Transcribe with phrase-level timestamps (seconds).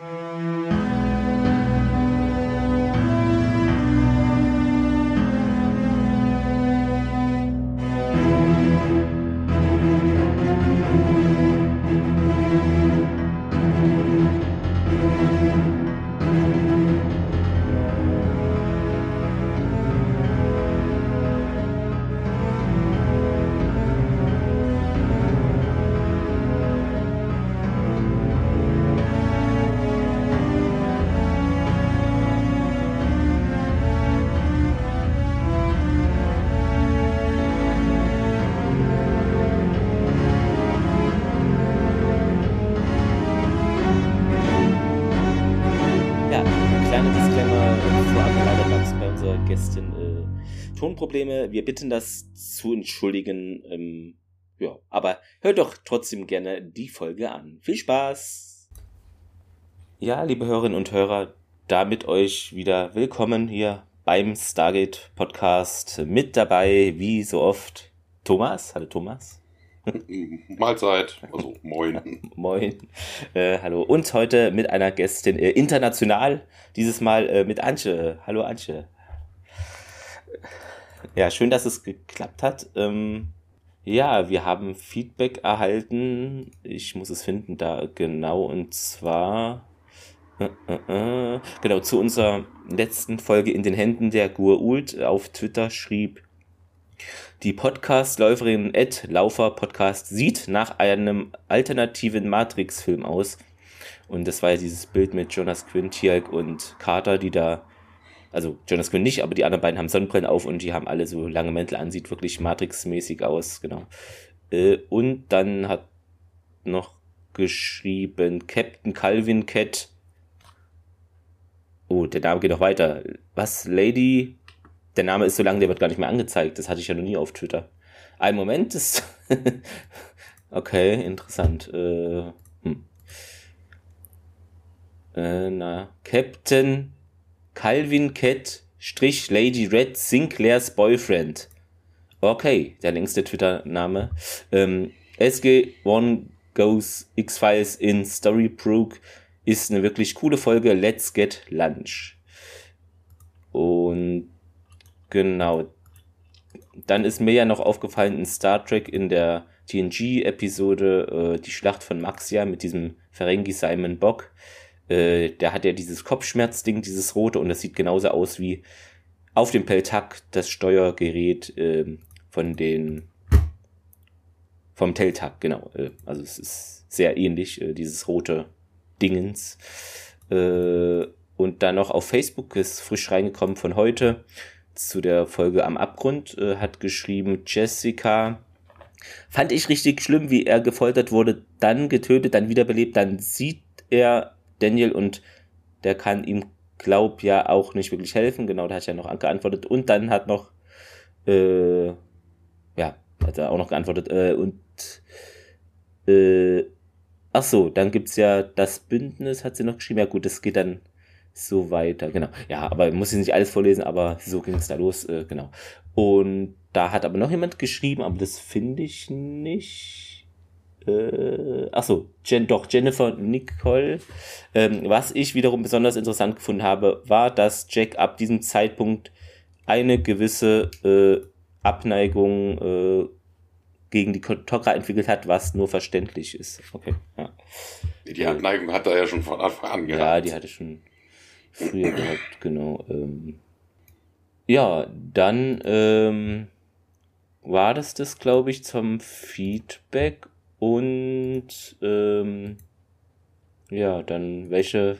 [0.00, 0.69] Música
[51.10, 51.50] Tonprobleme.
[51.50, 53.62] Wir bitten das zu entschuldigen.
[53.68, 54.14] Ähm,
[54.58, 57.58] ja, aber hört doch trotzdem gerne die Folge an.
[57.62, 58.68] Viel Spaß!
[59.98, 61.34] Ja, liebe Hörerinnen und Hörer,
[61.66, 66.00] damit euch wieder willkommen hier beim Stargate Podcast.
[66.06, 67.90] Mit dabei, wie so oft,
[68.24, 68.74] Thomas.
[68.74, 69.40] Hallo Thomas.
[70.48, 72.20] Mahlzeit, also moin.
[72.36, 72.76] moin.
[73.34, 73.82] Äh, hallo.
[73.82, 78.20] Und heute mit einer Gästin äh, international, dieses Mal äh, mit Antje.
[78.26, 78.86] Hallo Antje.
[81.14, 82.70] Ja, schön, dass es geklappt hat.
[82.74, 83.28] Ähm,
[83.84, 86.50] ja, wir haben Feedback erhalten.
[86.62, 89.66] Ich muss es finden da genau und zwar
[90.38, 95.70] äh, äh, äh, genau zu unserer letzten Folge in den Händen der Gurult auf Twitter
[95.70, 96.22] schrieb
[97.42, 103.38] die Podcastläuferin Ed Laufer Podcast sieht nach einem alternativen Matrix-Film aus.
[104.08, 107.62] Und das war ja dieses Bild mit Jonas Quintialk und Carter, die da
[108.32, 111.06] also Jonas Quinn nicht, aber die anderen beiden haben Sonnenbrillen auf und die haben alle
[111.06, 113.86] so lange Mäntel an, sieht wirklich Matrix-mäßig aus, genau.
[114.50, 115.88] Äh, und dann hat
[116.64, 116.94] noch
[117.32, 119.88] geschrieben Captain Calvin Cat.
[121.88, 123.02] Oh, der Name geht noch weiter.
[123.34, 124.38] Was, Lady?
[124.96, 126.58] Der Name ist so lang, der wird gar nicht mehr angezeigt.
[126.58, 127.68] Das hatte ich ja noch nie auf Twitter.
[128.18, 129.02] Ein Moment ist.
[130.50, 131.68] okay, interessant.
[131.72, 132.32] Äh,
[132.62, 132.84] hm.
[135.16, 136.92] äh, na, Captain
[137.54, 141.48] Calvin Cat Strich Lady Red Sinclairs Boyfriend.
[142.22, 144.10] Okay, der längste Twitter-Name.
[144.52, 146.24] Ähm, SG1
[146.54, 149.00] Goes X-Files in Storybrook
[149.44, 150.72] ist eine wirklich coole Folge.
[150.72, 152.16] Let's Get Lunch.
[153.52, 154.30] Und
[155.10, 155.72] genau.
[156.86, 161.82] Dann ist mir ja noch aufgefallen in Star Trek in der TNG-Episode äh, Die Schlacht
[161.82, 164.32] von Maxia mit diesem Ferengi Simon Bock
[164.90, 168.62] äh, der hat ja dieses Kopfschmerzding, dieses rote, und das sieht genauso aus wie
[169.34, 171.96] auf dem Peltak das Steuergerät äh,
[172.30, 173.04] von den
[174.74, 175.70] vom Teltak, genau.
[175.74, 178.46] Äh, also es ist sehr ähnlich, äh, dieses rote
[179.00, 179.58] Dingens.
[180.30, 184.24] Äh, und dann noch auf Facebook ist frisch reingekommen von heute
[184.74, 188.40] zu der Folge am Abgrund, äh, hat geschrieben Jessica.
[189.28, 194.34] Fand ich richtig schlimm, wie er gefoltert wurde, dann getötet, dann wiederbelebt, dann sieht er
[194.60, 195.22] Daniel und
[195.84, 196.46] der kann ihm,
[196.78, 198.46] glaub ja, auch nicht wirklich helfen.
[198.46, 199.66] Genau, da hat er noch geantwortet.
[199.66, 200.52] Und dann hat noch,
[201.26, 204.10] äh, ja, hat er auch noch geantwortet.
[204.10, 204.60] Äh, und,
[206.06, 206.64] äh,
[207.32, 210.00] ach so, dann gibt's ja das Bündnis, hat sie noch geschrieben.
[210.00, 210.80] Ja gut, das geht dann
[211.32, 212.28] so weiter, genau.
[212.48, 215.50] Ja, aber muss ich nicht alles vorlesen, aber so ging es da los, äh, genau.
[215.94, 220.09] Und da hat aber noch jemand geschrieben, aber das finde ich nicht
[220.86, 224.00] äh, achso, Jen, doch, Jennifer Nicole.
[224.54, 229.12] Ähm, was ich wiederum besonders interessant gefunden habe, war, dass Jack ab diesem Zeitpunkt
[229.66, 231.26] eine gewisse äh,
[231.62, 233.08] Abneigung äh,
[233.90, 236.62] gegen die Tokra entwickelt hat, was nur verständlich ist.
[236.72, 237.30] Okay, ja.
[238.06, 240.02] Die Abneigung hat er ja schon von Anfang an gehabt.
[240.02, 240.80] Ja, die hatte schon
[241.52, 242.84] früher gehabt, genau.
[242.88, 243.38] Ähm,
[244.46, 246.48] ja, dann ähm,
[247.42, 250.26] war das das, glaube ich, zum Feedback
[250.60, 252.58] und ähm,
[253.70, 254.98] ja, dann welche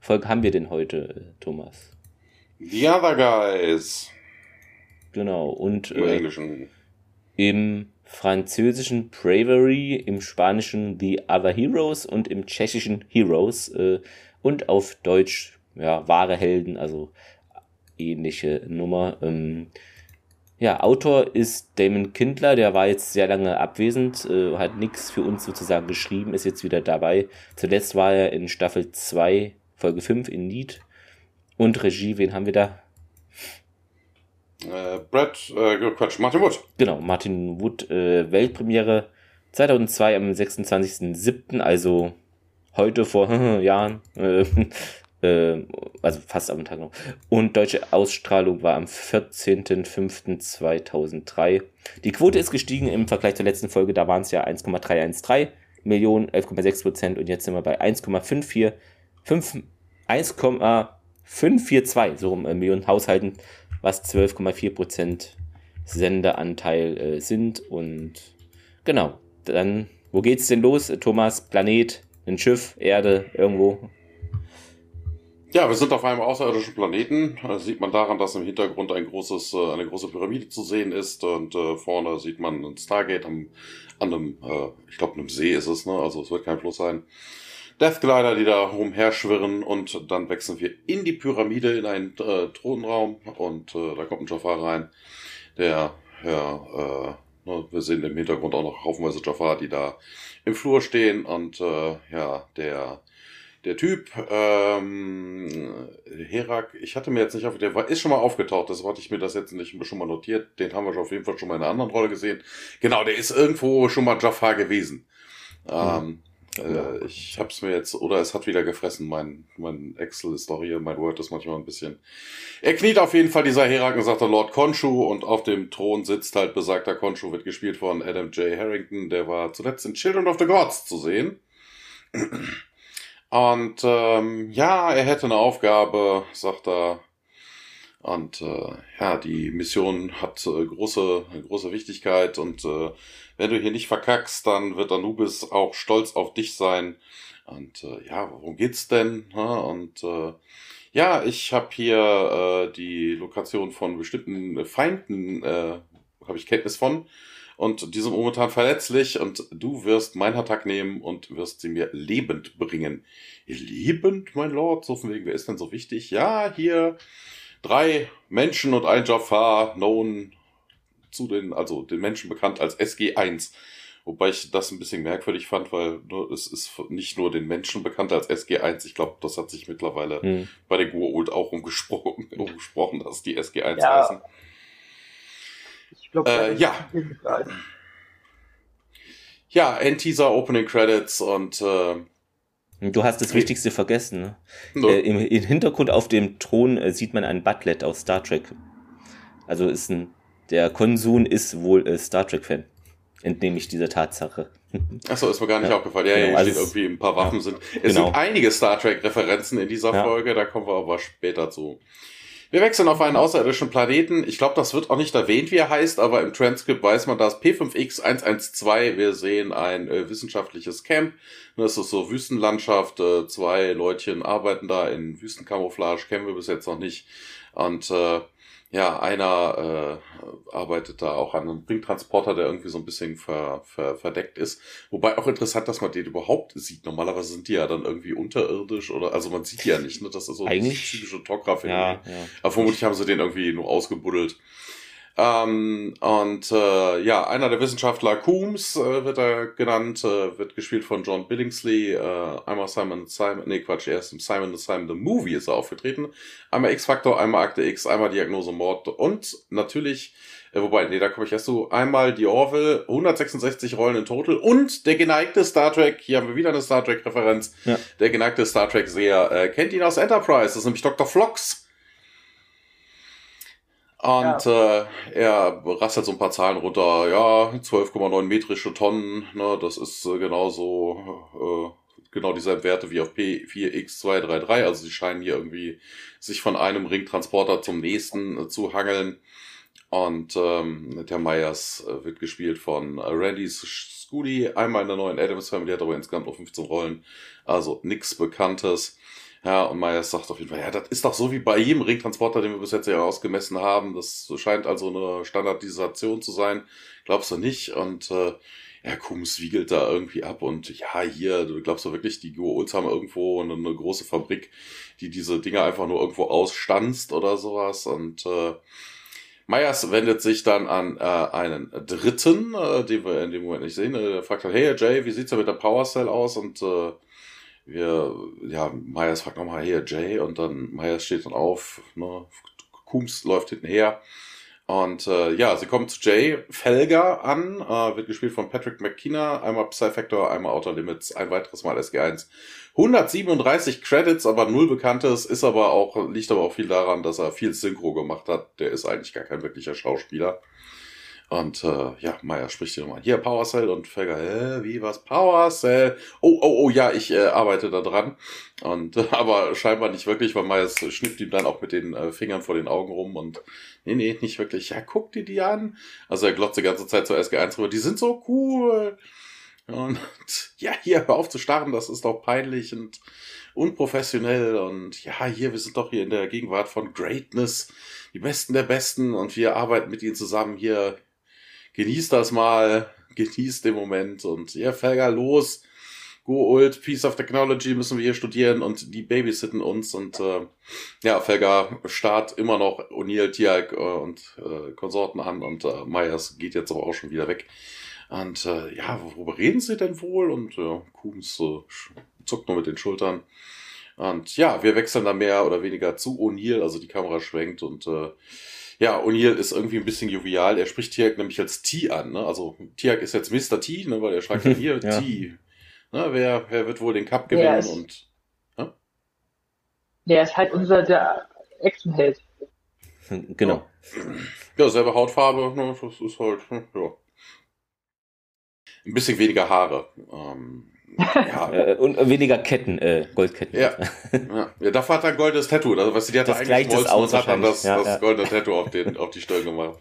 [0.00, 1.92] Folge haben wir denn heute, Thomas?
[2.58, 4.10] The Other Guys.
[5.12, 6.68] Genau, und im äh, Englischen.
[7.36, 14.00] Im französischen Bravery, im spanischen The Other Heroes und im tschechischen Heroes äh,
[14.42, 17.10] und auf Deutsch ja, wahre Helden, also
[17.98, 19.18] ähnliche Nummer.
[19.22, 19.68] Ähm,
[20.58, 25.22] ja, Autor ist Damon Kindler, der war jetzt sehr lange abwesend, äh, hat nichts für
[25.22, 27.28] uns sozusagen geschrieben, ist jetzt wieder dabei.
[27.56, 30.80] Zuletzt war er in Staffel 2, Folge 5 in Need.
[31.56, 32.78] Und Regie, wen haben wir da?
[34.62, 36.60] Äh, Brad, äh, Quatsch, Martin Wood.
[36.78, 39.08] Genau, Martin Wood, äh, Weltpremiere
[39.52, 42.12] 2002 am 26.07., also
[42.76, 43.30] heute vor
[43.60, 44.00] Jahren.
[44.16, 44.44] Äh,
[46.02, 46.90] also fast am Tag noch.
[47.28, 51.62] Und deutsche Ausstrahlung war am 14.05.2003.
[52.02, 55.48] Die Quote ist gestiegen im Vergleich zur letzten Folge, da waren es ja 1,313
[55.84, 58.72] Millionen, 11,6 Prozent und jetzt sind wir bei 1,54,
[60.06, 63.34] 1,542 so rum, äh, Millionen Haushalten,
[63.82, 65.36] was 12,4 Prozent
[65.84, 68.12] Sendeanteil äh, sind und
[68.84, 70.90] genau, dann, wo geht's denn los?
[71.00, 73.90] Thomas, Planet, ein Schiff, Erde, irgendwo?
[75.54, 77.38] Ja, wir sind auf einem außerirdischen Planeten.
[77.40, 80.90] Das sieht man daran, dass im Hintergrund ein großes, äh, eine große Pyramide zu sehen
[80.90, 83.46] ist und äh, vorne sieht man ein Stargate am,
[84.00, 85.92] an einem, äh, ich glaube, einem See ist es, ne?
[85.92, 87.04] Also es wird kein Fluss sein.
[87.80, 93.18] Deathglider, die da rumherschwirren und dann wechseln wir in die Pyramide in einen äh, Thronraum
[93.36, 94.90] und äh, da kommt ein Jafar rein,
[95.56, 97.16] der, ja,
[97.46, 99.98] äh, ne, wir sehen im Hintergrund auch noch haufenweise Jafar, die da
[100.44, 103.02] im Flur stehen und äh, ja, der
[103.64, 105.88] der Typ, ähm,
[106.28, 109.00] Herak, ich hatte mir jetzt nicht auf, der war, ist schon mal aufgetaucht, das hatte
[109.00, 111.38] ich mir das jetzt nicht schon mal notiert, den haben wir schon auf jeden Fall
[111.38, 112.42] schon mal in einer anderen Rolle gesehen.
[112.80, 115.06] Genau, der ist irgendwo schon mal Jafar gewesen.
[115.66, 115.72] Mhm.
[115.72, 116.22] Ähm,
[116.58, 120.62] äh, ich hab's mir jetzt, oder es hat wieder gefressen, mein, mein Excel ist doch
[120.62, 121.98] hier, mein Word ist manchmal ein bisschen.
[122.62, 125.70] Er kniet auf jeden Fall dieser Herak und sagt der Lord Konshu und auf dem
[125.70, 128.56] Thron sitzt halt besagter Konshu, wird gespielt von Adam J.
[128.58, 131.40] Harrington, der war zuletzt in Children of the Gods zu sehen.
[133.34, 137.00] Und ähm, ja, er hätte eine Aufgabe, sagt er.
[137.98, 142.38] Und äh, ja, die Mission hat äh, große, große Wichtigkeit.
[142.38, 142.92] Und äh,
[143.36, 146.94] wenn du hier nicht verkackst, dann wird Anubis auch stolz auf dich sein.
[147.46, 149.24] Und äh, ja, worum geht's denn?
[149.32, 150.32] Und äh,
[150.92, 155.80] ja, ich habe hier äh, die Lokation von bestimmten Feinden, äh,
[156.24, 157.08] habe ich Kenntnis von
[157.56, 161.90] und die sind momentan verletzlich und du wirst mein Attack nehmen und wirst sie mir
[161.92, 163.04] lebend bringen.
[163.46, 164.84] Lebend, mein Lord?
[164.84, 166.10] So von wegen, wer ist denn so wichtig?
[166.10, 166.98] Ja, hier
[167.62, 170.32] drei Menschen und ein Jafar, known
[171.10, 173.52] zu den, also den Menschen bekannt als SG1.
[174.04, 178.12] Wobei ich das ein bisschen merkwürdig fand, weil es ist nicht nur den Menschen bekannt
[178.12, 178.84] als SG1.
[178.84, 180.48] Ich glaube, das hat sich mittlerweile hm.
[180.68, 184.02] bei der Gua'uld auch umgesprochen, umgesprochen, dass die SG1 ja.
[184.02, 184.20] heißen.
[186.14, 186.72] Ich glaube, äh, ja.
[189.48, 191.96] Ja, End-Teaser, Opening Credits und äh,
[192.80, 194.20] Du hast das Wichtigste vergessen.
[194.20, 194.36] Ne?
[194.74, 194.90] No.
[194.90, 198.44] Äh, im, im, Hintergrund auf dem Thron äh, sieht man einen Butlet aus Star Trek.
[199.48, 200.14] Also ist ein,
[200.50, 202.64] der Konsun ist wohl äh, Star Trek-Fan.
[203.24, 204.50] Entnehme ich dieser Tatsache.
[205.08, 205.78] Achso, ist mir gar nicht ja.
[205.78, 206.06] aufgefallen.
[206.06, 207.42] Ja, genau, hier also steht irgendwie ein paar Waffen ja.
[207.42, 207.58] sind.
[207.82, 208.06] Es genau.
[208.06, 210.04] sind einige Star Trek-Referenzen in dieser ja.
[210.04, 211.80] Folge, da kommen wir aber später zu.
[212.54, 214.22] Wir wechseln auf einen außerirdischen Planeten.
[214.28, 217.18] Ich glaube, das wird auch nicht erwähnt, wie er heißt, aber im Transkript weiß man
[217.18, 217.42] das.
[217.42, 218.96] P5X112.
[218.96, 221.14] Wir sehen ein äh, wissenschaftliches Camp.
[221.56, 223.00] Das ist so Wüstenlandschaft.
[223.00, 226.04] Äh, zwei Leutchen arbeiten da in Wüstencamouflage.
[226.08, 227.08] Kennen wir bis jetzt noch nicht.
[227.54, 228.20] Und äh,
[228.74, 230.00] ja, einer
[230.50, 234.36] äh, arbeitet da auch an einem Bringtransporter, der irgendwie so ein bisschen ver, ver, verdeckt
[234.36, 234.60] ist.
[234.90, 236.84] Wobei auch interessant, dass man den überhaupt sieht.
[236.84, 240.10] Normalerweise sind die ja dann irgendwie unterirdisch oder, also man sieht die ja nicht, ne?
[240.10, 241.62] Das ist so Eigentlich, typische Talkgraf.
[241.62, 242.00] Ja, ja.
[242.42, 244.38] Aber vermutlich haben sie den irgendwie nur ausgebuddelt.
[245.16, 250.84] Ähm, und äh, ja, einer der Wissenschaftler, Coombs äh, wird er genannt, äh, wird gespielt
[250.84, 251.92] von John Billingsley.
[251.92, 256.08] Äh, einmal Simon Simon, nee Quatsch, erst im Simon Simon the Movie ist er aufgetreten.
[256.50, 260.14] Einmal X-Factor, einmal Akte X, einmal Diagnose Mord und natürlich,
[260.52, 264.36] äh, wobei, nee, da komme ich erst zu, einmal die Orville, 166 Rollen in total
[264.36, 267.78] und der geneigte Star Trek, hier haben wir wieder eine Star Trek-Referenz, ja.
[268.00, 271.06] der geneigte Star Trek-Seher äh, kennt ihn aus Enterprise, das ist nämlich Dr.
[271.06, 271.63] Flox.
[274.04, 274.82] Und ja.
[274.82, 277.08] äh, er rasselt so ein paar Zahlen runter.
[277.08, 279.26] Ja, 12,9 metrische Tonnen.
[279.32, 284.62] Ne, das ist äh, genauso äh, genau dieselben Werte wie auf P4X233.
[284.62, 285.80] Also sie scheinen hier irgendwie
[286.20, 289.20] sich von einem Ringtransporter zum nächsten äh, zu hangeln.
[289.88, 295.48] Und ähm, der Myers äh, wird gespielt von Randy Scooty, einmal in der neuen Adams
[295.48, 297.04] Family, hat aber insgesamt nur 15 Rollen.
[297.46, 298.98] Also nichts Bekanntes.
[299.44, 301.82] Ja, und Myers sagt auf jeden Fall, ja, das ist doch so wie bei jedem
[301.82, 303.94] Ringtransporter, den wir bis jetzt ja ausgemessen haben.
[303.94, 306.64] Das scheint also eine Standardisation zu sein.
[307.04, 307.70] Glaubst du nicht?
[307.70, 308.32] Und äh,
[308.84, 312.74] ja, Kums wiegelt da irgendwie ab und ja, hier, du glaubst du wirklich, die Gools
[312.74, 314.50] haben irgendwo eine, eine, große Fabrik,
[315.00, 318.54] die diese Dinger einfach nur irgendwo ausstanzt oder sowas und äh,
[319.46, 323.74] Myers wendet sich dann an äh, einen Dritten, äh, den wir in dem Moment nicht
[323.74, 323.94] sehen.
[323.94, 326.38] Er fragt dann, hey Jay, wie sieht's denn mit der Power Cell aus?
[326.38, 326.92] Und äh,
[327.66, 332.26] wir, ja, Myers fragt nochmal, hier, Jay, und dann Myers steht dann auf, ne,
[332.84, 334.00] Coombs läuft hintenher
[334.66, 339.42] Und äh, ja, sie kommt zu Jay Felger an, äh, wird gespielt von Patrick McKenna,
[339.42, 342.26] einmal Psy-Factor, einmal Outer Limits, ein weiteres Mal SG1.
[342.76, 347.30] 137 Credits, aber null Bekanntes, ist aber auch, liegt aber auch viel daran, dass er
[347.30, 348.58] viel Synchro gemacht hat.
[348.58, 350.40] Der ist eigentlich gar kein wirklicher Schauspieler.
[351.34, 353.02] Und äh, ja, Maya spricht hier nochmal.
[353.02, 355.04] Hier, PowerCell und Felger, hä, wie was?
[355.04, 355.96] PowerCell?
[356.20, 358.16] Oh, oh, oh, ja, ich äh, arbeite da dran.
[358.62, 362.12] Und äh, aber scheinbar nicht wirklich, weil Maya schnippt ihm dann auch mit den äh,
[362.12, 363.42] Fingern vor den Augen rum und
[363.84, 364.70] nee, nee, nicht wirklich.
[364.70, 365.76] Ja, guck dir die an.
[366.08, 367.68] Also er glotzt die ganze Zeit zur SG1 rüber.
[367.68, 368.96] Die sind so cool.
[369.66, 369.98] Und
[370.58, 373.00] ja, hier, hör auf zu starren, das ist doch peinlich und
[373.54, 374.54] unprofessionell.
[374.54, 377.72] Und ja, hier, wir sind doch hier in der Gegenwart von Greatness,
[378.12, 380.96] die Besten der Besten und wir arbeiten mit ihnen zusammen hier
[381.74, 385.62] genießt das mal, genießt den Moment und ja, Felger, los,
[386.24, 390.46] go old, Piece of Technology müssen wir hier studieren und die babysitten uns und äh,
[391.02, 396.38] ja, Felger starrt immer noch O'Neill, Tiag äh, und äh, Konsorten an und äh, Myers
[396.38, 397.46] geht jetzt aber auch schon wieder weg.
[398.08, 400.30] Und äh, ja, worüber reden sie denn wohl?
[400.30, 401.60] Und äh, Kums äh,
[402.24, 403.22] zuckt nur mit den Schultern.
[403.96, 407.86] Und ja, wir wechseln da mehr oder weniger zu O'Neill, also die Kamera schwenkt und
[407.86, 408.10] äh,
[408.78, 410.58] ja, O'Neill ist irgendwie ein bisschen jovial.
[410.58, 412.12] Er spricht Tiak nämlich als T an.
[412.12, 412.24] Ne?
[412.24, 413.60] Also Tiak ist jetzt Mr.
[413.60, 414.00] T, ne?
[414.02, 415.00] weil er schreibt dann hier ja.
[415.00, 415.34] T.
[415.92, 416.08] Ne?
[416.10, 417.58] Wer, wer wird wohl den Cup gewinnen?
[417.58, 418.10] Ist, und,
[418.56, 418.72] ne?
[420.06, 421.28] Der ist halt unser der
[421.60, 422.20] Actionheld.
[423.36, 423.68] Genau.
[424.56, 425.76] Ja, selbe Hautfarbe, ne?
[425.78, 426.90] das ist halt, ja.
[428.86, 429.90] Ein bisschen weniger Haare.
[430.10, 431.52] Ähm, ja.
[431.52, 433.58] Äh, und weniger Ketten, äh, Goldketten.
[433.58, 433.76] Ja.
[434.12, 434.52] ja.
[434.60, 434.70] ja.
[434.70, 435.74] dafür hat er ein goldenes Tattoo.
[435.74, 438.28] Also, was die hat das eigentlich das aus, und hat dann das, ja, das goldene
[438.28, 439.78] Tattoo auf, den, auf die Stirn gemacht.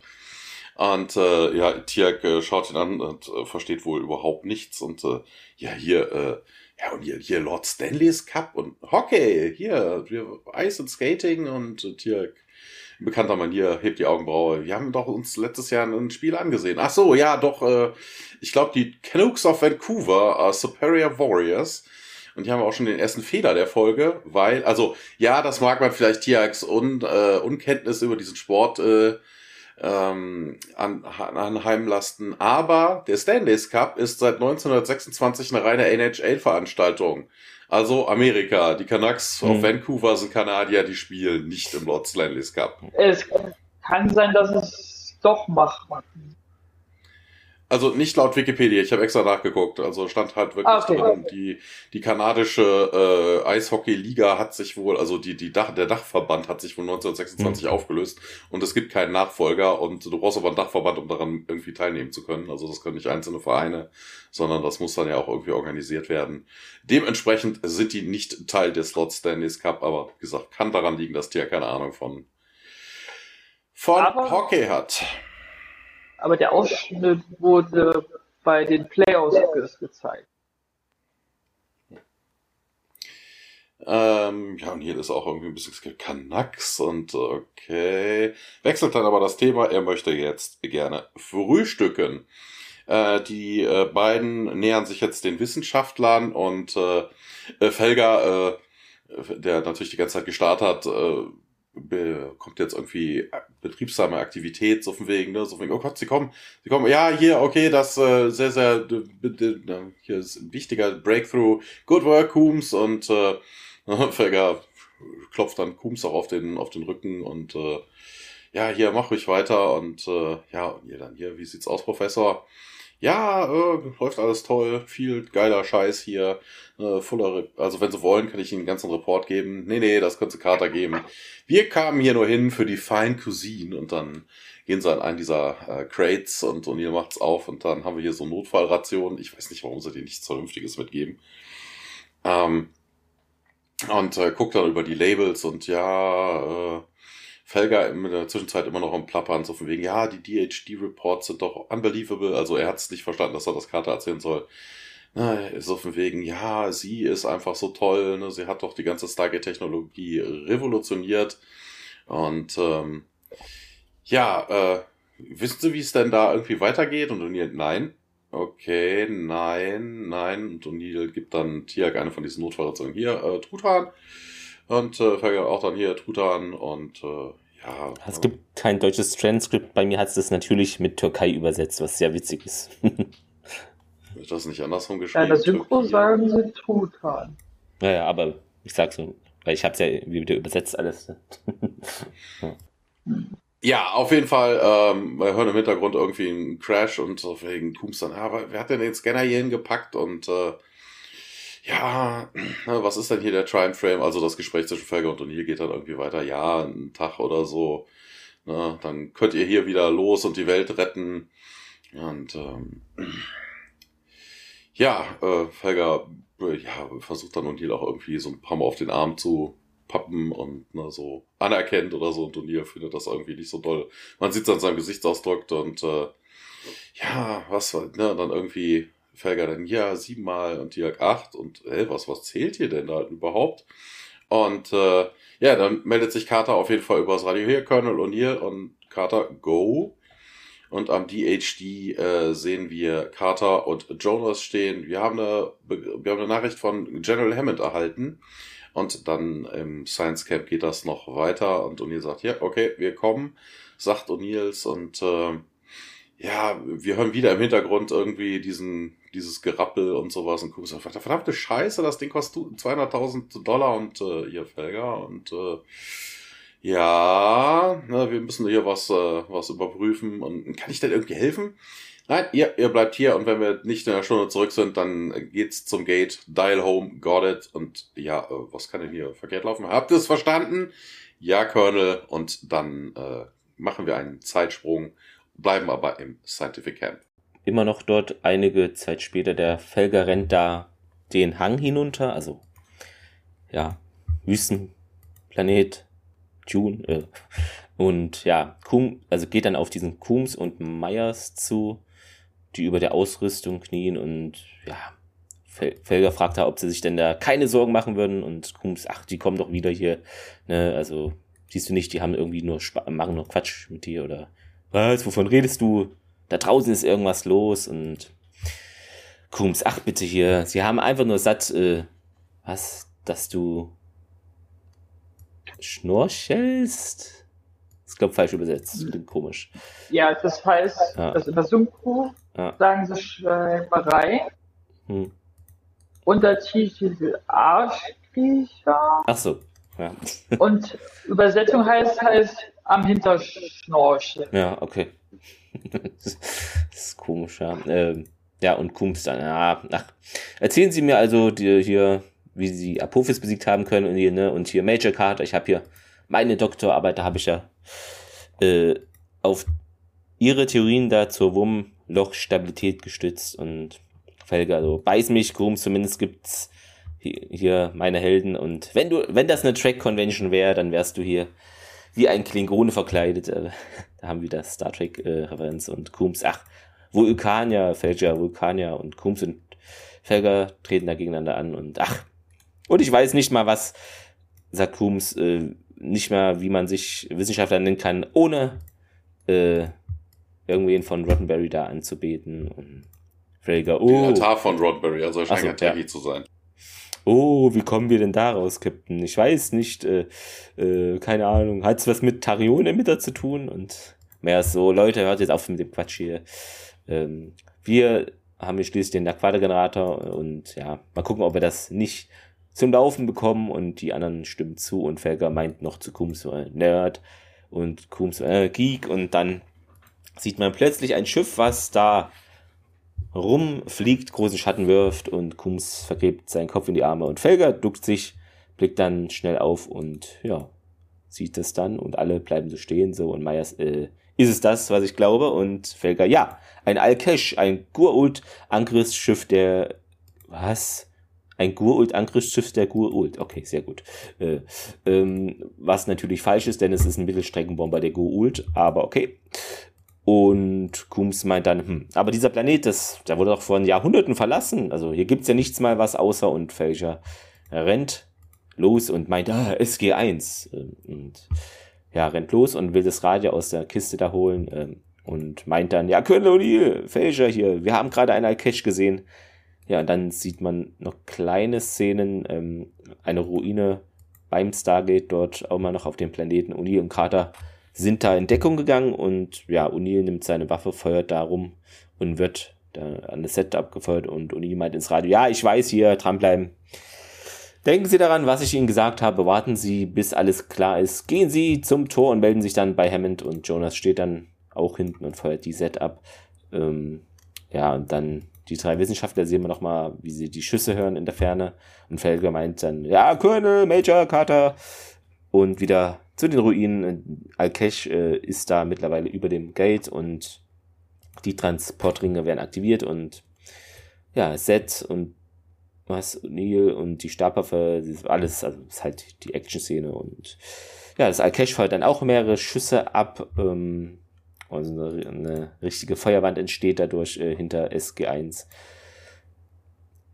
[0.76, 4.82] Und äh, ja, Tiak äh, schaut ihn an und äh, versteht wohl überhaupt nichts.
[4.82, 5.20] Und äh,
[5.58, 6.38] ja, hier, äh,
[6.80, 10.06] ja, und hier, hier Lord Stanley's Cup und Hockey, hier,
[10.52, 12.34] Eis und Skating und äh, Tiak
[13.04, 14.64] in bekannter Manier hebt die Augenbraue.
[14.64, 16.80] Wir haben doch uns letztes Jahr ein Spiel angesehen.
[16.80, 17.92] Ach so, ja, doch, äh,
[18.40, 21.84] ich glaube, die Canucks of Vancouver are Superior Warriors.
[22.36, 25.60] Und hier haben wir auch schon den ersten Fehler der Folge, weil, also, ja, das
[25.60, 29.16] mag man vielleicht Tiax und äh, Unkenntnis über diesen Sport äh,
[29.82, 37.28] ähm, an, anheimlasten, aber der Stanley's Cup ist seit 1926 eine reine NHL-Veranstaltung.
[37.74, 39.50] Also Amerika, die Canucks mhm.
[39.50, 42.80] auf Vancouver sind Kanadier, die spielen nicht im Lord Stanley's Cup.
[42.94, 43.28] Es
[43.82, 45.88] kann sein, dass es doch macht.
[47.74, 49.80] Also nicht laut Wikipedia, ich habe extra nachgeguckt.
[49.80, 50.96] Also stand halt wirklich ah, okay.
[50.96, 51.58] drin, die,
[51.92, 56.78] die kanadische äh, Eishockey-Liga hat sich wohl, also die, die Dach, der Dachverband hat sich
[56.78, 57.70] wohl 1926 mhm.
[57.72, 58.20] aufgelöst
[58.52, 62.12] und es gibt keinen Nachfolger und du brauchst aber einen Dachverband, um daran irgendwie teilnehmen
[62.12, 62.52] zu können.
[62.52, 63.90] Also das können nicht einzelne Vereine,
[64.30, 66.46] sondern das muss dann ja auch irgendwie organisiert werden.
[66.84, 71.16] Dementsprechend sind die nicht Teil des Slot Stanleys Cup, aber wie gesagt, kann daran liegen,
[71.16, 72.28] dass die ja keine Ahnung von,
[73.74, 75.04] von aber Hockey hat
[76.24, 78.06] aber der Ausschnitt wurde
[78.44, 80.28] bei den Playoffs gezeigt.
[83.86, 88.34] Ähm, ja, und hier ist auch irgendwie ein bisschen Canucks und okay.
[88.62, 92.26] Wechselt dann aber das Thema, er möchte jetzt gerne frühstücken.
[92.86, 98.58] Äh, die äh, beiden nähern sich jetzt den Wissenschaftlern und äh, Felger,
[99.10, 101.26] äh, der natürlich die ganze Zeit gestartet hat, äh,
[102.38, 103.30] kommt jetzt irgendwie
[103.62, 106.32] betriebsame Aktivität, so von wegen, ne, so von wegen, oh Gott, sie kommen,
[106.64, 108.88] sie kommen, ja, hier, okay, das äh, sehr, sehr,
[110.02, 113.36] hier ist ein wichtiger Breakthrough, good work, Coombs, und äh,
[114.12, 114.64] Felger
[115.34, 117.80] klopft dann Coombs auch auf den, auf den Rücken und äh,
[118.54, 121.84] ja, hier, mach ruhig weiter und äh, ja, und ihr dann hier, wie sieht's aus,
[121.84, 122.46] Professor?
[123.04, 126.40] Ja, äh, läuft alles toll, viel geiler Scheiß hier,
[126.80, 129.66] äh, voller, also wenn Sie wollen, kann ich Ihnen einen ganzen Report geben.
[129.68, 131.02] Nee, nee, das könnte Kater geben.
[131.46, 134.24] Wir kamen hier nur hin für die Fine Cuisine und dann
[134.66, 137.98] gehen sie an einen dieser äh, Crates und, und ihr macht's auf und dann haben
[137.98, 139.20] wir hier so Notfallrationen.
[139.20, 141.20] Ich weiß nicht, warum sie dir nichts Vernünftiges mitgeben.
[142.24, 142.70] Ähm,
[143.92, 146.82] und äh, guckt dann über die Labels und ja, äh,
[147.54, 151.44] Felger in der Zwischenzeit immer noch am Plappern, so von wegen, ja, die DHD-Reports sind
[151.44, 152.36] doch unbelievable.
[152.36, 154.48] Also er hat es nicht verstanden, dass er das Karte erzählen soll.
[155.14, 158.32] Na, so von wegen, ja, sie ist einfach so toll, ne?
[158.32, 161.38] sie hat doch die ganze Stargate-Technologie revolutioniert.
[162.08, 163.06] Und ähm,
[164.04, 164.80] ja, äh,
[165.20, 167.12] wissen Sie, wie es denn da irgendwie weitergeht?
[167.12, 167.94] Und O'Neill, nein.
[168.32, 170.48] Okay, nein, nein.
[170.48, 172.96] Und O'Neill gibt dann Tiag eine von diesen Notfallrationen.
[172.96, 173.90] Hier, äh, Truthahn.
[174.68, 177.34] Und äh, auch dann hier Truthahn und äh,
[177.66, 177.94] ja.
[178.08, 179.74] Es gibt kein deutsches Transkript.
[179.74, 182.70] Bei mir hat es das natürlich mit Türkei übersetzt, was sehr witzig ist.
[182.82, 185.26] Wird das nicht andersrum geschrieben?
[185.26, 187.36] Ja, das Synchro sagen sie Truthahn.
[187.82, 191.08] Ja, ja, aber ich sag so, weil ich hab's ja wieder übersetzt alles.
[191.08, 191.18] Ne?
[193.66, 197.74] Ja, auf jeden Fall, ähm, wir hören im Hintergrund irgendwie einen Crash und so wegen
[197.74, 200.52] Coombs dann, ah, wer hat denn den Scanner hier hingepackt und äh,
[201.64, 202.30] ja,
[202.66, 205.72] was ist denn hier der Time Also das Gespräch zwischen Felger und O'Neill geht dann
[205.72, 207.88] irgendwie weiter, ja, ein Tag oder so.
[208.46, 211.30] Ne, dann könnt ihr hier wieder los und die Welt retten.
[211.94, 212.82] Und ähm,
[214.74, 216.10] ja, äh, Felger
[216.42, 219.58] äh, ja, versucht dann O'Neill auch irgendwie so ein paar Mal auf den Arm zu
[219.88, 222.26] pappen und ne, so anerkennt oder so.
[222.26, 223.90] Und O'Neill findet das irgendwie nicht so doll.
[224.20, 226.08] Man sieht es an seinem Gesichtsausdruck und äh,
[226.96, 232.08] ja, was, ne, dann irgendwie Felger dann, ja, siebenmal und Dirk acht und hey, was,
[232.08, 233.66] was zählt hier denn da überhaupt?
[234.30, 235.06] Und äh,
[235.40, 239.30] ja, dann meldet sich Carter auf jeden Fall übers Radio hier, Colonel O'Neill und Carter,
[239.42, 239.98] go.
[240.70, 244.88] Und am DHD äh, sehen wir Carter und Jonas stehen.
[244.88, 248.20] Wir haben, eine, wir haben eine Nachricht von General Hammond erhalten.
[248.74, 251.64] Und dann im Science Camp geht das noch weiter.
[251.64, 253.38] Und O'Neill sagt, ja, okay, wir kommen,
[253.78, 254.66] sagt O'Neills.
[254.66, 255.38] Und äh,
[256.18, 260.44] ja, wir hören wieder im Hintergrund irgendwie diesen, dieses Gerappel und sowas.
[260.44, 265.06] Und gucken so, verdammte Scheiße, das Ding kostet 200.000 Dollar und äh, ihr Felger.
[265.06, 265.58] Und äh,
[266.62, 270.22] ja, ne, wir müssen hier was, äh, was überprüfen.
[270.22, 271.56] Und kann ich denn irgendwie helfen?
[272.08, 275.30] Nein, ihr, ihr bleibt hier und wenn wir nicht in der Stunde zurück sind, dann
[275.32, 277.50] geht's zum Gate, dial home, got it.
[277.54, 279.68] Und ja, äh, was kann denn hier verkehrt laufen?
[279.68, 280.74] Habt ihr es verstanden?
[281.20, 282.02] Ja, Colonel.
[282.08, 283.26] Und dann äh,
[283.58, 284.92] machen wir einen Zeitsprung,
[285.36, 287.00] bleiben aber im Scientific Camp.
[287.46, 290.70] Immer noch dort einige Zeit später, der Felger rennt da
[291.12, 292.40] den Hang hinunter, also
[293.52, 293.78] ja,
[294.26, 295.86] Wüstenplanet,
[296.48, 297.04] June, äh,
[297.78, 301.80] und ja, Kum, also geht dann auf diesen Kums und Meyers zu,
[302.56, 304.78] die über der Ausrüstung knien und ja,
[305.46, 309.06] Felger fragt da, ob sie sich denn da keine Sorgen machen würden und Kums, ach,
[309.06, 310.02] die kommen doch wieder hier,
[310.48, 311.14] ne, also
[311.50, 314.30] siehst du nicht, die haben irgendwie nur, Sp machen nur Quatsch mit dir oder
[314.72, 315.96] was, wovon redest du?
[316.34, 318.10] Da draußen ist irgendwas los und
[319.30, 321.84] Kums, ach bitte hier, sie haben einfach nur satt, äh,
[322.44, 323.72] was, dass du
[325.60, 327.28] schnorchelst?
[327.88, 328.74] Ich glaube, falsch übersetzt.
[328.74, 329.52] Das klingt komisch.
[329.92, 331.12] Ja, das heißt, ja.
[331.12, 332.56] in der Synchro ja.
[332.58, 334.26] sagen sie Schwärmerei.
[334.88, 335.12] Hm.
[336.04, 339.04] Untertitel Arschkriecher.
[339.06, 339.40] Ach so,
[339.78, 339.96] ja.
[340.40, 344.30] Und Übersetzung heißt, heißt am Hinterschnorcheln.
[344.32, 344.94] Ja, okay.
[346.04, 346.18] Das
[346.74, 347.58] ist komisch, ja.
[347.68, 348.06] Ähm,
[348.42, 349.86] ja, und Kums dann, ja, ach.
[350.40, 352.04] Erzählen Sie mir also die, hier,
[352.36, 355.46] wie Sie Apophis besiegt haben können und hier, ne, und hier Major Carter, ich habe
[355.46, 355.64] hier
[356.08, 357.50] meine Doktorarbeit, da habe ich ja
[358.42, 358.76] äh,
[359.22, 359.46] auf
[360.20, 363.80] ihre Theorien da zur Wurmlochstabilität gestützt und
[364.26, 366.50] Felge, also beiß mich, Groom, zumindest gibt's
[367.00, 371.02] hier, meine Helden und wenn du, wenn das eine Track Convention wäre, dann wärst du
[371.02, 371.28] hier
[371.94, 373.32] wie ein Klingone verkleidet.
[374.04, 376.44] Da haben wir das Star Trek äh, Referenz und Coombs, ach,
[376.92, 379.40] Vulkanier, Felger, Vulkanier und Coombs und
[380.02, 382.04] Felger treten da gegeneinander an und ach,
[382.68, 383.74] und ich weiß nicht mal, was
[384.52, 388.60] sagt Coombs, äh, nicht mehr, wie man sich Wissenschaftler nennen kann, ohne
[389.28, 389.68] äh,
[390.48, 392.50] irgendwen von Roddenberry da anzubeten.
[392.50, 392.84] Und
[393.40, 393.88] Frager, oh.
[393.88, 395.88] Den Altar von Roddenberry, also er scheint so, ja.
[395.88, 396.26] zu sein.
[397.06, 399.04] Oh, wie kommen wir denn daraus, Captain?
[399.04, 400.08] Ich weiß nicht, äh,
[400.58, 401.66] äh, keine Ahnung.
[401.66, 403.50] Hat es was mit Tarion-Emitter zu tun?
[403.50, 406.22] Und mehr so, Leute, hört jetzt auf mit dem Quatsch hier.
[406.88, 412.10] Ähm, wir haben hier schließlich den Aquader-Generator und ja, mal gucken, ob wir das nicht
[412.54, 416.50] zum Laufen bekommen und die anderen stimmen zu und Felger meint noch zu Kums äh,
[416.52, 417.02] Nerd
[417.50, 419.42] und Kums äh, Geek und dann
[420.18, 422.12] sieht man plötzlich ein Schiff, was da
[423.16, 427.86] rumfliegt, großen Schatten wirft und Kums vergräbt seinen Kopf in die Arme und Felger duckt
[427.86, 428.16] sich,
[428.58, 430.50] blickt dann schnell auf und ja,
[431.10, 434.70] sieht es dann und alle bleiben so stehen so und Meyers, äh, ist es das,
[434.70, 435.32] was ich glaube?
[435.32, 439.76] Und Felger, ja, ein Alkesh, ein Gurult-Angriffsschiff der,
[440.28, 440.90] was?
[441.38, 443.18] Ein Gurult-Angriffsschiff der Gurult.
[443.18, 443.84] Okay, sehr gut.
[444.20, 444.42] Äh,
[444.86, 449.18] ähm, was natürlich falsch ist, denn es ist ein Mittelstreckenbomber der Gurult, aber okay.
[450.06, 454.72] Und Kums meint dann, hm, aber dieser Planet, das, der wurde doch vor Jahrhunderten verlassen.
[454.72, 457.02] Also hier gibt's ja nichts mal was außer und Felcher
[457.52, 458.08] rennt
[458.56, 460.54] los und meint, ah, SG1.
[460.54, 461.30] Ähm, und
[461.94, 465.74] ja, rennt los und will das Radio aus der Kiste da holen ähm, und meint
[465.74, 469.04] dann, ja, Colonel O'Neill, Felcher hier, wir haben gerade einen Alkesh gesehen
[469.68, 473.82] ja, und dann sieht man noch kleine Szenen, ähm, eine Ruine
[474.30, 476.54] beim Stargate, dort auch mal noch auf dem Planeten.
[476.54, 477.32] O'Neill und Carter
[477.74, 481.54] sind da in Deckung gegangen und ja, O'Neill nimmt seine Waffe, feuert darum
[482.00, 485.68] und wird da an das Set abgefeuert und O'Neill meint ins Radio, ja, ich weiß
[485.70, 486.52] hier, dranbleiben.
[487.66, 489.26] Denken Sie daran, was ich Ihnen gesagt habe.
[489.26, 491.08] Warten Sie, bis alles klar ist.
[491.08, 494.78] Gehen Sie zum Tor und melden sich dann bei Hammond und Jonas steht dann auch
[494.78, 496.04] hinten und feuert die Set ab.
[496.52, 497.04] Ähm,
[497.50, 501.06] ja, und dann die drei Wissenschaftler sehen wir nochmal, wie sie die Schüsse hören in
[501.06, 501.54] der Ferne.
[501.90, 504.56] Und Felger meint dann, ja, Colonel, Major, Carter.
[505.32, 507.30] Und wieder zu den Ruinen.
[507.38, 510.42] Al-Kesh äh, ist da mittlerweile über dem Gate und
[511.26, 513.24] die Transportringe werden aktiviert und
[514.14, 515.16] ja, Set und
[515.86, 520.38] was, Neil und die Stabwaffe, alles, also ist halt die Action-Szene und
[520.98, 523.30] ja, das Al-Kesh feuert dann auch mehrere Schüsse ab.
[523.38, 524.00] Ähm,
[524.50, 528.46] also eine, eine richtige Feuerwand entsteht dadurch äh, hinter SG1.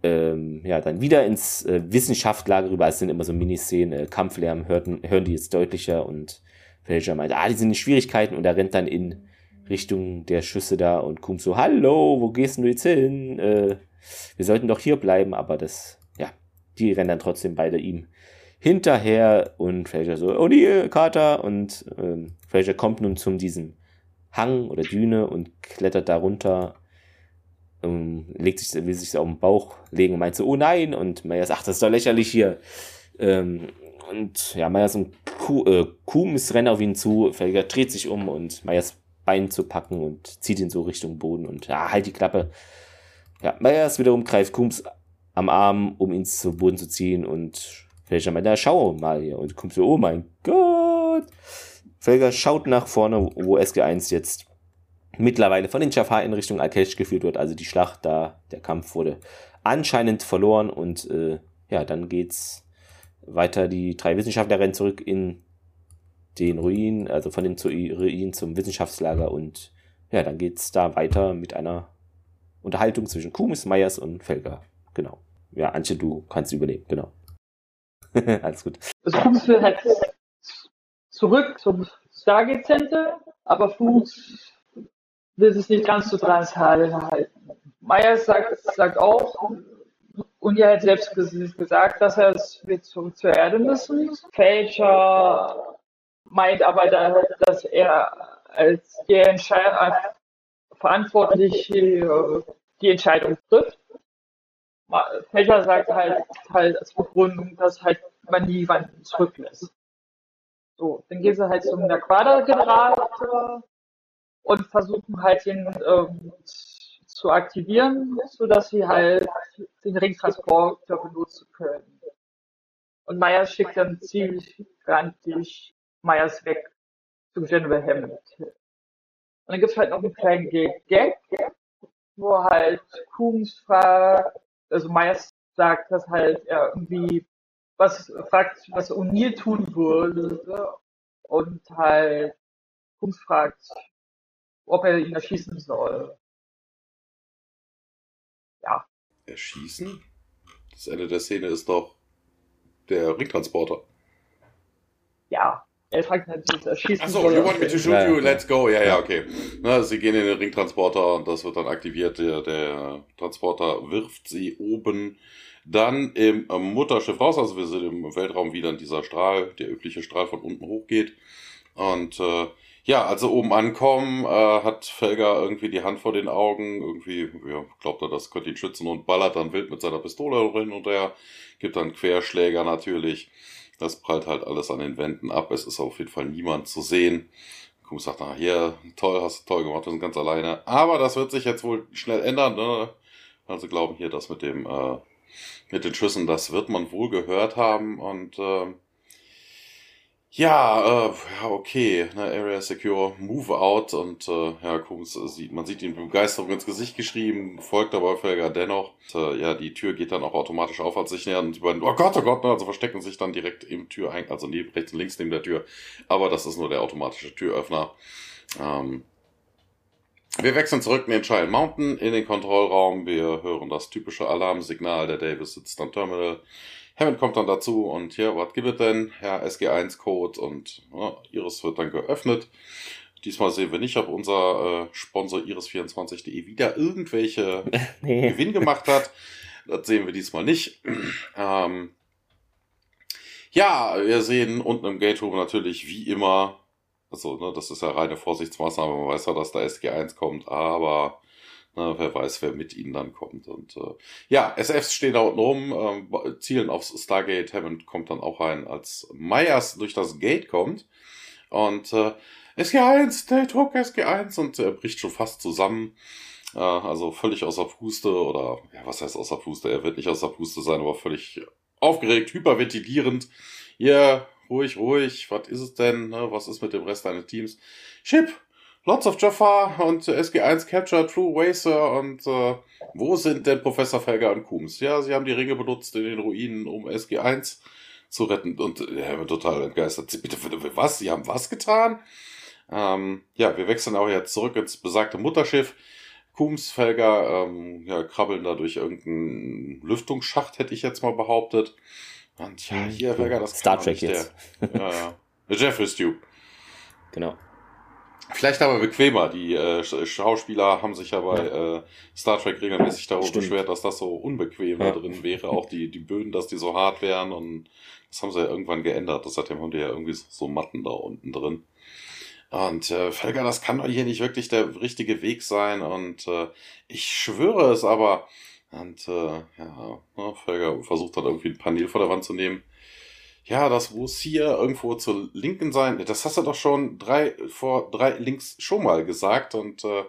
[0.01, 2.87] Ähm, ja, dann wieder ins äh, Wissenschaftlager rüber.
[2.87, 6.41] Es sind immer so Miniszenen, äh, Kampflärm hörten, hören die jetzt deutlicher und
[6.83, 9.27] Felger meint, ah, die sind in Schwierigkeiten und er rennt dann in
[9.69, 13.39] Richtung der Schüsse da und kommt so, hallo, wo gehst du jetzt hin?
[13.39, 13.77] Äh,
[14.37, 16.31] wir sollten doch hier bleiben, aber das, ja,
[16.77, 18.07] die rennen dann trotzdem beide ihm
[18.59, 23.77] hinterher und Fraser so, oh nee, Carter und ähm, Fraser kommt nun zum diesem
[24.31, 26.75] Hang oder Düne und klettert da runter,
[27.83, 31.25] ähm, legt sich, will sich auf den Bauch legen und meint so, oh nein, und
[31.25, 32.59] Meyers, sagt, das ist doch lächerlich hier.
[33.17, 33.69] Ähm,
[34.09, 35.87] und ja, Meyers und Kuh, äh,
[36.53, 40.59] rennen auf ihn zu, Felger dreht sich um und Meyers Bein zu packen und zieht
[40.59, 42.49] ihn so Richtung Boden und ja, halt die Klappe.
[43.43, 44.83] Ja, Meyers wiederum greift Kums
[45.35, 49.37] am Arm, um ihn zu Boden zu ziehen und Felger meint, na, schau mal hier.
[49.37, 51.27] Und Kums so, oh mein Gott.
[51.99, 54.48] Felger schaut nach vorne, wo SG1 jetzt
[55.19, 57.37] mittlerweile von den Jafar in Richtung Alkesh geführt wird.
[57.37, 59.19] Also die Schlacht da, der Kampf wurde
[59.63, 62.65] anscheinend verloren und äh, ja, dann geht's
[63.21, 63.67] weiter.
[63.67, 65.43] Die drei Wissenschaftler rennen zurück in
[66.39, 69.73] den Ruinen, also von den Ruinen zum Wissenschaftslager und
[70.11, 71.89] ja, dann geht's da weiter mit einer
[72.61, 74.61] Unterhaltung zwischen Kumis, Meyers und Felger.
[74.93, 75.19] Genau.
[75.51, 77.11] Ja, Antje, du kannst übernehmen, genau.
[78.41, 78.79] Alles gut.
[79.03, 79.79] Also Kumis will halt
[81.09, 84.53] zurück zum Stargate Center, aber Fuchs
[85.39, 87.27] will es nicht ganz so halten.
[87.79, 89.51] Meyer sagt, sagt auch,
[90.39, 94.15] und er hat selbst gesagt, dass er es wird zurück zur Erde müssen.
[94.31, 95.77] Fälscher
[96.25, 96.87] meint aber,
[97.39, 98.11] dass er
[98.49, 100.15] als der Entscheider
[100.73, 103.77] verantwortlich die Entscheidung trifft.
[105.31, 107.99] Fälscher sagt halt, halt als Begründung, dass halt
[108.29, 109.73] man niemanden zurücklässt.
[110.77, 113.63] So, dann gehen sie halt zum Naquada-Generator
[114.43, 116.33] und versuchen halt ihn ähm,
[117.05, 119.27] zu aktivieren, sodass sie halt
[119.83, 122.01] den Ringtransporter benutzen können.
[123.05, 126.69] Und Meyers schickt dann ziemlich grantig Meyers weg
[127.33, 128.19] zu General Hammond.
[128.39, 128.53] Und
[129.47, 131.17] dann gibt's halt noch einen kleinen Gag,
[132.15, 132.81] wo halt
[133.15, 137.25] Coombs fragt, also Meyers sagt, dass halt er irgendwie
[137.77, 140.73] was fragt, was O'Neill tun würde
[141.23, 142.35] und halt
[142.99, 143.61] Kunz fragt,
[144.69, 146.15] ob er ihn erschießen soll.
[148.63, 148.85] Ja.
[149.25, 150.01] Erschießen?
[150.71, 151.95] Das Ende der Szene ist doch
[152.87, 153.83] der Ringtransporter.
[155.29, 155.65] Ja.
[155.91, 158.69] Er fragt natürlich, erschießen Achso, you want me to shoot you, let's go.
[158.69, 159.23] Ja, ja, okay.
[159.61, 162.19] Na, sie gehen in den Ringtransporter und das wird dann aktiviert.
[162.19, 165.17] Der, der Transporter wirft sie oben
[165.65, 167.39] dann im Mutterschiff raus.
[167.39, 171.13] Also wir sind im Weltraum wieder in dieser Strahl, der übliche Strahl von unten hochgeht.
[171.73, 172.47] Und äh,
[172.83, 174.27] ja, also oben ankommen, äh,
[174.63, 178.57] hat Felger irgendwie die Hand vor den Augen, irgendwie, ja, glaubt er, das könnte ihn
[178.57, 181.13] schützen und ballert dann wild mit seiner Pistole hin und her,
[181.59, 183.29] gibt dann Querschläger natürlich.
[183.79, 185.51] Das prallt halt alles an den Wänden ab.
[185.51, 187.29] Es ist auf jeden Fall niemand zu sehen.
[187.87, 190.67] Kuh sagt, ah, hier, toll, hast du toll gemacht, wir sind ganz alleine.
[190.67, 192.89] Aber das wird sich jetzt wohl schnell ändern, ne?
[193.47, 194.97] Also glauben hier, dass mit dem äh,
[195.71, 198.67] mit den Schüssen, das wird man wohl gehört haben und äh,
[200.31, 205.65] ja, äh, ja, okay, ne, Area Secure, Move Out und äh, ja, Kunz sieht, man
[205.65, 208.93] sieht ihn mit Begeisterung ins Gesicht geschrieben, folgt aber Felger dennoch.
[209.13, 211.61] Und, äh, ja, die Tür geht dann auch automatisch auf, als sich nähern und die
[211.61, 214.69] beiden, oh Gott, oh Gott, ne, also verstecken sich dann direkt im Tür, also neben,
[214.71, 215.65] rechts und links neben der Tür.
[216.07, 217.91] Aber das ist nur der automatische Türöffner.
[218.59, 219.03] Ähm,
[220.37, 223.05] wir wechseln zurück in den Child Mountain in den Kontrollraum.
[223.05, 225.07] Wir hören das typische Alarmsignal.
[225.07, 226.39] Der Davis sitzt am Terminal.
[226.99, 229.11] Hammond kommt dann dazu und hier, was gibt es denn?
[229.21, 232.47] Ja, SG1-Code und ja, Iris wird dann geöffnet.
[233.25, 237.63] Diesmal sehen wir nicht, ob unser äh, Sponsor Iris24.de wieder irgendwelche
[238.01, 238.29] nee.
[238.29, 239.11] Gewinn gemacht hat.
[239.67, 240.81] Das sehen wir diesmal nicht.
[241.37, 241.91] Ähm,
[243.51, 246.59] ja, wir sehen unten im Gate Room natürlich wie immer
[247.11, 248.93] also, ne, das ist ja reine Vorsichtsmaßnahme.
[248.93, 251.19] Man weiß ja, dass da SG1 kommt, aber
[251.79, 253.47] Na, wer weiß, wer mit ihnen dann kommt.
[253.47, 253.93] Und äh,
[254.27, 255.39] ja, SFs stehen da unten
[255.71, 257.53] rum, äh, zielen aufs Stargate.
[257.53, 260.85] Hammond kommt dann auch rein, als Myers durch das Gate kommt.
[261.49, 262.11] Und äh,
[262.57, 265.95] SG1, Date Hook, SG1 und er bricht schon fast zusammen.
[266.53, 269.71] Äh, also völlig außer Puste oder, ja, was heißt außer Puste?
[269.71, 271.39] Er wird nicht außer Puste sein, aber völlig
[271.79, 273.29] aufgeregt, hyperventilierend.
[273.77, 276.09] Ja, yeah, ruhig, ruhig, was ist es denn?
[276.09, 276.29] Ne?
[276.29, 277.57] Was ist mit dem Rest deines Teams?
[278.03, 278.29] Chip,
[278.89, 282.55] Lots of Jafar und SG1 Capture True Racer und äh,
[282.95, 284.79] wo sind denn Professor Felger und Kums?
[284.79, 287.59] Ja, sie haben die Ringe benutzt in den Ruinen, um SG1
[288.09, 290.19] zu retten und äh, ja, total entgeistert.
[290.23, 290.97] Bitte, bitte, was?
[290.97, 291.99] Sie haben was getan?
[292.71, 295.75] Ähm, ja, wir wechseln auch jetzt zurück ins besagte Mutterschiff.
[296.33, 301.75] Kums, Felger, ähm, ja, krabbeln da durch irgendeinen Lüftungsschacht, hätte ich jetzt mal behauptet.
[302.39, 304.33] Und ja, hier, Felger, das Star Trek jetzt.
[304.61, 305.55] Der, ja, ja.
[305.55, 306.17] Jeffrey Tube.
[307.11, 307.37] Genau.
[308.31, 309.27] Vielleicht aber bequemer.
[309.29, 311.37] Die äh, Schauspieler haben sich ja bei.
[311.37, 311.83] Äh,
[312.15, 313.45] Star Trek regelmäßig darüber Stimmt.
[313.45, 314.91] beschwert, dass das so unbequem ja.
[314.91, 315.49] da drin wäre.
[315.49, 317.31] Auch die, die Böden, dass die so hart wären.
[317.31, 317.69] Und
[318.09, 319.29] das haben sie ja irgendwann geändert.
[319.29, 321.63] Seitdem haben die ja irgendwie so, so Matten da unten drin.
[322.51, 325.81] Und äh, Felger, das kann doch hier nicht wirklich der richtige Weg sein.
[325.81, 326.47] Und äh,
[326.87, 328.27] ich schwöre es aber.
[328.71, 329.99] Und äh, ja,
[330.45, 332.63] Felger versucht dann irgendwie ein Panel vor der Wand zu nehmen
[333.43, 336.03] ja, das muss hier irgendwo zur Linken sein.
[336.05, 339.55] Das hast du doch schon drei, vor drei Links schon mal gesagt.
[339.55, 340.03] Und äh,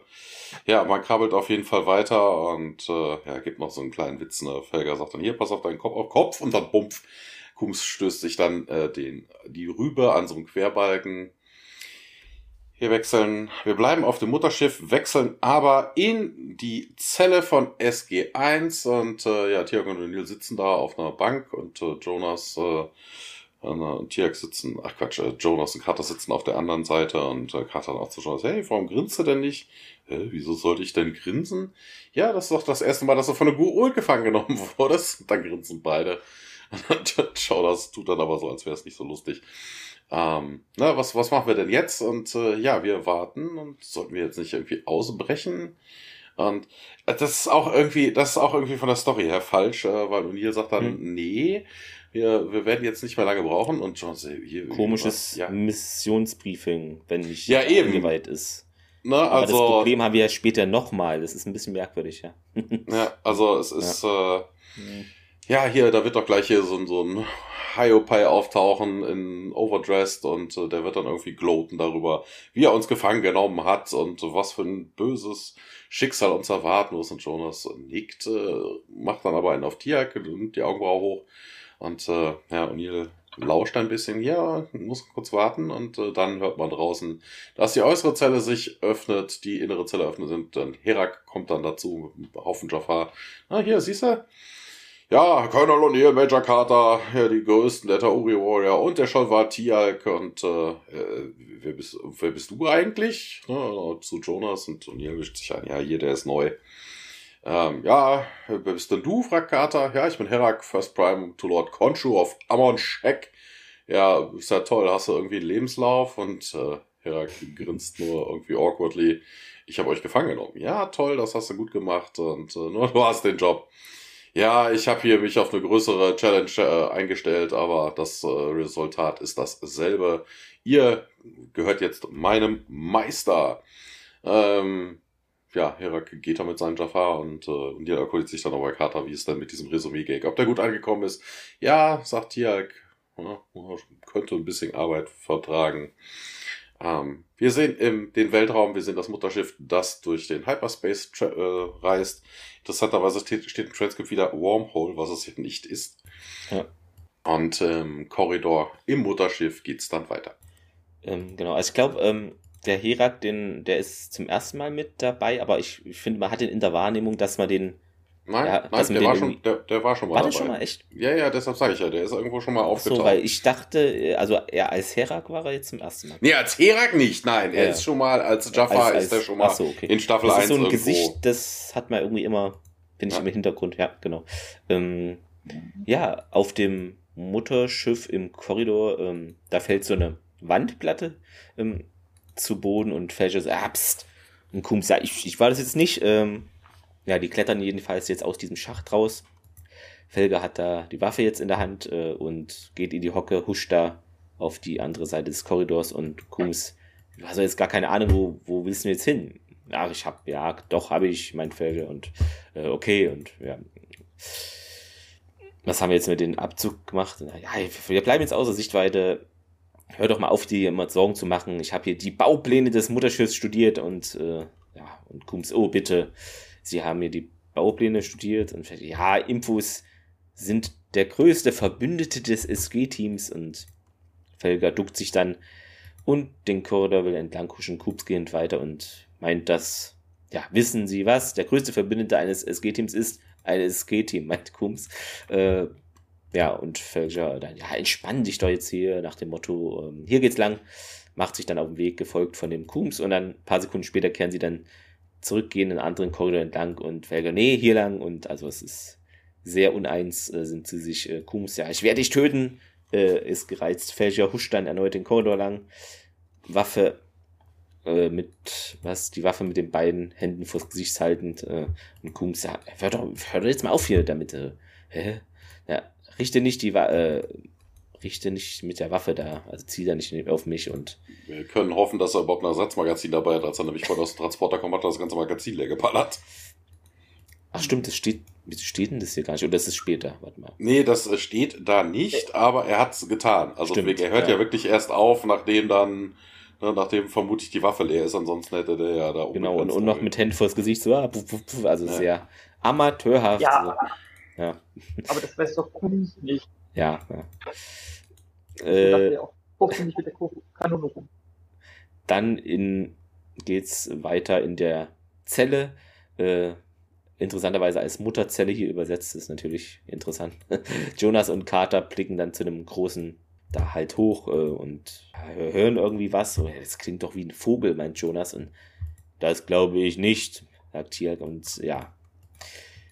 [0.67, 4.21] ja, man krabbelt auf jeden Fall weiter und äh, ja, gibt noch so einen kleinen
[4.21, 4.43] Witz.
[4.43, 4.63] Ne?
[4.69, 7.03] Felger sagt dann, hier, pass auf deinen Kopf auf Kopf und dann bumpf.
[7.55, 11.31] Kums stößt sich dann äh, den, die Rübe an so einem Querbalken.
[12.81, 19.27] Wir wechseln, wir bleiben auf dem Mutterschiff, wechseln aber in die Zelle von SG1 und
[19.27, 22.85] äh, ja, Tiago und O'Neill sitzen da auf einer Bank und äh, Jonas äh,
[23.61, 27.53] und Tiak sitzen, ach Quatsch, äh, Jonas und Carter sitzen auf der anderen Seite und
[27.53, 29.69] äh, Carter auch zu Jonas, hey, warum grinst du denn nicht?
[30.07, 31.75] Hä, wieso sollte ich denn grinsen?
[32.15, 35.31] Ja, das ist doch das erste Mal, dass du von der Guul gefangen genommen wurdest.
[35.31, 36.23] Dann grinsen beide.
[36.89, 39.43] Und Jonas tut dann aber so, als wäre es nicht so lustig.
[40.11, 42.03] Ähm, na, was, was machen wir denn jetzt?
[42.03, 45.77] Und äh, ja, wir warten und sollten wir jetzt nicht irgendwie ausbrechen?
[46.37, 46.67] Und
[47.07, 50.11] äh, das ist auch irgendwie, das ist auch irgendwie von der Story her falsch, äh,
[50.11, 51.15] weil O'Neill sagt dann, hm.
[51.15, 51.65] nee,
[52.13, 55.49] wir, wir werden jetzt nicht mehr lange brauchen und John hier komisches ja.
[55.49, 57.89] Missionsbriefing, wenn nicht ja, eben.
[57.89, 58.67] eingeweiht ist.
[59.03, 61.21] Na, also, Aber das Problem haben wir ja später nochmal.
[61.21, 62.35] Das ist ein bisschen merkwürdig, ja.
[62.89, 64.39] ja, also es ist ja.
[64.39, 64.43] Äh,
[65.47, 67.25] ja, hier, da wird doch gleich hier so, so ein
[67.77, 72.89] Hiopai auftauchen in Overdressed und äh, der wird dann irgendwie gloaten darüber, wie er uns
[72.89, 75.55] gefangen genommen hat und was für ein böses
[75.89, 77.11] Schicksal uns erwarten muss.
[77.11, 81.23] Und Jonas nickt, äh, macht dann aber einen auf Tiak, nimmt die Augenbraue hoch
[81.79, 86.59] und äh, ja, O'Neill lauscht ein bisschen, ja, muss kurz warten und äh, dann hört
[86.59, 87.23] man draußen,
[87.55, 91.63] dass die äußere Zelle sich öffnet, die innere Zelle öffnet sind, dann Herak kommt dann
[91.63, 93.13] dazu, mit einem Haufen Jafar.
[93.49, 94.25] Ah, hier, siehst du?
[95.13, 100.07] Ja, Colonel O'Neill, Major Carter, ja, die größten der Tauri Warrior und der Scholvar Tialk
[100.07, 103.43] und äh, äh, wer, bist, wer bist du eigentlich?
[103.49, 106.53] Ja, zu Jonas und O'Neill wischt sich ein, ja, hier, der ist neu.
[107.43, 109.25] Ähm, ja, wer bist denn du?
[109.25, 109.93] fragt Carter.
[109.93, 113.33] Ja, ich bin Herak, First Prime to Lord Khonshu of Amon Shek.
[113.89, 116.19] Ja, ist ja toll, hast du irgendwie einen Lebenslauf?
[116.19, 119.23] Und äh, Herak grinst nur irgendwie awkwardly.
[119.67, 120.57] Ich habe euch gefangen genommen.
[120.57, 123.67] Ja, toll, das hast du gut gemacht und äh, nur du hast den Job.
[124.33, 129.21] Ja, ich habe hier mich auf eine größere Challenge äh, eingestellt, aber das äh, Resultat
[129.21, 130.25] ist dasselbe.
[130.63, 131.09] Ihr
[131.53, 133.63] gehört jetzt meinem Meister.
[134.23, 135.01] Ähm,
[135.53, 138.73] ja, Herak geht da mit seinem Jafar und, äh, und die erkundigt sich dann bei
[138.73, 141.23] Carter, wie es denn mit diesem Resümee-Gag, ob der gut angekommen ist.
[141.61, 142.73] Ja, sagt Tiak,
[143.19, 143.43] ja,
[144.07, 145.93] könnte ein bisschen Arbeit vertragen.
[146.81, 151.27] Ähm, wir sehen im, den Weltraum, wir sehen das Mutterschiff, das durch den Hyperspace äh,
[151.83, 152.25] reist.
[152.59, 156.03] Interessanterweise steht, steht im Transkript wieder Wormhole, was es hier nicht ist.
[156.51, 156.67] Ja.
[157.25, 160.37] Und ähm, Korridor im Mutterschiff geht's dann weiter.
[161.03, 162.33] Ähm, genau, also ich glaube, ähm,
[162.67, 166.31] der Herak, den, der ist zum ersten Mal mit dabei, aber ich, ich finde, man
[166.31, 167.79] hat den in der Wahrnehmung, dass man den.
[168.31, 170.35] Nein, ja, nein der, war schon, der, der war schon mal war dabei.
[170.35, 170.85] War schon mal echt?
[170.95, 172.99] Ja, ja, deshalb sage ich ja, der ist irgendwo schon mal aufgetaucht.
[172.99, 176.19] So, weil ich dachte, also er als Herak war er jetzt zum ersten Mal.
[176.21, 177.53] Nee, als Herak nicht, nein.
[177.53, 177.71] Er ja.
[177.71, 179.87] ist schon mal, als Jaffa als, als, ist er schon mal so, okay.
[179.87, 180.77] in Staffel das 1 ist so ein irgendwo.
[180.77, 182.61] Gesicht, das hat man irgendwie immer,
[182.99, 184.25] finde ich, im Hintergrund, ja, genau.
[184.69, 185.19] Ähm,
[185.85, 191.17] ja, auf dem Mutterschiff im Korridor, ähm, da fällt so eine Wandplatte.
[191.59, 191.85] Ähm,
[192.41, 194.07] zu Boden und Felger so, ah, pst.
[194.53, 196.01] Und Kums, ja, ich, ich war das jetzt nicht.
[196.03, 196.49] Ähm,
[197.11, 199.25] ja, die klettern jedenfalls jetzt aus diesem Schacht raus.
[200.09, 203.47] Felger hat da die Waffe jetzt in der Hand äh, und geht in die Hocke,
[203.47, 204.03] huscht da
[204.39, 206.77] auf die andere Seite des Korridors und Kums,
[207.19, 209.41] du hast jetzt gar keine Ahnung, wo, wo willst du jetzt hin?
[209.71, 212.11] ja, ich hab, ja, doch, habe ich, mein Felge und
[212.55, 213.59] äh, okay und ja.
[215.65, 217.21] Was haben wir jetzt mit dem Abzug gemacht?
[217.21, 217.51] Ja,
[217.89, 219.27] wir bleiben jetzt außer Sichtweite.
[219.89, 221.61] Hör doch mal auf, dir immer Sorgen zu machen.
[221.61, 226.13] Ich habe hier die Baupläne des Mutterschiffs studiert und äh, ja, und Kums, oh bitte,
[226.63, 229.83] Sie haben mir die Baupläne studiert und ja, Infos
[230.35, 233.67] sind der größte Verbündete des SG-Teams und
[234.39, 235.37] Felger duckt sich dann
[236.05, 239.97] und den Korridor will entlang huschen, Kups gehend weiter und meint, dass,
[240.33, 244.89] ja, wissen Sie was, der größte Verbündete eines SG-Teams ist ein SG-Team, meint Kums.
[245.29, 245.67] Äh,
[246.33, 250.21] ja, und Felger dann, ja, entspann dich doch jetzt hier nach dem Motto, ähm, hier
[250.21, 250.61] geht's lang,
[251.15, 253.85] macht sich dann auf den Weg, gefolgt von dem Kums und dann ein paar Sekunden
[253.85, 254.65] später kehren sie dann
[255.21, 258.01] zurückgehen, einen anderen Korridor entlang und Felger, nee, hier lang.
[258.01, 258.99] Und also es ist
[259.43, 262.61] sehr uneins, äh, sind sie sich, äh, Kums, ja, ich werde dich töten,
[262.93, 265.63] äh, ist gereizt, Felger huscht dann erneut den Korridor lang,
[266.47, 267.01] Waffe
[267.85, 271.67] äh, mit, was, die Waffe mit den beiden Händen vors Gesicht haltend äh,
[272.03, 274.53] und Kums, ja, hör doch, hör doch jetzt mal auf hier damit, äh,
[274.89, 275.21] hä?
[275.69, 275.83] Ja,
[276.19, 277.23] richte nicht die, äh,
[278.03, 280.99] richte nicht mit der Waffe da, also zieh da nicht auf mich und.
[281.27, 284.17] Wir können hoffen, dass er überhaupt ein Ersatzmagazin dabei hat, als er nämlich vor das
[284.17, 286.19] Transporter kommt, hat das ganze Magazin leer geballert.
[287.53, 289.43] Ach stimmt, das steht, wie steht denn das hier gar nicht?
[289.43, 290.53] Oder das ist später, warte mal.
[290.59, 293.53] Nee, das steht da nicht, aber er hat es getan.
[293.57, 294.35] Also stimmt, er hört ja.
[294.35, 294.39] ja.
[294.39, 296.15] wirklich erst auf, nachdem dann,
[296.61, 299.35] ne, nachdem vermutlich die Waffe leer ist, ansonsten hätte der ja da oben.
[299.35, 301.11] Genau, und, und noch mit Händen vors Gesicht so, ah,
[301.65, 301.93] also ja.
[301.93, 302.29] sehr
[302.61, 303.43] amateurhaft.
[303.43, 303.77] Ja.
[304.37, 304.43] So.
[304.43, 304.61] ja.
[305.09, 306.49] Aber das weiß doch Kunst nicht.
[306.75, 308.67] Ja, ja.
[308.67, 309.19] Äh.
[312.07, 312.97] Dann in,
[313.45, 314.89] geht's weiter in der
[315.25, 315.77] Zelle.
[316.17, 316.55] Äh,
[317.19, 320.35] interessanterweise als Mutterzelle hier übersetzt, ist natürlich interessant.
[320.99, 323.19] Jonas und Carter blicken dann zu einem großen
[323.53, 326.35] da halt hoch äh, und hören irgendwie was.
[326.35, 328.35] So, das klingt doch wie ein Vogel, meint Jonas.
[328.35, 328.51] Und
[329.19, 331.21] das glaube ich nicht, sagt Tiag.
[331.21, 331.93] Und ja,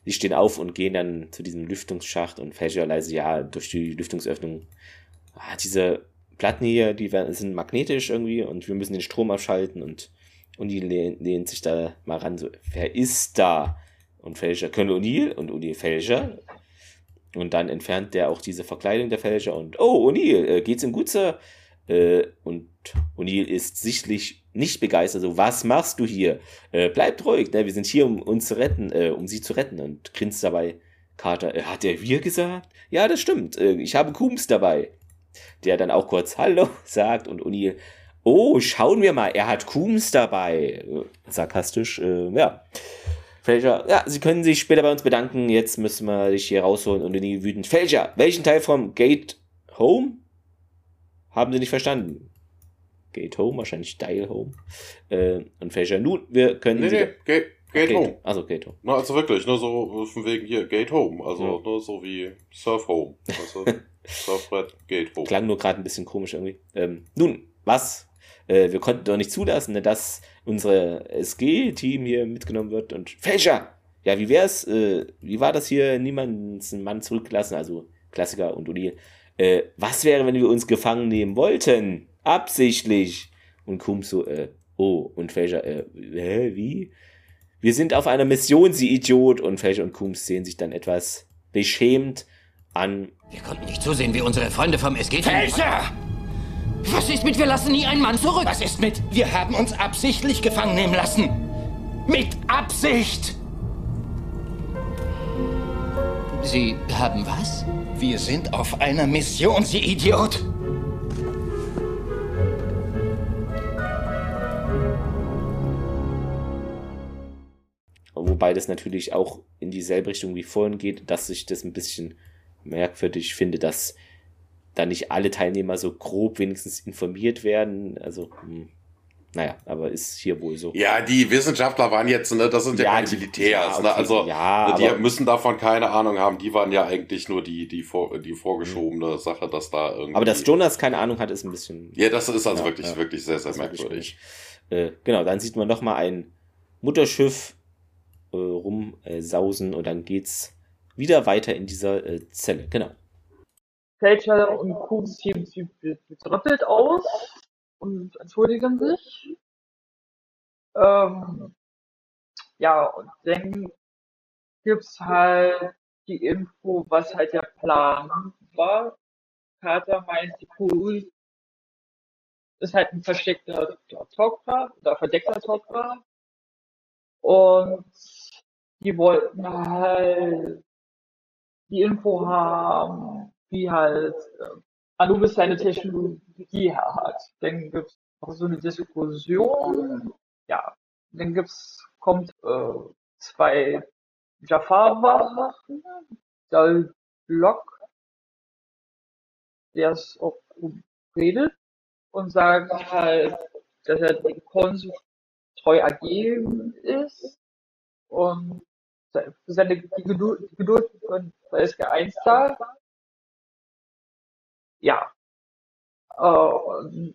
[0.08, 3.92] sie stehen auf und gehen dann zu diesem Lüftungsschacht und Fasher leise, ja, durch die
[3.92, 4.66] Lüftungsöffnung
[5.34, 6.06] ah, diese
[6.38, 10.10] Platten hier, die werden, sind magnetisch irgendwie und wir müssen den Strom abschalten und,
[10.56, 13.76] und die lehnt, lehnt sich da mal ran, so, wer ist da?
[14.16, 16.38] Und Fälscher, Colonel O'Neill und O'Neill Fälscher.
[17.36, 20.92] Und dann entfernt der auch diese Verkleidung der Fälscher und, oh, O'Neill, äh, geht's ihm
[20.92, 21.38] gut, Sir?
[21.88, 22.68] Äh, und
[23.16, 26.40] O'Neill ist sichtlich nicht begeistert, so, was machst du hier?
[26.72, 27.64] Äh, bleibt ruhig, ne?
[27.64, 30.76] wir sind hier, um uns zu retten, äh, um sie zu retten und grinst dabei.
[31.16, 32.68] Carter, äh, hat er wir gesagt?
[32.90, 34.90] Ja, das stimmt, äh, ich habe Kums dabei
[35.64, 37.74] der dann auch kurz Hallo sagt und Uni,
[38.22, 40.84] oh, schauen wir mal, er hat Kums dabei.
[41.28, 42.64] Sarkastisch, äh, ja.
[43.42, 47.02] Fälscher, ja, Sie können sich später bei uns bedanken, jetzt müssen wir dich hier rausholen
[47.02, 47.66] und Uni wütend.
[47.66, 49.40] Fälscher, welchen Teil vom Gate
[49.78, 50.18] Home?
[51.38, 52.30] Haben Sie nicht verstanden?
[53.12, 54.52] Gate Home, wahrscheinlich Dial Home.
[55.08, 56.90] Äh, und Fälscher, nun, wir können nee.
[56.90, 58.18] Nee, Gate, Gate, Gate Home.
[58.24, 58.76] Also Gate Home.
[58.82, 61.24] Na, also wirklich, nur so von wegen hier, Gate Home.
[61.24, 61.60] Also ja.
[61.62, 63.14] nur so wie Surf Home.
[63.28, 63.64] Also
[64.04, 65.26] Surfbrett geht hoch.
[65.26, 66.58] Klang nur gerade ein bisschen komisch irgendwie.
[66.74, 68.08] Ähm, nun, was?
[68.48, 73.74] Äh, wir konnten doch nicht zulassen, ne, dass unsere SG-Team hier mitgenommen wird und Fälscher!
[74.04, 74.64] Ja, wie wär's?
[74.64, 75.98] Äh, wie war das hier?
[75.98, 78.96] Niemanden Mann zurückgelassen, also Klassiker und Uli.
[79.38, 82.08] Äh, was wäre, wenn wir uns gefangen nehmen wollten?
[82.24, 83.30] Absichtlich.
[83.64, 86.92] Und Kums so, äh, oh, und Fälscher, äh, hä, wie?
[87.60, 89.40] Wir sind auf einer Mission, Sie Idiot.
[89.40, 92.26] Und Fälscher und Kums sehen sich dann etwas beschämt
[92.74, 93.12] an.
[93.30, 95.22] Wir konnten nicht zusehen, wie unsere Freunde vom SG...
[95.22, 95.82] Felser!
[96.84, 98.44] Was ist mit, wir lassen nie einen Mann zurück?
[98.44, 101.28] Was ist mit, wir haben uns absichtlich gefangen nehmen lassen?
[102.06, 103.36] Mit Absicht!
[106.42, 107.64] Sie haben was?
[108.00, 110.44] Wir sind auf einer Mission, Sie Idiot!
[118.14, 122.14] Wobei das natürlich auch in dieselbe Richtung wie vorhin geht, dass sich das ein bisschen
[122.62, 123.96] merkwürdig finde, dass
[124.76, 127.98] da nicht alle Teilnehmer so grob wenigstens informiert werden.
[127.98, 128.68] Also, hm,
[129.34, 130.72] naja, aber ist hier wohl so.
[130.74, 133.82] Ja, die Wissenschaftler waren jetzt, ne, das sind ja, ja keine Militärs, ja, ne, okay,
[133.82, 133.94] ne?
[133.94, 137.82] Also ja, die müssen davon keine Ahnung haben, die waren ja eigentlich nur die, die,
[137.82, 139.18] vor, die vorgeschobene mhm.
[139.18, 140.14] Sache, dass da irgendwie.
[140.14, 141.92] Aber dass Jonas keine Ahnung hat, ist ein bisschen.
[141.94, 144.16] Ja, das ist also wirklich, wirklich sehr, sehr merkwürdig.
[144.70, 146.32] Äh, genau, dann sieht man nochmal ein
[146.80, 147.54] Mutterschiff
[148.32, 150.54] äh, rumsausen äh, und dann geht's
[150.96, 152.66] wieder weiter in dieser äh, Zelle.
[152.70, 152.90] Genau.
[153.98, 155.68] Fälscher und Kuhn sehen sie
[156.08, 157.04] betröppelt aus
[157.78, 159.36] und entschuldigen sich.
[160.74, 161.54] Ähm,
[162.58, 163.66] ja, und dann
[164.64, 165.74] gibt's halt
[166.08, 168.96] die Info, was halt der Plan war.
[169.60, 171.00] Carter meint, die Kuh
[172.60, 173.78] ist halt ein versteckter
[174.14, 176.04] Tokra oder verdeckter Tokra
[177.20, 177.84] Und
[178.80, 180.64] die wollten halt
[181.70, 184.60] die Info haben, wie halt äh,
[184.98, 187.22] Anubis seine Technologie hat.
[187.40, 190.12] Dann gibt es noch so eine Diskussion.
[190.48, 190.74] Ja,
[191.12, 192.72] dann gibt's, kommt äh,
[193.18, 193.82] zwei
[194.40, 195.82] Jafar-Wachen,
[196.50, 196.88] der
[197.26, 197.80] Block,
[199.74, 200.38] der es auch
[201.16, 201.52] redet
[202.10, 203.36] und sagt halt,
[203.84, 204.92] dass er dem Konsul
[205.62, 207.38] treu ergeben ist
[208.08, 208.62] und
[209.46, 212.58] seine Geduld, Geduld von SG1 zahlt.
[214.80, 215.12] Ja.
[216.16, 217.12] Äh,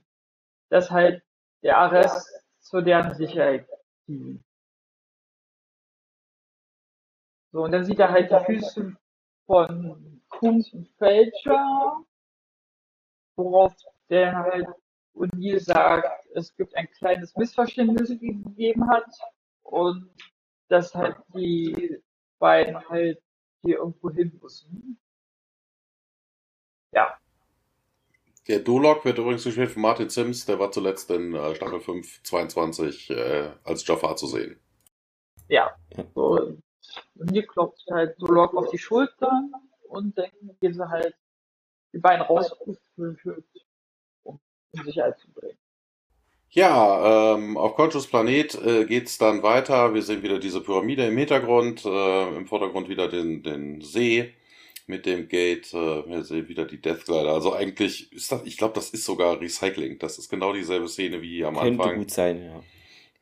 [0.70, 1.24] dass halt
[1.61, 3.68] der Arrest zu deren Sicherheit
[4.07, 4.43] dient.
[7.51, 8.95] So, und dann sieht er halt die Füße
[9.45, 12.03] von Kunz und Fälscher,
[13.36, 13.76] worauf
[14.09, 14.68] der halt
[15.16, 19.05] O'Neill sagt, es gibt ein kleines Missverständnis gegeben hat
[19.61, 20.09] und
[20.70, 22.01] dass halt die
[22.39, 23.22] beiden halt
[23.61, 24.99] hier irgendwo hin müssen.
[26.91, 27.18] Ja.
[28.48, 32.24] Der Dolok wird übrigens gespielt von Martin Sims, der war zuletzt in äh, Staffel 5,
[32.24, 34.60] 22 äh, als Jafar zu sehen.
[35.48, 35.72] Ja.
[36.14, 36.58] So,
[37.16, 39.54] und hier klopft halt Dolok auf die Schultern
[39.88, 40.30] und dann
[40.60, 41.16] gehen sie halt
[41.94, 43.46] die beiden rausgeführt,
[44.24, 44.39] um
[44.74, 45.58] in Sicherheit zu bringen.
[46.50, 49.94] Ja, ähm, auf Conscious Planet äh, geht's dann weiter.
[49.94, 54.36] Wir sehen wieder diese Pyramide im Hintergrund, äh, im Vordergrund wieder den, den See
[54.88, 55.74] mit dem Gate.
[55.74, 57.34] Äh, wir sehen wieder die Death Glider.
[57.34, 60.00] Also eigentlich ist das, ich glaube, das ist sogar Recycling.
[60.00, 61.98] Das ist genau dieselbe Szene wie am Könnte Anfang.
[62.00, 62.64] gut sein, ja.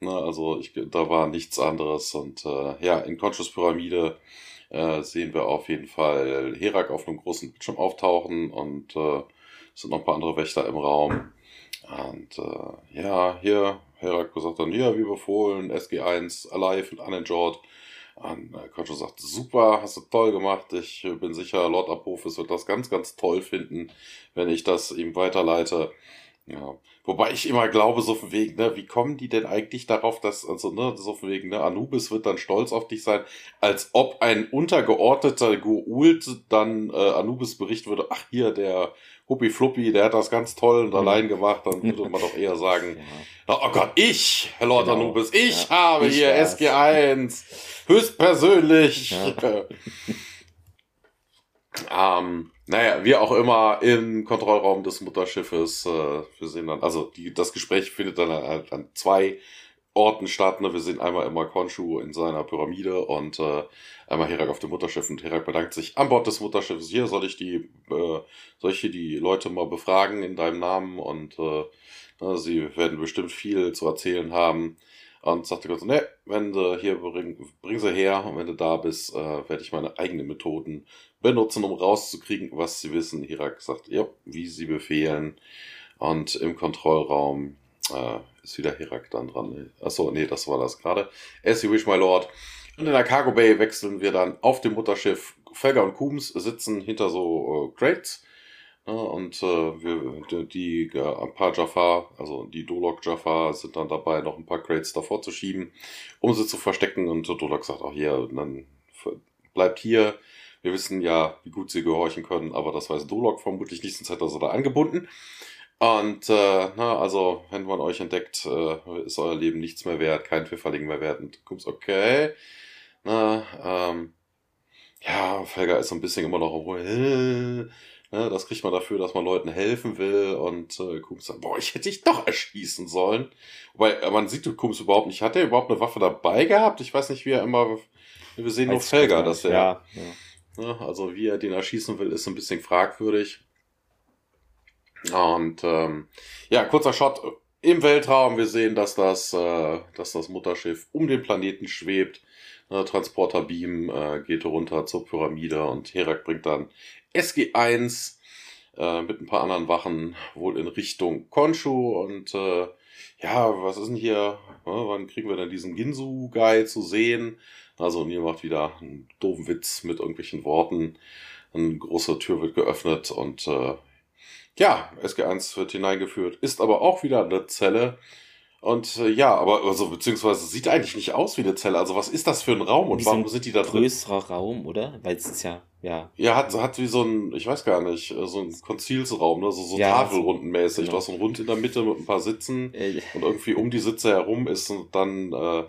[0.03, 2.14] Ne, also ich, da war nichts anderes.
[2.16, 4.18] Und äh, ja, in Conscious Pyramide
[4.70, 9.22] äh, sehen wir auf jeden Fall Herak auf einem großen Bildschirm auftauchen und äh,
[9.76, 11.32] es sind noch ein paar andere Wächter im Raum.
[11.88, 17.59] Und äh, ja, hier, Herak sagt dann, ja, wie befohlen, SG1, Alive und Uninjured.
[18.22, 20.72] Und äh, Concho sagt, super, hast du toll gemacht.
[20.74, 23.91] Ich äh, bin sicher, Lord Apophis wird das ganz, ganz toll finden,
[24.36, 25.91] wenn ich das ihm weiterleite.
[26.51, 26.75] Ja.
[27.03, 30.47] Wobei ich immer glaube, so von wegen, ne, wie kommen die denn eigentlich darauf, dass,
[30.47, 33.21] also, ne, so von wegen, ne, Anubis wird dann stolz auf dich sein,
[33.59, 38.93] als ob ein untergeordneter Goult dann äh, Anubis berichten würde, ach hier, der
[39.27, 42.55] Huppi Fluppi, der hat das ganz toll und allein gemacht, dann würde man doch eher
[42.55, 42.97] sagen,
[43.47, 43.57] ja.
[43.61, 44.97] oh Gott, ich, Herr Lord Genau.
[44.97, 46.59] Anubis, ich Ja, habe ich hier war's.
[46.59, 47.43] SG1,
[47.87, 49.11] höchstpersönlich.
[49.11, 49.63] Ja.
[51.89, 57.34] Ähm, naja, wie auch immer, im Kontrollraum des Mutterschiffes, äh, wir sehen dann, also die,
[57.34, 59.39] das Gespräch findet dann halt an zwei
[59.93, 60.61] Orten statt.
[60.61, 60.72] Ne?
[60.72, 63.63] Wir sehen einmal immer Konshu in seiner Pyramide und äh,
[64.07, 66.88] einmal Herak auf dem Mutterschiff und Herak bedankt sich an Bord des Mutterschiffes.
[66.88, 67.55] Hier soll ich die,
[67.89, 68.19] äh,
[68.59, 71.65] soll ich hier die Leute mal befragen in deinem Namen und äh,
[72.22, 74.78] na, sie werden bestimmt viel zu erzählen haben.
[75.24, 78.78] Und sagte so, ne, wenn du hier bring, bring sie her und wenn du da
[78.78, 80.88] bist, äh, werde ich meine eigenen Methoden
[81.22, 83.24] benutzen, um rauszukriegen, was sie wissen.
[83.24, 85.38] Hirak sagt, ja, wie sie befehlen.
[85.97, 87.57] Und im Kontrollraum
[87.93, 89.72] äh, ist wieder Hirak dann dran.
[89.82, 91.09] Achso, nee, das war das gerade.
[91.43, 92.28] As you wish, my lord.
[92.78, 95.36] Und in der Cargo Bay wechseln wir dann auf dem Mutterschiff.
[95.53, 98.24] Felger und Coombs sitzen hinter so äh, Crates.
[98.88, 103.89] Ja, und äh, wir, die, äh, ein paar Jafar, also die Dolok Jafar, sind dann
[103.89, 105.72] dabei, noch ein paar Crates davor zu schieben,
[106.19, 107.07] um sie zu verstecken.
[107.07, 108.65] Und Dolok sagt auch hier, dann
[109.53, 110.17] bleibt hier.
[110.62, 114.09] Wir wissen ja, wie gut sie gehorchen können, aber das weiß Dolok vermutlich nicht, sonst
[114.09, 115.07] hätte er sie da angebunden.
[115.80, 120.26] Und äh, na, also, wenn man euch entdeckt, äh, ist euer Leben nichts mehr wert,
[120.26, 121.20] kein Pfifferling mehr wert.
[121.20, 122.34] Und Coombs, okay.
[123.03, 124.14] Na, ähm,
[125.01, 127.66] ja, Felger ist so ein bisschen immer noch, äh,
[128.14, 131.57] Ne, das kriegt man dafür, dass man Leuten helfen will und äh, Kums sagt, boah,
[131.57, 133.32] ich hätte dich doch erschießen sollen.
[133.74, 135.22] Wobei, äh, man sieht Kums überhaupt nicht.
[135.22, 136.82] Hat er überhaupt eine Waffe dabei gehabt?
[136.82, 137.78] Ich weiß nicht, wie er immer.
[138.36, 139.51] Wir sehen nur Weiß ich Felger, dass er.
[139.51, 140.01] Ja, ja.
[140.57, 143.39] Ne, also wie er den erschießen will, ist ein bisschen fragwürdig.
[145.13, 146.07] Und ähm,
[146.49, 147.21] ja, kurzer Shot
[147.61, 148.37] im Weltraum.
[148.37, 152.21] Wir sehen, dass das, äh, dass das Mutterschiff um den Planeten schwebt.
[152.69, 156.69] Ne, Transporterbeam äh, geht runter zur Pyramide und Herak bringt dann
[157.13, 158.17] SG1
[158.77, 162.67] äh, mit ein paar anderen Wachen wohl in Richtung Konshu und äh,
[163.19, 164.39] ja, was ist denn hier?
[164.65, 167.37] Ja, wann kriegen wir denn diesen Ginsu-Guy zu sehen?
[167.82, 170.95] Also, Neil macht wieder einen doofen Witz mit irgendwelchen Worten.
[171.53, 173.73] Eine große Tür wird geöffnet und äh,
[174.57, 177.97] ja, SG1 wird hineingeführt, ist aber auch wieder eine Zelle.
[178.61, 181.79] Und äh, ja, aber also beziehungsweise sieht eigentlich nicht aus wie eine Zelle.
[181.79, 183.63] Also was ist das für ein Raum und Wie so warum ein sind die da
[183.63, 183.82] drin?
[183.82, 184.99] Größerer Raum, oder?
[185.01, 186.11] Weil es ist ja, ja.
[186.15, 189.51] Ja, hat, hat wie so ein, ich weiß gar nicht, äh, so ein Konzilsraum, ne?
[189.51, 190.86] so, so Ja, Tafelrundenmäßig.
[190.86, 190.91] genau.
[190.91, 193.55] Du hast so ein Rund in der Mitte mit ein paar Sitzen Äh, und irgendwie
[193.55, 195.63] um die Sitze herum ist und dann äh,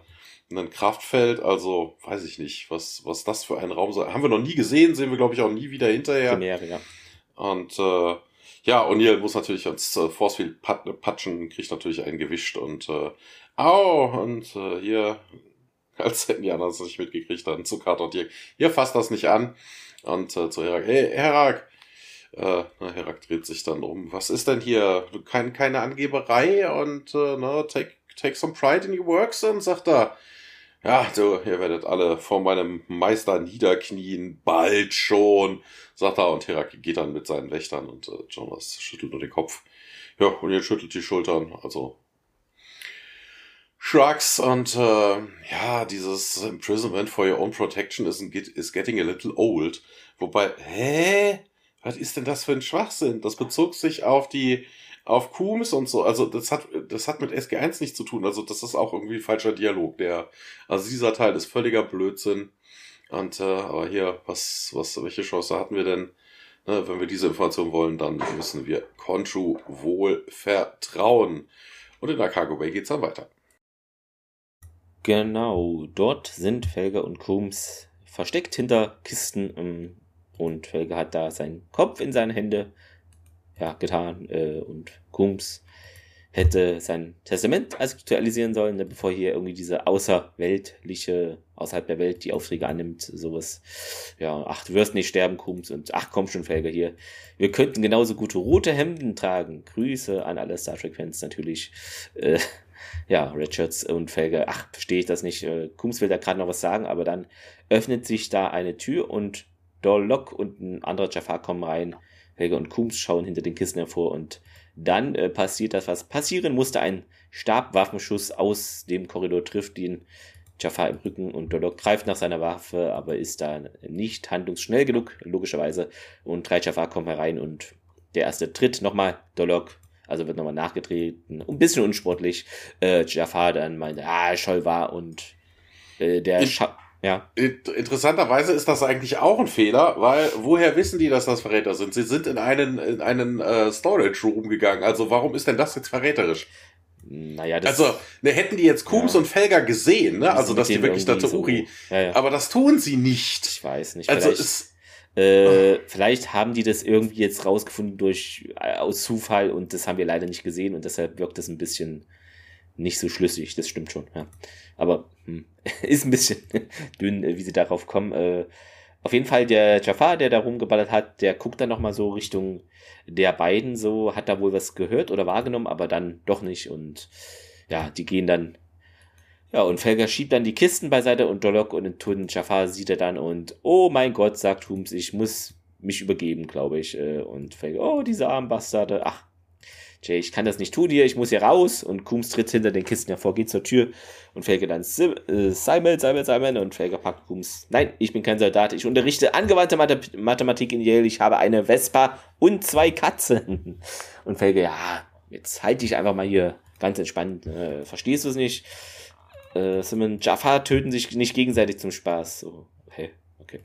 [0.59, 4.07] ein Kraftfeld, also weiß ich nicht, was, was das für ein Raum sei.
[4.07, 6.33] Haben wir noch nie gesehen, sehen wir, glaube ich, auch nie wieder hinterher.
[6.33, 6.81] Premiere, ja.
[7.35, 8.17] Und äh,
[8.65, 13.11] ja, O'Neill muss natürlich als äh, Forcefield pat patschen, kriegt natürlich einen gewischt und äh,
[13.57, 15.19] au, und äh, hier,
[15.99, 19.11] als hätten die anderen es nicht mitgekriegt, dann zu Carter und Dirk, hier fasst das
[19.11, 19.57] nicht an.
[20.03, 21.69] Und äh, zu Herak, hey, Herak,
[22.33, 24.13] äh, na, Herak dreht sich dann um.
[24.13, 25.07] Was ist denn hier?
[25.25, 29.89] Kein, keine Angeberei und äh, na, take, take some pride in your works und sagt
[29.89, 30.17] er,
[30.85, 35.63] ja, du, ihr werdet alle vor meinem Meister niederknien, bald schon,
[35.95, 39.31] sagt er, und Herak geht dann mit seinen Wächtern und äh, Jonas schüttelt nur den
[39.31, 39.63] Kopf.
[40.19, 41.99] Ja, und jetzt schüttelt die Schultern, also
[43.79, 45.19] Shrugs und äh,
[45.51, 49.83] ja, dieses Imprisonment for your own protection is, is getting a little old.
[50.19, 51.41] Wobei, hä?
[51.83, 53.21] Was ist denn das für ein Schwachsinn?
[53.21, 54.67] Das bezog sich auf die,
[55.05, 56.03] auf Coombs und so.
[56.03, 58.25] Also das hat, das hat mit SG1 nichts zu tun.
[58.25, 59.99] Also das ist auch irgendwie falscher Dialog.
[59.99, 60.31] Der,
[60.69, 62.51] also dieser Teil ist völliger Blödsinn.
[63.11, 66.11] Und äh, aber hier, was, was, welche Chance hatten wir denn?
[66.67, 71.49] Ne, wenn wir diese Information wollen, dann müssen wir Conchu wohl vertrauen.
[72.01, 73.29] Und in der Cargo Bay geht's dann weiter.
[75.03, 79.97] Genau, dort sind Felger und Coombs versteckt hinter Kisten ähm,
[80.39, 82.73] und Felger hat da seinen Kopf in seine Hände
[83.59, 85.65] ja, getan äh, und Coombs
[86.33, 92.33] hätte sein Testament aktualisieren sollen, ne, bevor hier irgendwie diese außerweltliche, außerhalb der Welt die
[92.33, 93.61] Aufträge annimmt, sowas.
[94.19, 96.95] Ja, ach, du wirst nicht sterben, Kums, und ach, komm schon, Felger hier.
[97.37, 99.65] Wir könnten genauso gute rote Hemden tragen.
[99.67, 101.71] Grüße an alle Star Trek-Fans natürlich.
[102.15, 102.39] Äh,
[103.09, 105.43] ja, Richards und Felge, ach, verstehe ich das nicht.
[105.43, 107.27] Äh, Kums will da gerade noch was sagen, aber dann
[107.69, 109.47] öffnet sich da eine Tür und
[109.83, 111.95] Dorlock und ein anderer Jafar kommen rein.
[112.35, 114.41] Felge und Kums schauen hinter den Kissen hervor und
[114.75, 116.81] dann äh, passiert das, was passieren musste.
[116.81, 120.07] Ein Stabwaffenschuss aus dem Korridor trifft den
[120.61, 125.17] Jafar im Rücken und Dorlock greift nach seiner Waffe, aber ist da nicht handlungsschnell genug,
[125.21, 125.91] logischerweise.
[126.25, 127.75] Und drei Jafar kommen herein und
[128.15, 129.19] der erste tritt nochmal.
[129.35, 131.43] Dorlock also wird nochmal nachgetreten.
[131.43, 132.45] Ein bisschen unsportlich.
[132.81, 135.35] Äh, Jafar dann meinte, ah, Scholl war und
[135.99, 137.31] äh, der Scha ja.
[137.35, 141.95] Interessanterweise ist das eigentlich auch ein Fehler, weil woher wissen die, dass das Verräter sind?
[141.95, 144.85] Sie sind in einen, in einen äh, Storage Room gegangen.
[144.85, 146.47] Also warum ist denn das jetzt verräterisch?
[147.05, 149.19] Naja, das also, ne, hätten die jetzt Kums ja.
[149.19, 150.33] und Felger gesehen, ne?
[150.33, 151.67] Also, dass die wirklich dazu so, Uri.
[151.91, 152.15] Ja, ja.
[152.15, 153.45] Aber das tun sie nicht.
[153.47, 154.09] Ich weiß nicht.
[154.09, 154.73] Also, es,
[155.17, 159.99] äh, vielleicht haben die das irgendwie jetzt rausgefunden durch äh, aus Zufall und das haben
[159.99, 162.07] wir leider nicht gesehen und deshalb wirkt das ein bisschen
[162.83, 163.55] nicht so schlüssig.
[163.55, 164.27] Das stimmt schon, ja.
[164.77, 165.45] Aber hm,
[165.83, 166.43] ist ein bisschen
[167.01, 168.13] dünn, äh, wie sie darauf kommen.
[168.13, 168.47] Äh,
[169.03, 172.63] auf jeden Fall der Jafar, der da rumgeballert hat, der guckt dann nochmal so Richtung
[173.07, 177.09] der beiden, so hat da wohl was gehört oder wahrgenommen, aber dann doch nicht und
[177.69, 178.59] ja, die gehen dann
[179.53, 182.89] ja, und Felger schiebt dann die Kisten beiseite und Dolok und den toten Jafar sieht
[182.89, 186.99] er dann und oh mein Gott, sagt Hums, ich muss mich übergeben, glaube ich.
[186.99, 189.27] Äh, und Felger, oh, diese armen Bastarde, ach,
[190.03, 191.83] Jay, ich kann das nicht tun hier, ich muss hier raus.
[191.83, 193.89] Und Kums tritt hinter den Kisten hervor, geht zur Tür
[194.35, 197.67] und Felger dann äh, Simon, Simon, Simon und Felger packt Kums.
[197.71, 199.77] Nein, ich bin kein Soldat, ich unterrichte angewandte
[200.17, 203.81] Mathematik in Yale, ich habe eine Vespa und zwei Katzen.
[204.25, 208.37] Und Felger, ja, jetzt halte ich einfach mal hier ganz entspannt, äh, verstehst du es
[208.37, 208.65] nicht?
[209.55, 212.41] äh, Simon Jafar töten sich nicht gegenseitig zum Spaß.
[212.41, 213.61] So, hey, okay.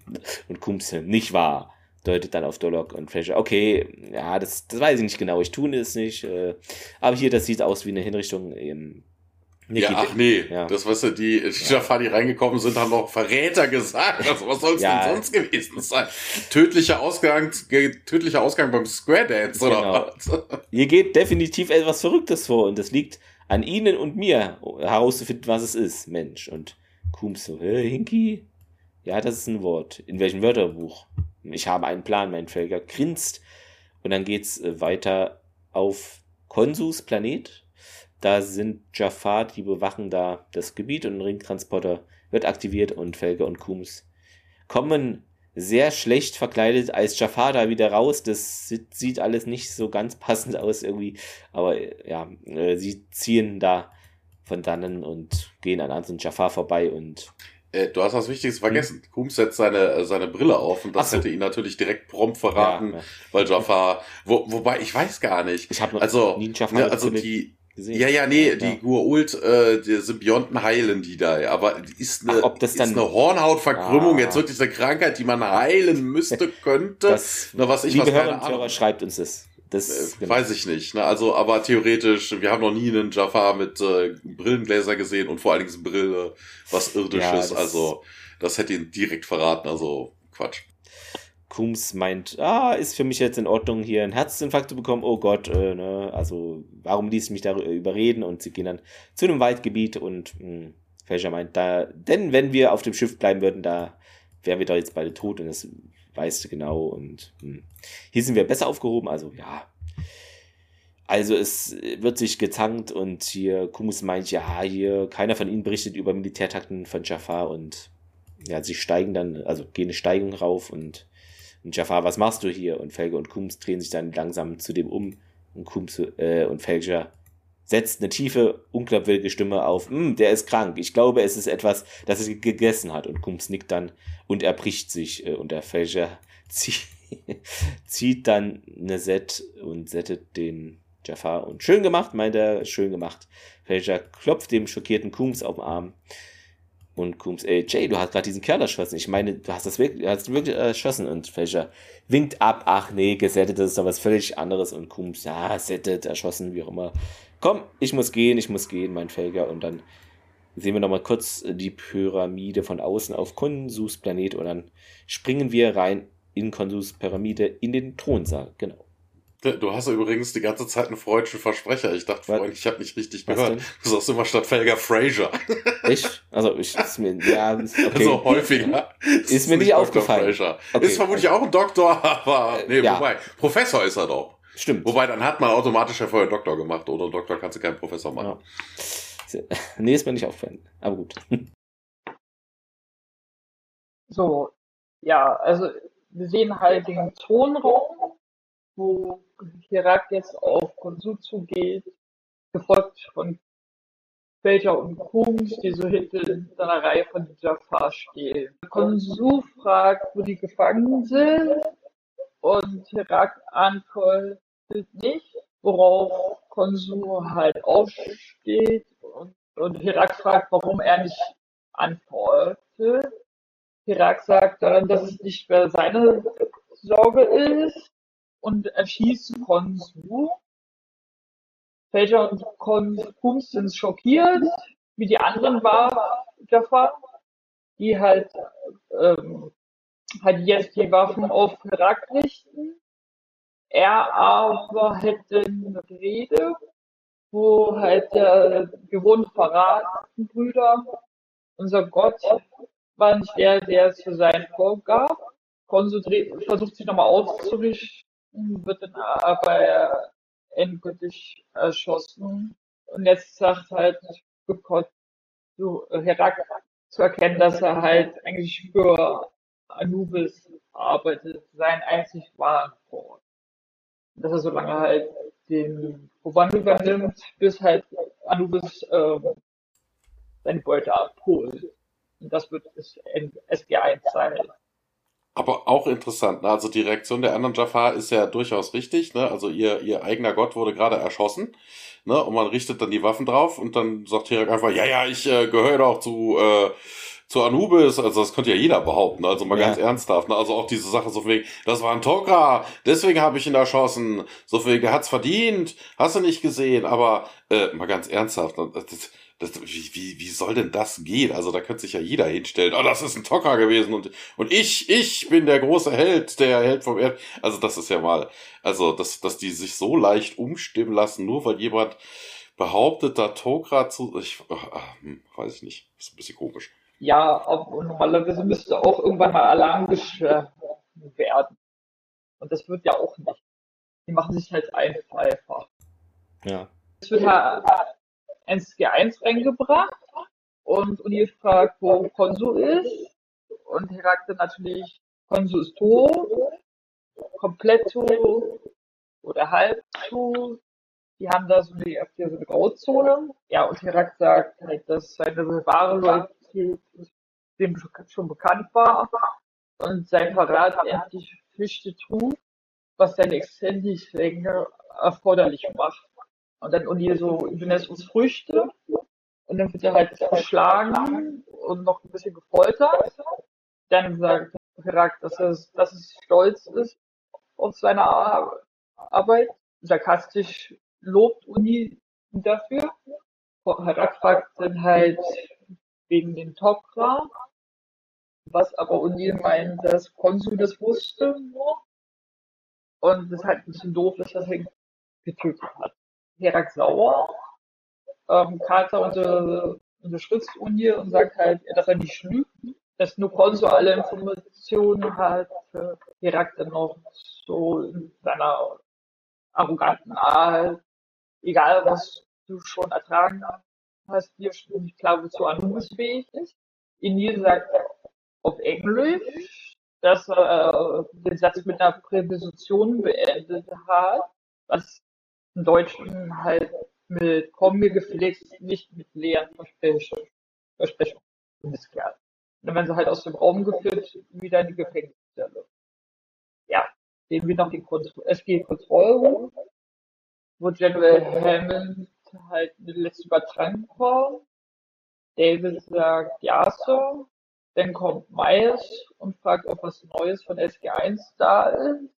[0.48, 1.74] Und Kumse, nicht wahr?
[2.08, 3.38] Deutet dann auf Dolok und Fraser.
[3.38, 5.42] Okay, ja, das, das weiß ich nicht genau.
[5.42, 6.24] Ich tue es nicht.
[6.24, 6.56] Äh,
[7.02, 8.56] aber hier, das sieht aus wie eine Hinrichtung.
[8.56, 9.04] Ähm,
[9.70, 10.66] ja, ach nee, ja.
[10.66, 14.26] das weißt du, die, die Jafar, die reingekommen sind, haben auch Verräter gesagt.
[14.26, 15.04] Also was soll es ja.
[15.04, 16.08] denn sonst gewesen sein?
[16.50, 17.52] Tödlicher Ausgang,
[18.06, 20.06] tödlicher Ausgang beim Square Dance oder genau.
[20.16, 20.62] was?
[20.72, 25.64] Hier geht definitiv etwas Verrücktes vor und das liegt an Ihnen und mir herauszufinden, was
[25.64, 26.48] es ist, Mensch.
[26.48, 26.78] Und
[27.12, 28.46] Kums so, hä, Hinky?
[29.08, 30.00] Ja, das ist ein Wort.
[30.00, 31.08] In welchem Wörterbuch?
[31.44, 33.42] Ich habe einen Plan, mein Felger grinst.
[34.04, 35.42] Und dann geht's äh, weiter
[35.72, 37.66] auf Konsus Planet.
[38.20, 43.46] Da sind Jafar, die bewachen da das Gebiet und ein Ringtransporter wird aktiviert und Felger
[43.46, 44.08] und Kums
[44.68, 45.24] kommen
[45.56, 48.24] sehr schlecht verkleidet als Jafar da wieder raus.
[48.24, 51.18] Das sieht alles nicht so ganz passend aus irgendwie.
[51.54, 53.92] Aber ja, äh, sie ziehen da
[54.44, 57.34] von dannen und gehen an Anson Jafar vorbei und
[57.78, 59.02] äh, du hast was Wichtiges vergessen.
[59.04, 59.12] Hm.
[59.12, 61.18] Kums setzt seine, äh, seine Brille auf und das so.
[61.18, 63.04] hätte ihn natürlich direkt prompt verraten, ja, ja.
[63.32, 65.70] weil Jafar, wo, wobei ich weiß gar nicht.
[65.72, 68.00] Ich habe also, nie Jafar ne, also die, gesehen.
[68.00, 68.56] Ja, ja, nee, ja.
[68.56, 72.90] die Gua'uld, äh, die Symbionten heilen die da, aber ist eine, Ach, ob das dann,
[72.90, 74.22] ist eine Hornhautverkrümmung ah.
[74.22, 77.08] jetzt wirklich eine Krankheit, die man heilen müsste, könnte?
[77.08, 79.47] Das, Na, was ich liebe was Hörer und Hörer, schreibt uns das.
[79.70, 80.94] Das äh, weiß ich nicht.
[80.96, 81.04] Ne?
[81.04, 85.54] Also, aber theoretisch, wir haben noch nie einen Jafar mit äh, Brillengläser gesehen und vor
[85.54, 86.34] allen Dingen Brille,
[86.72, 87.26] was irdisches.
[87.26, 88.04] Ja, das also,
[88.40, 89.68] das hätte ihn direkt verraten.
[89.68, 90.62] Also, Quatsch.
[91.50, 95.04] Kums meint, ah, ist für mich jetzt in Ordnung, hier einen Herzinfarkt zu bekommen.
[95.04, 98.24] Oh Gott, äh, ne, also warum ließ mich darüber überreden?
[98.24, 98.82] Und sie gehen dann
[99.16, 100.74] zu einem Waldgebiet und mh, hm,
[101.06, 103.98] Fälscher meint, da, denn wenn wir auf dem Schiff bleiben würden, da
[104.44, 105.66] wären wir doch jetzt beide tot und das
[106.18, 106.88] weißt du genau.
[106.88, 107.64] Und mh, hm,
[108.12, 109.68] hier sind wir besser aufgehoben, also ja.
[111.06, 115.96] Also es wird sich gezankt und hier Kumus meint, ja, hier keiner von ihnen berichtet
[115.96, 117.92] über Militärtakten von Jafar und
[118.46, 121.08] ja, sie steigen dann, also gehen eine Steigung rauf und
[121.68, 122.80] und Jafar, was machst du hier?
[122.80, 125.18] Und Felge und Kums drehen sich dann langsam zu dem um.
[125.54, 127.12] Und Kums äh, und Felger
[127.68, 129.90] setzt eine tiefe, unglaubwürdige Stimme auf.
[129.90, 130.80] Hm, der ist krank.
[130.80, 133.06] Ich glaube, es ist etwas, das er gegessen hat.
[133.06, 133.92] Und Kums nickt dann
[134.26, 135.28] und erbricht sich.
[135.28, 136.18] Äh, und der Felger
[136.50, 136.88] zieht,
[137.86, 141.46] zieht dann eine Set und settet den Jafar.
[141.46, 143.28] Und schön gemacht, meint er, schön gemacht.
[143.66, 145.94] Felger klopft dem schockierten Kums auf den Arm
[146.98, 148.96] und Coombs, ey, Jay, du hast gerade diesen Kerl erschossen.
[148.96, 151.06] Ich meine, du hast das wirklich, hast wirklich erschossen.
[151.08, 151.70] Und Fletcher
[152.08, 154.74] winkt ab, ach nee, gesettet, das ist doch was völlig anderes.
[154.74, 156.94] Und Coombs, ja, settet, erschossen, wie auch immer.
[157.40, 159.50] Komm, ich muss gehen, ich muss gehen, mein Felger.
[159.50, 159.82] Und dann
[160.56, 164.72] sehen wir nochmal kurz die Pyramide von außen auf Konsus Planet und dann
[165.06, 168.88] springen wir rein in Konsus Pyramide in den Thronsaal, genau.
[169.42, 171.94] Du hast ja übrigens die ganze Zeit einen freudschen Versprecher.
[171.94, 173.52] Ich dachte vorhin, ich habe nicht richtig gehört.
[173.52, 173.62] Denn?
[173.84, 175.32] Du sagst immer statt Felger Fraser.
[175.88, 176.06] Ich?
[176.32, 177.54] Also ich ist mir ja
[177.88, 178.04] okay.
[178.04, 178.90] so häufiger.
[179.00, 180.36] Ist, ist mir nicht aufgefallen.
[180.74, 180.86] Okay.
[180.86, 182.98] Ist vermutlich auch ein Doktor, aber nee, ja.
[182.98, 184.37] wobei Professor ist er doch.
[184.58, 184.86] Stimmt.
[184.86, 186.90] Wobei dann hat man automatisch ja vorher Doktor gemacht.
[186.90, 188.40] Ohne Doktor kannst du keinen Professor machen.
[189.32, 189.42] Ja.
[189.78, 190.68] Nee, ist mir nicht aufgefallen.
[190.82, 191.14] Aber gut.
[194.10, 194.52] So,
[195.02, 195.70] ja, also
[196.12, 198.18] wir sehen halt den Tonraum
[198.78, 199.24] wo
[199.70, 201.84] Hirak jetzt auf Konsu zugeht,
[202.54, 203.40] gefolgt von
[204.44, 206.20] Belcher und Kungs, die so hinter
[206.58, 208.56] einer Reihe von Jafar stehen.
[208.70, 211.62] Konsu fragt, wo die gefangen sind
[212.42, 214.40] und Hirak antwortet
[214.70, 221.36] nicht, worauf Konsu halt aufsteht und, und Hirak fragt, warum er nicht
[221.74, 223.14] antwortet.
[223.86, 226.24] Hirak sagt dann, dass es nicht mehr seine
[226.74, 227.92] Sorge ist,
[228.48, 230.30] und erschießt Konsu.
[231.92, 234.44] Felger und Konsum sind schockiert,
[234.96, 235.62] wie die anderen
[236.50, 236.94] Jaffa,
[237.78, 238.32] die halt,
[238.92, 239.52] ähm,
[240.24, 242.80] halt jetzt die Waffen auf Herak richten.
[243.70, 246.54] Er aber hätte eine Rede,
[247.32, 250.86] wo halt der gewohnt verraten Brüder,
[251.58, 252.22] unser Gott
[252.96, 255.18] war nicht der, der es für sein vorgab.
[255.68, 256.02] Konsu
[256.46, 258.08] versucht sich nochmal auszurichten
[258.66, 260.12] wird dann aber
[260.52, 262.56] endgültig erschossen.
[262.86, 264.00] Und jetzt sagt halt
[264.64, 264.90] Gott
[265.56, 266.42] zu Herak
[266.90, 269.30] zu erkennen, dass er halt eigentlich für
[269.68, 273.20] Anubis arbeitet, sein einzig wahren Vor.
[274.18, 275.10] Dass er so lange halt
[275.50, 277.86] den Kommando übernimmt, bis halt
[278.26, 279.20] Anubis äh,
[280.44, 281.64] seine Beute abholt.
[282.20, 283.00] Und das wird das
[283.50, 284.38] SG1 sein.
[285.36, 286.50] Aber auch interessant, ne?
[286.50, 289.14] also die Reaktion der anderen Jafar ist ja durchaus richtig.
[289.14, 289.30] Ne?
[289.30, 291.56] Also ihr, ihr eigener Gott wurde gerade erschossen
[292.06, 292.24] ne?
[292.24, 295.28] und man richtet dann die Waffen drauf und dann sagt Hirak einfach, ja, ja, ich
[295.28, 296.72] äh, gehöre doch zu, äh,
[297.28, 298.00] zu Anubis.
[298.00, 299.68] Also das könnte ja jeder behaupten, also mal ja.
[299.68, 300.30] ganz ernsthaft.
[300.30, 300.36] Ne?
[300.36, 304.24] Also auch diese Sache so wegen, das war ein Tokra, deswegen habe ich ihn erschossen.
[304.46, 306.86] So viel, der hat's verdient, hast du nicht gesehen.
[306.86, 308.72] Aber äh, mal ganz ernsthaft, ne?
[308.74, 311.32] das, das, wie, wie, wie soll denn das gehen?
[311.32, 312.74] Also da könnte sich ja jeder hinstellen.
[312.74, 316.62] Oh, das ist ein Tocker gewesen und, und ich, ich bin der große Held, der
[316.64, 317.20] Held vom Erd.
[317.44, 318.30] Also das ist ja mal,
[318.64, 321.98] also dass, dass die sich so leicht umstimmen lassen, nur weil jemand
[322.58, 326.72] behauptet, da Tokra zu, ich, ach, hm, weiß ich nicht, ist ein bisschen komisch.
[327.00, 330.52] Ja, normalerweise müsste auch irgendwann mal Alarm geschlagen
[331.16, 331.58] werden.
[332.40, 333.44] Und das wird ja auch nicht.
[334.08, 335.68] Die machen sich halt einfach.
[336.46, 336.68] Ja.
[337.02, 337.64] Es wird halt
[338.48, 339.94] ins G1 reingebracht
[340.64, 343.16] und Uni fragt, wo Konsu ist.
[343.66, 346.32] Und Herakte natürlich, Konsu ist tot,
[347.38, 348.60] komplett tot
[349.22, 350.60] oder halb tot.
[351.20, 353.30] Die haben da so eine, so eine Grauzone.
[353.50, 357.12] Ja, und Herak sagt halt, dass seine wahre Loyalität
[357.60, 357.76] dem
[358.08, 359.10] schon bekannt war
[359.80, 362.36] und sein Verrat endlich Früchte trug,
[362.98, 364.68] was seine Existenzlänge
[365.02, 366.08] erforderlich macht.
[366.60, 368.70] Und dann und hier so Indonesisches Früchte.
[369.46, 373.16] Und dann wird er halt geschlagen und noch ein bisschen gefoltert.
[373.90, 376.98] Dann sagt Herak, dass er, dass er stolz ist
[377.56, 379.50] auf seine Arbeit.
[379.82, 382.00] Sarkastisch lobt Uni
[382.32, 382.92] dafür.
[383.66, 385.20] Harak fragt dann halt
[386.10, 387.30] wegen den Tok'ra,
[388.46, 391.82] was aber Uni meint, dass Konsul das wusste nur.
[393.00, 394.66] Und ist halt ein bisschen doof, dass er
[395.24, 395.94] getötet hat.
[396.40, 397.34] Herak sauer.
[398.30, 402.50] Ähm, Carter unter, unterstützt Uni und sagt halt, dass er nicht lügt,
[402.98, 405.50] dass nur Konsul alle Informationen hat.
[406.22, 406.98] Herak dann noch
[407.46, 408.80] so in seiner
[409.54, 410.82] arroganten Art,
[411.42, 413.67] egal was du schon ertragen hast,
[414.38, 416.56] dir schon nicht klar, wozu Anubis fähig ist.
[417.00, 417.70] Inil sagt
[418.42, 424.22] auf Englisch, dass er äh, den Satz mit einer Präposition beendet hat,
[424.68, 425.02] was
[425.56, 426.72] im Deutschen halt
[427.10, 430.28] mit komm mir gepflegt, nicht mit leeren Versprechungen,
[430.78, 431.24] Versprechungen
[431.62, 432.18] umgekehrt.
[432.62, 435.66] Dann werden sie halt aus dem Raum geführt, wieder in die Gefängniszelle.
[436.68, 436.88] Ja,
[437.30, 437.86] sehen wir noch den
[438.26, 439.52] SG-Kontrollraum,
[440.60, 442.10] wo General Hammond
[442.50, 444.42] halt eine letzte Übertragung war.
[445.36, 447.26] David sagt, ja, Sir.
[447.76, 452.10] Dann kommt Miles und fragt, ob was Neues von SG1 da ist.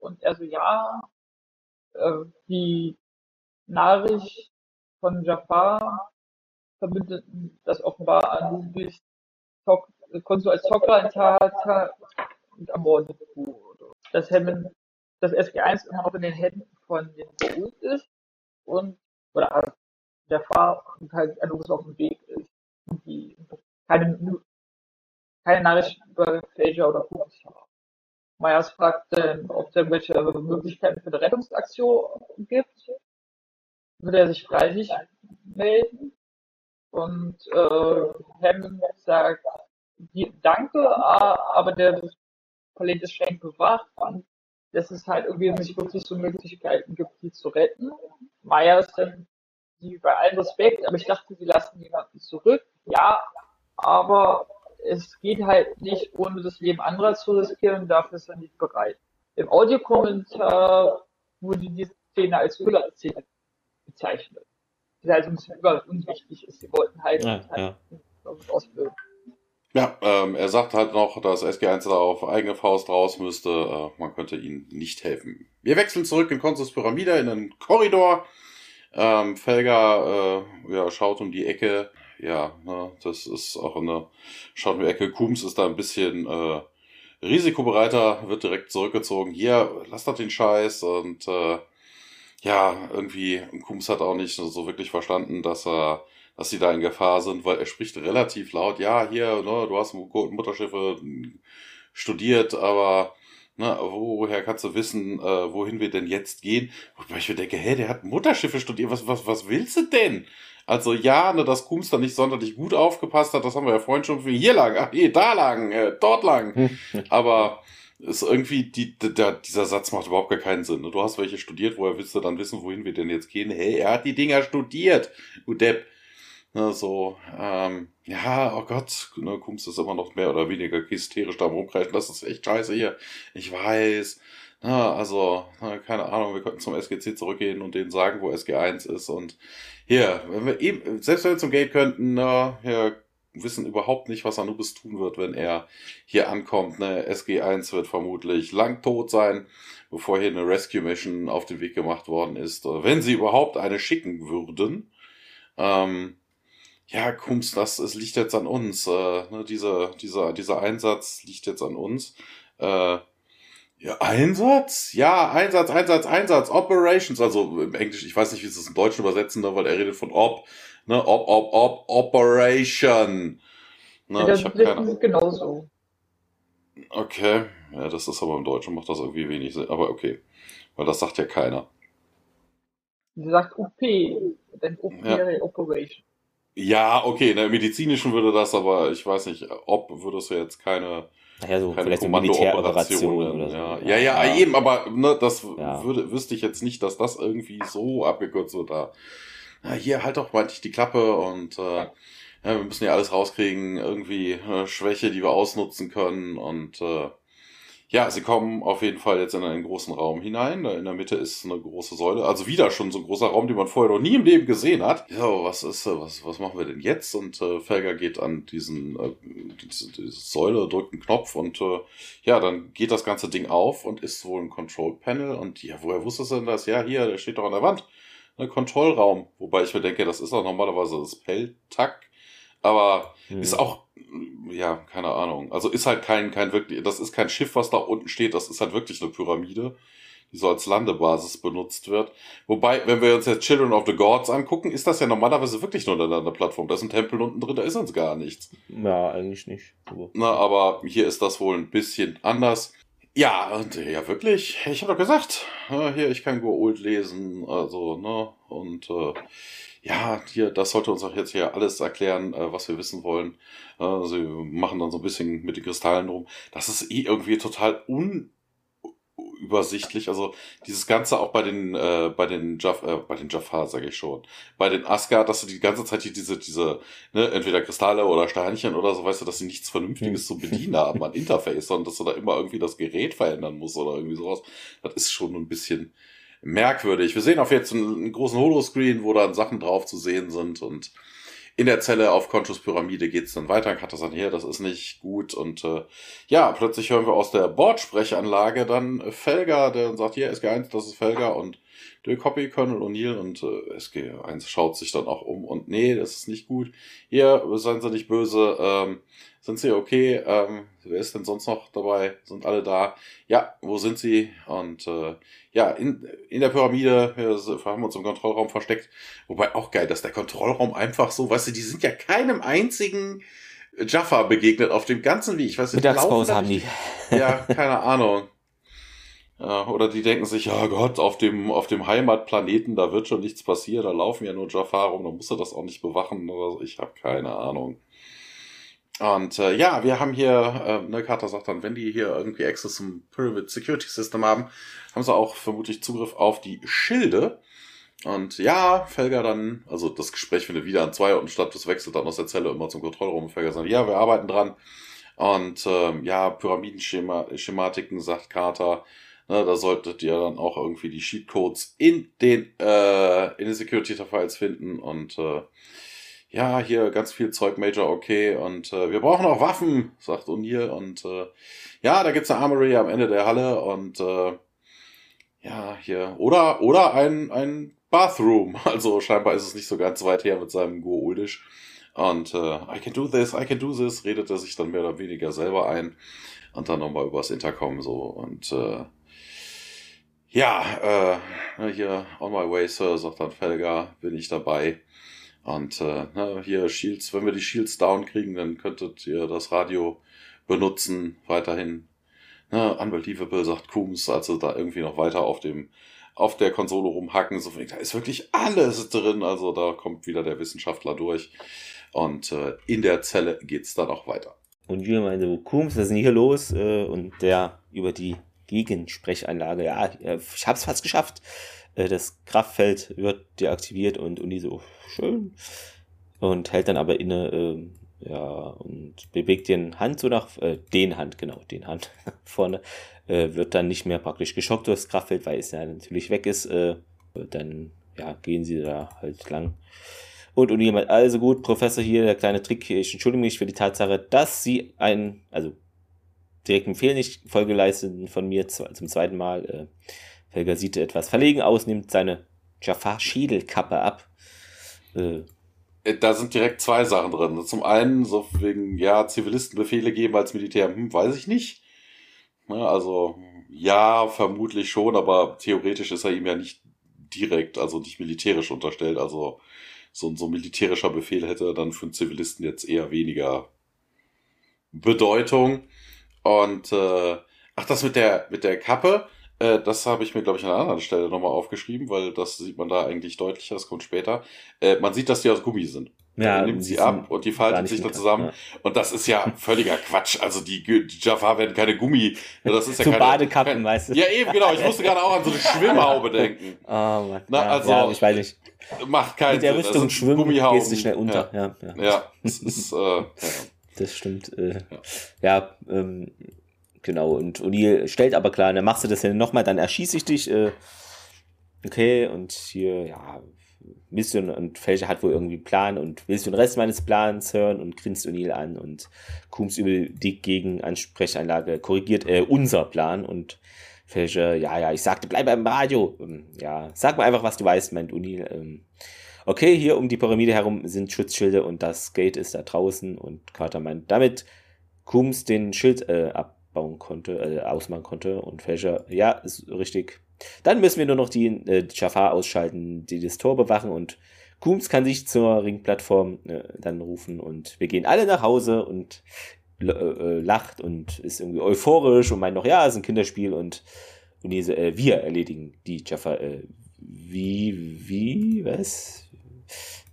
[0.00, 1.08] Und er so, ja,
[1.92, 2.98] äh, die
[3.66, 4.52] Nachricht
[4.98, 6.10] von Jafar
[6.80, 7.24] verbindet
[7.64, 9.00] das offenbar an durch
[10.24, 11.90] Konsul als Zocker in
[12.58, 13.92] und ermordet wurde.
[14.12, 14.68] Dass Hammond,
[15.20, 18.08] das SG1 immer noch in den Händen von den Beut ist
[18.64, 18.98] und
[19.34, 19.74] oder
[20.28, 22.48] Jafar halt Anubis auf dem Weg ist
[22.86, 23.36] und die
[23.88, 24.40] keine,
[25.44, 27.54] keine Nachricht über Phasia oder Kubus haben.
[28.38, 32.90] Myers fragt, dann, ob es irgendwelche Möglichkeiten für eine Rettungsaktion gibt.
[33.98, 34.90] Würde er sich freiwillig
[35.44, 36.12] melden.
[36.90, 38.12] Und äh,
[38.42, 39.44] Hammond sagt,
[40.42, 42.02] danke, aber der
[42.74, 44.26] Planet ist streng bewacht und
[44.74, 47.92] dass es halt irgendwie nicht wirklich so Möglichkeiten gibt, die zu retten.
[48.42, 49.26] Myers dann
[49.80, 52.64] die bei allem Respekt, aber ich dachte, sie lassen jemanden zurück.
[52.86, 53.22] Ja,
[53.76, 54.46] aber
[54.84, 58.98] es geht halt nicht, ohne das Leben anderer zu riskieren, dafür ist er nicht bereit.
[59.36, 61.04] Im Audiokommentar
[61.40, 63.24] wurde die Szene als Füllerszene
[63.86, 64.44] bezeichnet.
[65.02, 66.60] Die halt uns über unwichtig ist.
[66.60, 68.30] Sie wollten halt, ja, halt ja.
[68.48, 68.94] ausbilden.
[69.74, 73.50] Ja, ähm, er sagt halt noch, dass SG1 da auf eigene Faust raus müsste.
[73.50, 75.46] Äh, man könnte ihnen nicht helfen.
[75.62, 78.24] Wir wechseln zurück in Konsus Pyramide in einen Korridor.
[78.92, 84.06] Ähm, Felger äh, ja, schaut um die Ecke ja, ne, das ist auch eine,
[84.54, 86.60] schaut mir Ecke, Kums ist da ein bisschen äh,
[87.22, 89.32] risikobereiter, wird direkt zurückgezogen.
[89.32, 91.58] Hier, lass doch den Scheiß und äh,
[92.42, 96.04] ja, irgendwie, Kums hat auch nicht so wirklich verstanden, dass er,
[96.36, 99.76] dass sie da in Gefahr sind, weil er spricht relativ laut, ja, hier, ne, du
[99.76, 100.96] hast Mutterschiffe
[101.92, 103.14] studiert, aber
[103.56, 106.70] ne, woher kannst du wissen, äh, wohin wir denn jetzt gehen?
[106.96, 110.26] Wobei ich mir denke, hä, der hat Mutterschiffe studiert, was, was, was willst du denn?
[110.66, 113.80] Also ja, ne, dass Kums da nicht sonderlich gut aufgepasst hat, das haben wir ja
[113.80, 116.70] vorhin schon für hier lang, ach nee, da lang, äh, dort lang.
[117.10, 117.62] Aber
[117.98, 120.80] ist irgendwie, die, der, dieser Satz macht überhaupt gar keinen Sinn.
[120.80, 120.90] Ne?
[120.90, 123.50] Du hast welche studiert, woher willst du dann wissen, wohin wir denn jetzt gehen?
[123.50, 125.10] Hey, er hat die Dinger studiert,
[125.46, 125.86] du Depp.
[126.54, 131.36] Ne, so, ähm, ja, oh Gott, ne, Kums ist immer noch mehr oder weniger hysterisch
[131.36, 131.92] da rumkreischen.
[131.92, 132.96] Das ist echt scheiße hier.
[133.34, 134.20] Ich weiß.
[134.62, 138.88] Na, also, na, keine Ahnung, wir könnten zum SGC zurückgehen und denen sagen, wo SG1
[138.88, 139.08] ist.
[139.08, 139.36] Und
[139.86, 143.02] hier, wenn wir eben, selbst wenn wir zum Gate könnten, na, hier
[143.34, 145.66] wissen überhaupt nicht, was Anubis tun wird, wenn er
[146.06, 146.78] hier ankommt.
[146.78, 147.04] Ne?
[147.10, 149.46] SG1 wird vermutlich lang tot sein,
[149.90, 152.64] bevor hier eine Rescue Mission auf den Weg gemacht worden ist.
[152.64, 154.92] Wenn sie überhaupt eine schicken würden.
[155.56, 156.16] Ähm,
[156.86, 158.86] ja, Kums, das es liegt jetzt an uns.
[158.86, 158.90] Äh,
[159.30, 162.14] ne, dieser, dieser, dieser Einsatz liegt jetzt an uns.
[162.58, 162.98] Äh,
[163.78, 164.92] ja, Einsatz?
[164.92, 167.20] Ja, Einsatz, Einsatz, Einsatz, Operations.
[167.20, 169.78] Also im Englisch, ich weiß nicht, wie sie es im Deutschen übersetzen, ne, weil er
[169.78, 170.46] redet von Op,
[170.86, 173.40] ne, Op, Op, Op, Operation.
[174.08, 174.96] Ne, ja, ich hab keine...
[174.96, 175.68] genauso.
[176.90, 180.20] Okay, ja, das ist aber im Deutschen macht das irgendwie wenig Sinn, aber okay.
[180.76, 181.68] Weil das sagt ja keiner.
[183.16, 185.40] Sie sagt OP, denn OP ja.
[185.40, 186.04] Operation.
[186.54, 190.62] Ja, okay, in der medizinischen würde das, aber ich weiß nicht, ob würdest du jetzt
[190.62, 191.08] keine
[191.40, 192.02] naja, so keine vielleicht
[192.98, 193.22] so.
[193.22, 197.16] Ja, ja, ja, ja, eben, aber ne, das würde, wüsste ich jetzt nicht, dass das
[197.16, 198.70] irgendwie so abgekürzt wird.
[198.70, 198.92] Da,
[199.62, 201.86] na, hier halt doch mal die Klappe und äh,
[202.44, 207.08] ja, wir müssen ja alles rauskriegen, irgendwie äh, Schwäche, die wir ausnutzen können und äh,
[207.88, 210.64] ja, sie kommen auf jeden Fall jetzt in einen großen Raum hinein.
[210.64, 212.24] In der Mitte ist eine große Säule.
[212.24, 214.82] Also wieder schon so ein großer Raum, den man vorher noch nie im Leben gesehen
[214.82, 215.08] hat.
[215.10, 217.14] Ja, was ist, äh, was, was machen wir denn jetzt?
[217.14, 219.10] Und äh, Felger geht an diesen, äh,
[219.62, 221.80] diese, diese Säule, drückt einen Knopf und äh,
[222.22, 225.32] ja, dann geht das ganze Ding auf und ist wohl ein Control Panel.
[225.36, 226.66] Und ja, woher wusste es denn das?
[226.66, 227.86] Ja, hier, der steht doch an der Wand.
[228.36, 229.28] Ein Kontrollraum.
[229.38, 232.00] Wobei ich mir denke, das ist auch normalerweise das Peltak.
[232.64, 233.42] Aber hm.
[233.42, 233.84] ist auch
[234.50, 235.52] ja, keine Ahnung.
[235.52, 238.48] Also ist halt kein, kein wirklich, das ist kein Schiff, was da unten steht, das
[238.48, 239.76] ist halt wirklich eine Pyramide,
[240.32, 242.12] die so als Landebasis benutzt wird.
[242.46, 245.86] Wobei, wenn wir uns jetzt Children of the Gods angucken, ist das ja normalerweise wirklich
[245.86, 246.68] nur eine Plattform.
[246.68, 248.50] Da ist ein Tempel unten drin, da ist sonst gar nichts.
[248.68, 249.74] Ja, eigentlich nicht.
[249.86, 250.10] Aber.
[250.14, 252.72] Na, aber hier ist das wohl ein bisschen anders.
[253.16, 257.96] Ja, und ja, wirklich, ich habe doch gesagt, hier, ich kann Go Old lesen, also,
[257.96, 259.12] ne, und äh,
[259.84, 263.36] ja, hier, das sollte uns auch jetzt hier alles erklären, äh, was wir wissen wollen.
[263.78, 266.26] Äh, sie machen dann so ein bisschen mit den Kristallen rum.
[266.52, 270.08] Das ist eh irgendwie total unübersichtlich.
[270.08, 270.34] Also
[270.66, 273.96] dieses Ganze auch bei den äh, bei den Jaff, äh, bei den Jafar sage ich
[273.96, 274.22] schon,
[274.56, 276.80] bei den Asgard, dass du die ganze Zeit hier diese diese
[277.12, 280.26] ne, entweder Kristalle oder Steinchen oder so, weißt du, dass sie nichts Vernünftiges hm.
[280.26, 283.76] zu bedienen haben an Interface, sondern dass du da immer irgendwie das Gerät verändern musst
[283.76, 284.42] oder irgendwie sowas.
[284.82, 285.92] Das ist schon ein bisschen
[286.44, 287.14] merkwürdig.
[287.14, 290.92] Wir sehen auf jetzt einen, großen Holoscreen, wo dann Sachen drauf zu sehen sind und
[291.56, 293.76] in der Zelle auf Conchus Pyramide geht's dann weiter.
[293.76, 295.34] Katasan hier, das ist nicht gut.
[295.34, 295.82] Und äh,
[296.26, 300.86] ja, plötzlich hören wir aus der Bordsprechanlage dann Felger, der dann sagt, hier, SG1, das
[300.86, 301.60] ist Felger und
[302.06, 306.16] Dirk Hoppy, Colonel O'Neill und äh, SG1 schaut sich dann auch um und nee, das
[306.16, 306.72] ist nicht gut.
[307.08, 309.00] Hier, seien Sie nicht böse, ähm,
[309.40, 310.22] sind Sie okay?
[310.24, 312.16] Ähm, wer ist denn sonst noch dabei?
[312.24, 312.94] Sind alle da?
[313.28, 314.30] Ja, wo sind Sie?
[314.46, 315.16] Und äh,
[315.52, 318.88] ja, in, in der Pyramide, wir haben uns im Kontrollraum versteckt.
[319.28, 323.22] Wobei auch geil, dass der Kontrollraum einfach so, weißt du, die sind ja keinem einzigen
[323.86, 325.50] Jaffa begegnet auf dem ganzen Weg.
[325.50, 326.62] Ich weiß nicht, Mittagspause haben die.
[327.10, 328.28] Ja, keine Ahnung.
[329.38, 333.42] Oder die denken sich, ja Gott, auf dem, auf dem Heimatplaneten, da wird schon nichts
[333.42, 336.52] passieren, da laufen ja nur Jaffa rum, da musst du das auch nicht bewachen oder
[336.52, 336.62] so.
[336.62, 337.78] Ich habe keine Ahnung.
[339.00, 342.44] Und äh, ja, wir haben hier, äh, ne, Carter sagt dann, wenn die hier irgendwie
[342.46, 344.46] Access zum Pyramid Security System haben,
[344.94, 347.40] haben sie auch vermutlich Zugriff auf die Schilde.
[348.04, 351.96] Und ja, Felger dann, also das Gespräch findet wieder an zwei Orten statt, das wechselt
[351.96, 353.30] dann aus der Zelle immer zum Kontrollraum.
[353.30, 354.54] Felger sagt, ja, wir arbeiten dran.
[355.16, 358.84] Und ähm, ja, Pyramidenschematiken, sagt Carter,
[359.28, 364.36] ne, da solltet ihr dann auch irgendwie die Sheetcodes in den, äh, in den Security-Files
[364.36, 364.78] finden.
[364.78, 365.42] Und äh,
[366.34, 370.68] ja, hier ganz viel Zeug Major okay und äh, wir brauchen auch Waffen, sagt O'Neill
[370.68, 371.26] und äh,
[371.80, 374.32] ja, da gibt's eine Armory am Ende der Halle und äh,
[375.42, 380.24] ja, hier oder oder ein ein Bathroom, also scheinbar ist es nicht so ganz weit
[380.24, 381.46] her mit seinem Go-Uldisch
[381.94, 384.80] und äh, I can do this, I can do this, redet er sich dann mehr
[384.80, 385.96] oder weniger selber ein
[386.52, 388.84] und dann nochmal übers Intercom so und äh,
[390.34, 391.20] ja,
[391.58, 394.80] äh, hier on my way, Sir, sagt dann Felger, bin ich dabei.
[395.44, 399.52] Und äh, na, hier Shields, wenn wir die Shields down kriegen, dann könntet ihr das
[399.52, 400.00] Radio
[400.48, 401.86] benutzen weiterhin.
[402.50, 405.70] Na, unbelievable, sagt Coombs, also da irgendwie noch weiter auf dem
[406.16, 407.40] auf der Konsole rumhacken.
[407.40, 409.22] So, da ist wirklich alles drin.
[409.22, 411.32] Also da kommt wieder der Wissenschaftler durch.
[411.92, 414.36] Und äh, in der Zelle geht's dann auch weiter.
[414.66, 416.52] Und wir meinen, Coombs, was ist denn hier los?
[416.52, 418.16] Äh, und der über die
[418.46, 421.22] Gegensprechanlage, ja, ich hab's fast geschafft.
[421.74, 425.34] Äh, das Kraftfeld wird deaktiviert und Uni so schön.
[426.20, 427.68] Und hält dann aber inne äh,
[428.08, 431.90] ja und bewegt den Hand so nach äh, den Hand genau den Hand
[432.24, 432.60] vorne
[433.06, 436.26] äh, wird dann nicht mehr praktisch geschockt durch das Kraftfeld weil es ja natürlich weg
[436.26, 436.76] ist äh,
[437.14, 439.54] dann ja gehen sie da halt lang.
[440.34, 443.52] Und Uni jemand also gut Professor hier der kleine Trick ich entschuldige mich für die
[443.52, 445.52] Tatsache dass sie ein also
[446.46, 449.88] direkten Fehl nicht Folge leisten von mir zum zweiten Mal äh,
[450.34, 452.26] Helga sieht etwas verlegen aus, nimmt seine
[452.60, 454.08] Jafar-Schädelkappe ab.
[454.94, 455.22] Äh,
[455.84, 457.46] äh, da sind direkt zwei Sachen drin.
[457.46, 461.62] Zum einen, so wegen, ja, Zivilistenbefehle geben als Militär, hm, weiß ich nicht.
[462.48, 463.18] Ja, also,
[463.48, 466.62] ja, vermutlich schon, aber theoretisch ist er ihm ja nicht
[467.14, 468.98] direkt, also nicht militärisch unterstellt.
[468.98, 469.40] Also,
[469.92, 473.48] so, so ein militärischer Befehl hätte dann für einen Zivilisten jetzt eher weniger
[474.72, 475.68] Bedeutung.
[476.24, 477.16] Und, äh,
[477.54, 479.06] ach, das mit der, mit der Kappe,
[479.38, 482.38] äh, das habe ich mir, glaube ich, an einer anderen Stelle nochmal aufgeschrieben, weil das
[482.38, 484.24] sieht man da eigentlich deutlicher, das kommt später.
[484.60, 485.90] Äh, man sieht, dass die aus Gummi sind.
[486.16, 488.26] Ja, er nimmt sie ab und die falten sich dann zusammen.
[488.26, 488.32] Ja.
[488.62, 490.20] Und das ist ja völliger Quatsch.
[490.20, 492.16] Also die, die Jafar werden keine Gummi.
[492.44, 493.94] Das ist ja Zu keine, Badekappen, kein, weißt du.
[493.94, 494.52] Ja, eben, genau.
[494.52, 496.56] Ich musste gerade auch an so eine Schwimmhaube denken.
[496.68, 497.22] Oh Mann.
[497.26, 498.38] Na, also, ja, ich weiß nicht.
[498.86, 501.30] Macht keinen Mit der Rüstung also, schwimmen gehst du schnell unter.
[501.32, 501.82] Ja, ja.
[501.82, 502.12] ja.
[502.22, 503.04] das ist, äh, ja.
[503.76, 504.36] Das stimmt.
[504.38, 504.60] Äh,
[505.22, 506.12] ja, ähm,
[506.82, 510.04] genau, und O'Neill stellt aber klar, dann machst du das ja nochmal, dann erschieße ich
[510.04, 510.30] dich.
[510.30, 510.52] Äh,
[511.64, 513.22] okay, und hier, ja,
[513.90, 517.60] Mission und Felcher hat wohl irgendwie Plan und willst du den Rest meines Plans hören
[517.60, 518.90] und grinst O'Neill an und
[519.30, 523.38] Coombs über die Gegenansprechanlage korrigiert äh, unser Plan und
[523.86, 525.96] Felcher, ja, ja, ich sagte, bleib beim Radio.
[526.00, 528.30] Ähm, ja, sag mal einfach, was du weißt, meint O'Neill.
[528.32, 528.64] Ähm,
[529.26, 533.34] okay, hier um die Pyramide herum sind Schutzschilde und das Gate ist da draußen und
[533.34, 534.24] Carter meint, damit
[534.84, 540.00] Coombs den Schild äh, abbauen konnte, äh, ausmachen konnte und Felcher, ja, ist richtig,
[540.42, 543.98] dann müssen wir nur noch die äh, Jafar ausschalten, die das Tor bewachen und
[544.40, 549.02] Coombs kann sich zur Ringplattform äh, dann rufen und wir gehen alle nach Hause und
[549.60, 553.62] äh, äh, lacht und ist irgendwie euphorisch und meint noch, ja, ist ein Kinderspiel und,
[554.22, 556.20] und diese, äh, wir erledigen die Jafar.
[556.20, 556.42] Äh,
[556.78, 559.03] wie, wie, was?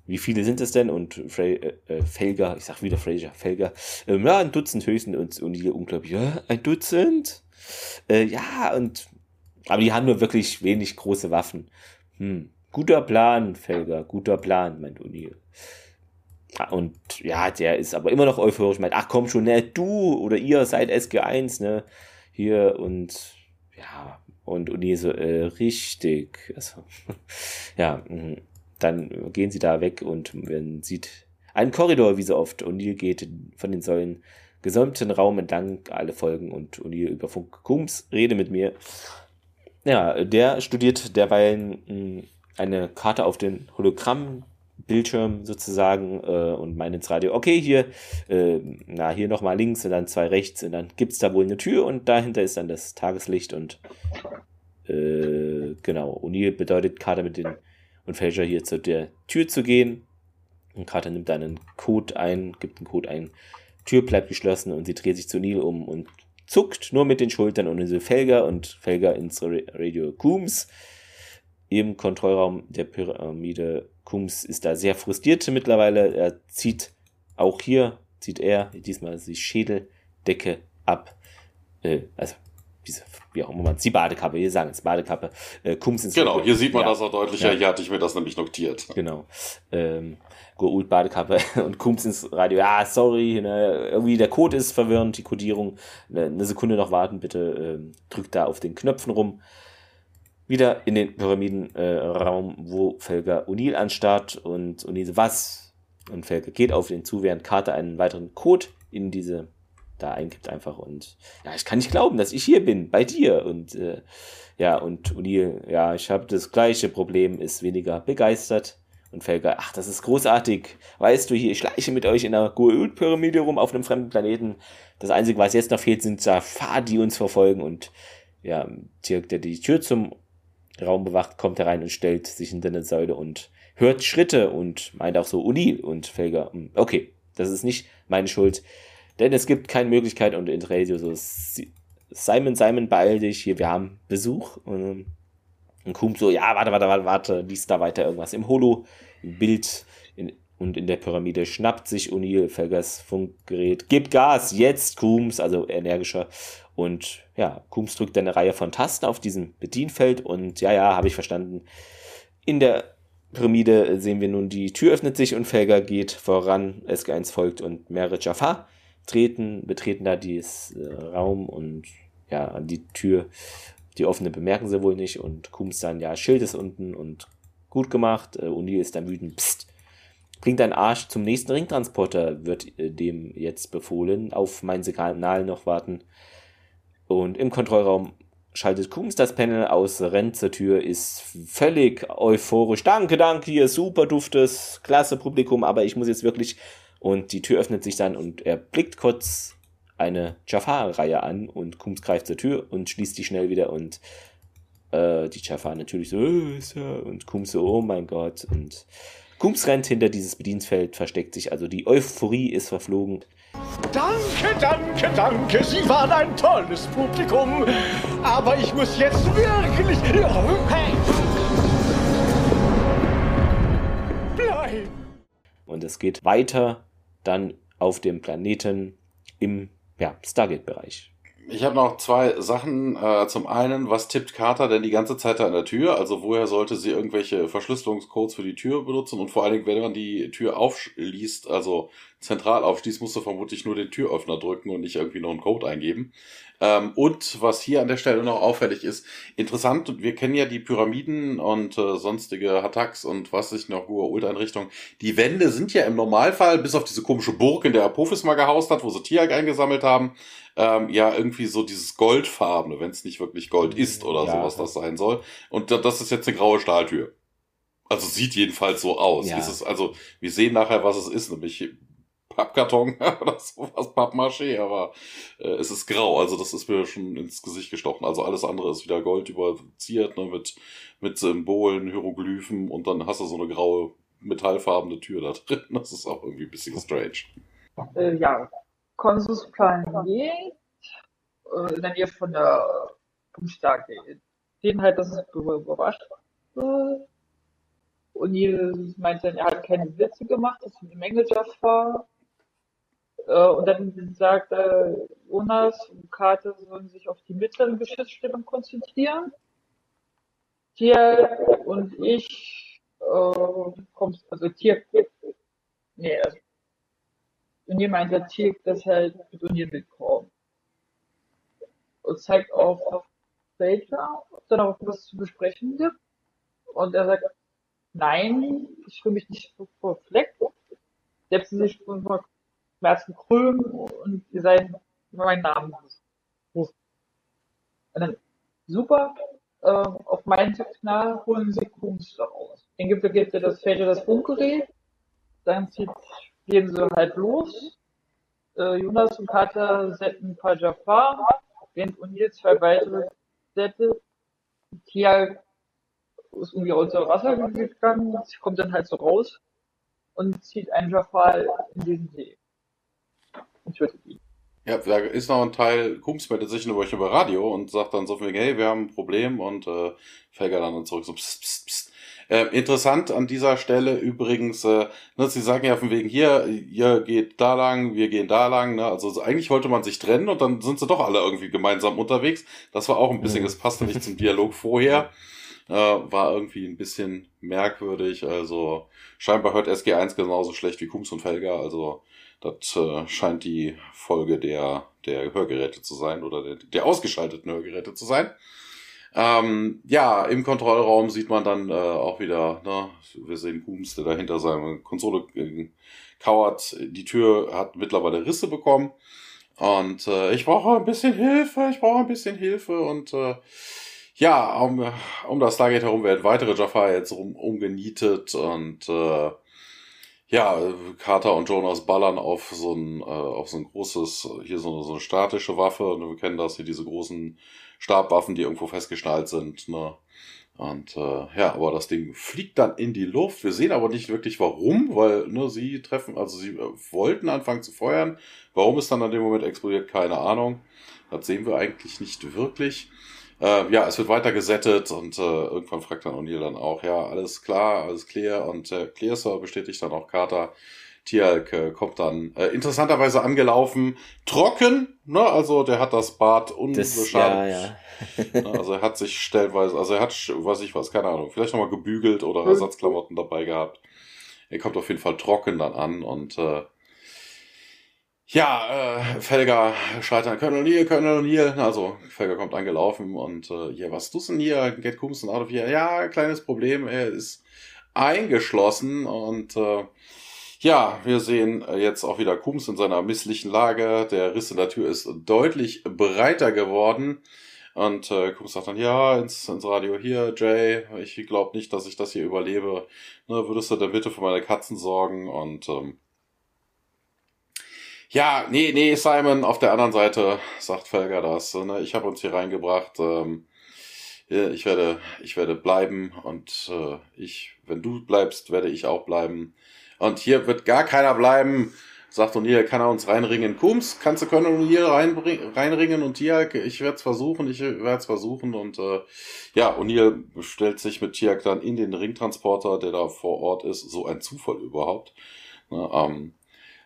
[0.08, 0.90] Wie viele sind es denn?
[0.90, 3.72] Und Frey, äh, äh, Felger, ich sag wieder Fraser, Felger,
[4.08, 7.44] ähm, ja, ein Dutzend höchstens und, und die unglaublich, ja, ein Dutzend?
[8.10, 9.08] Äh, ja, und
[9.68, 11.70] aber die haben nur wirklich wenig große Waffen.
[12.18, 12.50] Hm.
[12.72, 15.36] Guter Plan, Felger, guter Plan, meint O'Neill.
[16.70, 20.38] Und ja, der ist aber immer noch euphorisch, meint, ach komm schon, ne, du oder
[20.38, 21.84] ihr seid SG1, ne,
[22.32, 23.34] hier und
[23.78, 26.52] ja, und O'Neill so, äh, richtig.
[26.56, 26.84] Also,
[27.78, 28.38] ja, hm.
[28.84, 31.10] Dann gehen sie da weg und man sieht
[31.54, 32.64] einen Korridor, wie so oft.
[32.64, 33.28] O'Neill geht
[33.58, 34.24] von den Säulen
[34.62, 38.74] gesäumten Raum entlang, alle folgen und O'Neill über Funk Kums, rede mit mir.
[39.84, 42.24] Ja, der studiert derweil hm,
[42.58, 47.86] eine Karte auf den Hologrammbildschirm sozusagen äh, und meint ins Radio, okay, hier,
[48.30, 51.46] äh, na, hier nochmal links und dann zwei rechts und dann gibt es da wohl
[51.46, 53.80] eine Tür und dahinter ist dann das Tageslicht und
[54.88, 57.56] äh, genau, O'Neill bedeutet Carter mit den
[58.12, 60.06] und Fälscher hier zu der Tür zu gehen
[60.74, 63.32] und Carter nimmt einen Code ein, gibt einen Code ein,
[63.86, 66.10] Tür bleibt geschlossen und sie dreht sich zu Neil um und
[66.46, 70.68] zuckt nur mit den Schultern und diese Felger und Felger ins Radio Coombs.
[71.70, 76.14] Im Kontrollraum der Pyramide Coombs ist da sehr frustriert mittlerweile.
[76.14, 76.92] Er zieht
[77.38, 81.16] auch hier, zieht er diesmal die Schädeldecke ab.
[81.82, 82.36] Äh, also
[82.88, 83.04] diese,
[83.34, 85.30] wie auch immer man die Badekappe, hier sagen es Badekappe,
[85.64, 87.58] äh, Kums ins Genau, hier sieht man ja, das auch deutlicher, ja.
[87.58, 88.88] hier hatte ich mir das nämlich notiert.
[88.96, 89.26] Genau.
[89.72, 90.18] Ähm,
[90.58, 95.24] Goult Badekappe und Kums ins Radio, ja, sorry, ne, irgendwie der Code ist verwirrend, die
[95.24, 95.78] Codierung,
[96.10, 99.42] ne, eine Sekunde noch warten, bitte, ähm, drückt da auf den Knöpfen rum.
[100.48, 105.74] Wieder in den Pyramidenraum, äh, wo Felger O'Neill anstarrt und O'Neill was?
[106.12, 109.48] Und Felger geht auf den zu, während Carter einen weiteren Code in diese
[110.02, 113.46] da eingibt einfach und ja, ich kann nicht glauben, dass ich hier bin, bei dir
[113.46, 114.02] und äh,
[114.58, 118.80] ja, und O'Neill, ja, ich habe das gleiche Problem, ist weniger begeistert
[119.12, 122.54] und Felger, ach, das ist großartig, weißt du, hier, ich schleiche mit euch in einer
[122.54, 124.56] Goa'uld-Pyramide rum auf einem fremden Planeten,
[125.00, 127.92] das Einzige, was jetzt noch fehlt, sind Jafar, die uns verfolgen und
[128.44, 128.68] ja,
[129.02, 130.16] Tirk, der die Tür zum
[130.82, 135.18] Raum bewacht, kommt herein und stellt sich hinter eine Säule und hört Schritte und meint
[135.18, 138.64] auch so Uni und Felger, hm, okay, das ist nicht meine Schuld.
[139.20, 141.14] Denn es gibt keine Möglichkeit und in Radio so,
[142.12, 144.58] Simon, Simon, beeil dich, hier, wir haben Besuch.
[144.58, 145.06] Und,
[145.86, 148.86] und Kum so, ja, warte, warte, warte, warte, liest da weiter irgendwas im Holo,
[149.24, 149.86] Bild
[150.16, 155.68] in, und in der Pyramide schnappt sich O'Neill Felgers Funkgerät, gib Gas, jetzt Kums, also
[155.68, 156.28] energischer.
[156.76, 161.08] Und ja, Kums drückt eine Reihe von Tasten auf diesem Bedienfeld und ja, ja, habe
[161.08, 161.64] ich verstanden.
[162.46, 162.96] In der
[163.34, 167.90] Pyramide sehen wir nun, die Tür öffnet sich und Felger geht voran, SG1 folgt und
[167.90, 168.68] mehrere Jafar
[169.06, 171.86] treten, betreten da dieses äh, Raum und
[172.30, 173.26] ja, die Tür,
[173.98, 177.28] die offene bemerken sie wohl nicht und Kums dann, ja, Schild ist unten und
[177.70, 178.38] gut gemacht.
[178.38, 179.68] Äh, Uni ist dann wütend, pst,
[180.40, 185.66] bringt deinen Arsch zum nächsten Ringtransporter, wird äh, dem jetzt befohlen, auf mein Signal noch
[185.66, 186.04] warten.
[187.08, 188.14] Und im Kontrollraum
[188.54, 192.84] schaltet Kums das Panel aus, rennt zur Tür, ist völlig euphorisch.
[192.84, 196.58] Danke, danke, hier super duftes, klasse Publikum, aber ich muss jetzt wirklich
[197.02, 199.56] und die Tür öffnet sich dann und er blickt kurz
[199.98, 204.00] eine Jafar-Reihe an und Kums greift zur Tür und schließt die schnell wieder und
[204.92, 208.46] äh, die Jafar natürlich so, äh, und Kums so, oh mein Gott.
[208.52, 208.86] Und
[209.40, 213.26] Kums rennt hinter dieses Bedienfeld, versteckt sich, also die Euphorie ist verflogen.
[213.92, 215.64] Danke, danke, danke.
[215.64, 217.66] Sie waren ein tolles Publikum.
[218.22, 219.98] Aber ich muss jetzt wirklich.
[220.70, 220.94] Hey!
[224.36, 224.88] Bleib!
[225.66, 226.86] Und es geht weiter
[227.24, 228.98] dann auf dem Planeten
[229.40, 229.70] im
[230.00, 231.11] ja, Stargate-Bereich.
[231.54, 232.96] Ich habe noch zwei Sachen.
[232.96, 235.98] Äh, zum einen, was tippt Carter denn die ganze Zeit da an der Tür?
[235.98, 239.20] Also woher sollte sie irgendwelche Verschlüsselungscodes für die Tür benutzen?
[239.20, 241.90] Und vor allen Dingen, wenn man die Tür aufschließt, also
[242.22, 245.68] zentral aufschließt, musst du vermutlich nur den Türöffner drücken und nicht irgendwie noch einen Code
[245.68, 246.14] eingeben.
[246.62, 250.60] Ähm, und was hier an der Stelle noch auffällig ist, interessant, wir kennen ja die
[250.60, 254.70] Pyramiden und äh, sonstige Hattacks und was sich noch Goa'uld-Einrichtungen.
[255.02, 258.36] Die Wände sind ja im Normalfall, bis auf diese komische Burg, in der Apophis mal
[258.36, 260.14] gehaust hat, wo sie Tiag eingesammelt haben,
[260.62, 264.32] ähm, ja irgendwie so dieses Goldfarbene, wenn es nicht wirklich Gold ist oder Ja.
[264.34, 265.22] sowas das sein soll.
[265.50, 267.14] Und da- das ist jetzt eine graue Stahltür.
[267.90, 269.28] Also sieht jedenfalls so aus.
[269.28, 269.38] Ja.
[269.38, 271.70] Ist es, also wir sehen nachher, was es ist, nämlich
[272.30, 274.94] Pappkarton oder sowas, Pappmaché, aber
[275.40, 276.20] äh, es ist grau.
[276.20, 278.06] Also das ist mir schon ins Gesicht gestochen.
[278.06, 280.56] Also alles andere ist wieder Gold überziert, ne, mit,
[281.02, 285.64] mit Symbolen, Hieroglyphen und dann hast du so eine graue metallfarbene Tür da drin.
[285.72, 287.18] Das ist auch irgendwie ein bisschen strange.
[287.96, 288.50] Äh, ja,
[289.02, 292.92] Konsus Planet äh, in der Nähe von der
[293.48, 294.22] Stargate.
[294.62, 296.04] Sehen halt, dass es über- überrascht
[296.54, 297.08] wird.
[298.14, 302.08] Und Neil meint dann, er hat keine Witze gemacht, das ist eine Menge Jafar.
[303.26, 304.96] Äh, und dann sagt äh,
[305.28, 309.34] Jonas und Kate sollen sich auf die mittleren Geschützstellungen konzentrieren.
[310.76, 314.84] Tier und ich, äh, kommst, also Tier,
[315.96, 316.38] nee, also
[317.78, 320.32] der Tier, dass halt mit Union mitkommt.
[322.02, 323.06] Und zeigt auf, auf
[323.58, 325.96] Baker, ob da noch was zu besprechen gibt.
[326.74, 327.24] Und er sagt,
[327.94, 330.42] nein, ich fühle mich nicht verfleckt.
[331.30, 332.06] Selbst wenn sich von
[332.80, 334.70] Schmerzen krümmen und ihr seid
[335.12, 335.74] meinen Namen
[336.56, 336.74] ruft.
[337.94, 338.18] Und dann,
[338.68, 339.14] super,
[339.62, 342.66] äh, auf meinen Signal holen sie Kunst daraus.
[342.80, 344.68] Den gibt, gibt er das Feld das Funkgerät,
[345.44, 345.90] dann zieht,
[346.48, 347.78] gehen sie halt los.
[348.58, 351.42] Äh, Jonas und Carter setzen ein paar Jafar,
[351.74, 353.08] während O'Neill zwei weitere
[353.56, 354.02] Sätze.
[354.86, 355.38] Tia
[356.34, 359.40] ist irgendwie unter Wasser gegangen, sie kommt dann halt so raus
[360.14, 361.40] und zieht einen Jafar
[361.76, 362.38] in den See.
[363.64, 364.20] Und tötet ihn.
[364.66, 367.96] Ja, da ist noch ein Teil, Kums meldet sich über euch über Radio und sagt
[367.96, 369.92] dann so von hey, wir haben ein Problem und äh,
[370.30, 371.81] Felger dann zurück so pst, pst, pst.
[372.32, 377.02] Äh, interessant an dieser Stelle übrigens, äh, ne, sie sagen ja von wegen hier, ihr
[377.02, 378.86] geht da lang, wir gehen da lang, ne?
[378.86, 382.00] Also so, eigentlich wollte man sich trennen und dann sind sie doch alle irgendwie gemeinsam
[382.00, 382.46] unterwegs.
[382.72, 383.48] Das war auch ein bisschen, Mhm.
[383.48, 385.10] das passte nicht zum Dialog vorher.
[385.68, 388.24] Äh, war irgendwie ein bisschen merkwürdig.
[388.26, 391.56] Also scheinbar hört SG1 genauso schlecht wie Kums und Felger.
[391.60, 392.02] Also
[392.40, 397.94] das äh, scheint die Folge der, der Hörgeräte zu sein oder der, der ausgeschalteten Hörgeräte
[397.94, 398.32] zu sein.
[399.14, 402.90] Ähm, ja, im Kontrollraum sieht man dann äh, auch wieder, ne,
[403.28, 405.70] wir sehen Kums, der da hinter seiner Konsole äh,
[406.20, 406.78] kauert.
[406.80, 408.92] Die Tür hat mittlerweile Risse bekommen.
[409.58, 412.80] Und äh, ich brauche ein bisschen Hilfe, ich brauche ein bisschen Hilfe.
[412.80, 413.36] Und äh,
[414.16, 414.86] ja, um,
[415.28, 419.32] um das Stargate herum werden weitere Jafar jetzt rum, umgenietet und äh,
[420.28, 420.58] ja,
[420.98, 424.94] Carter und Jonas ballern auf so ein, äh, auf so ein großes, hier so so
[424.94, 425.86] eine statische Waffe.
[425.86, 427.38] Und wir kennen das hier, diese großen
[427.82, 429.68] Stabwaffen, die irgendwo festgeschnallt sind.
[429.68, 429.96] Ne?
[430.56, 433.44] Und äh, ja, aber das Ding fliegt dann in die Luft.
[433.44, 437.64] Wir sehen aber nicht wirklich warum, weil ne, sie treffen, also sie äh, wollten anfangen
[437.64, 438.20] zu feuern.
[438.54, 440.62] Warum es dann an dem Moment explodiert, keine Ahnung.
[441.10, 442.92] Das sehen wir eigentlich nicht wirklich.
[443.42, 447.04] Äh, ja, es wird weiter gesettet und äh, irgendwann fragt dann O'Neill dann auch, ja,
[447.08, 450.54] alles klar, alles clear und äh, Clear Sir bestätigt dann auch Carter.
[451.06, 457.52] Tialk kommt dann äh, interessanterweise angelaufen, trocken, ne, also der hat das Bad Das, unbeschadet.
[457.52, 457.68] ja,
[458.34, 458.42] ja.
[458.42, 461.54] Ne, Also er hat sich stellenweise, also er hat, weiß ich was, keine Ahnung, vielleicht
[461.54, 463.80] nochmal gebügelt oder Ersatzklamotten dabei gehabt.
[464.50, 466.64] Er kommt auf jeden Fall trocken dann an und äh,
[468.28, 471.60] ja, äh, Felger schreit dann, Colonel Neal, Colonel Neal.
[471.60, 474.72] Also Felger kommt angelaufen und äh, ja, was tust du denn hier?
[474.72, 475.70] Get Coombs out of here.
[475.70, 477.44] Ja, kleines Problem, er ist
[477.94, 479.84] eingeschlossen und äh,
[480.62, 484.08] ja, wir sehen äh, jetzt auch wieder Coombs in seiner misslichen Lage.
[484.12, 487.22] Der Riss in der Tür ist deutlich breiter geworden.
[487.74, 491.88] Und äh, Coombs sagt dann, ja, ins, ins Radio hier, Jay, ich glaube nicht, dass
[491.88, 492.88] ich das hier überlebe.
[493.28, 495.28] Ne, würdest du denn bitte für meine Katzen sorgen?
[495.28, 495.98] Und ähm,
[498.10, 501.56] ja, nee, nee, Simon, auf der anderen Seite sagt Felger das.
[501.56, 501.80] Ne?
[501.80, 503.00] Ich habe uns hier reingebracht.
[503.00, 503.48] Ähm,
[504.28, 509.56] ich werde, ich werde bleiben und äh, ich, wenn du bleibst, werde ich auch bleiben.
[510.02, 511.74] Und hier wird gar keiner bleiben.
[512.10, 513.56] Sagt O'Neill, kann er uns reinringen?
[513.56, 518.08] Kums, kannst du können O'Neill reinringen und Tiak, ich werde es versuchen, ich werde es
[518.08, 519.00] versuchen und äh,
[519.54, 523.92] ja, O'Neill stellt sich mit Tiak dann in den Ringtransporter, der da vor Ort ist,
[523.92, 525.14] so ein Zufall überhaupt.
[525.70, 526.34] Ne, ähm,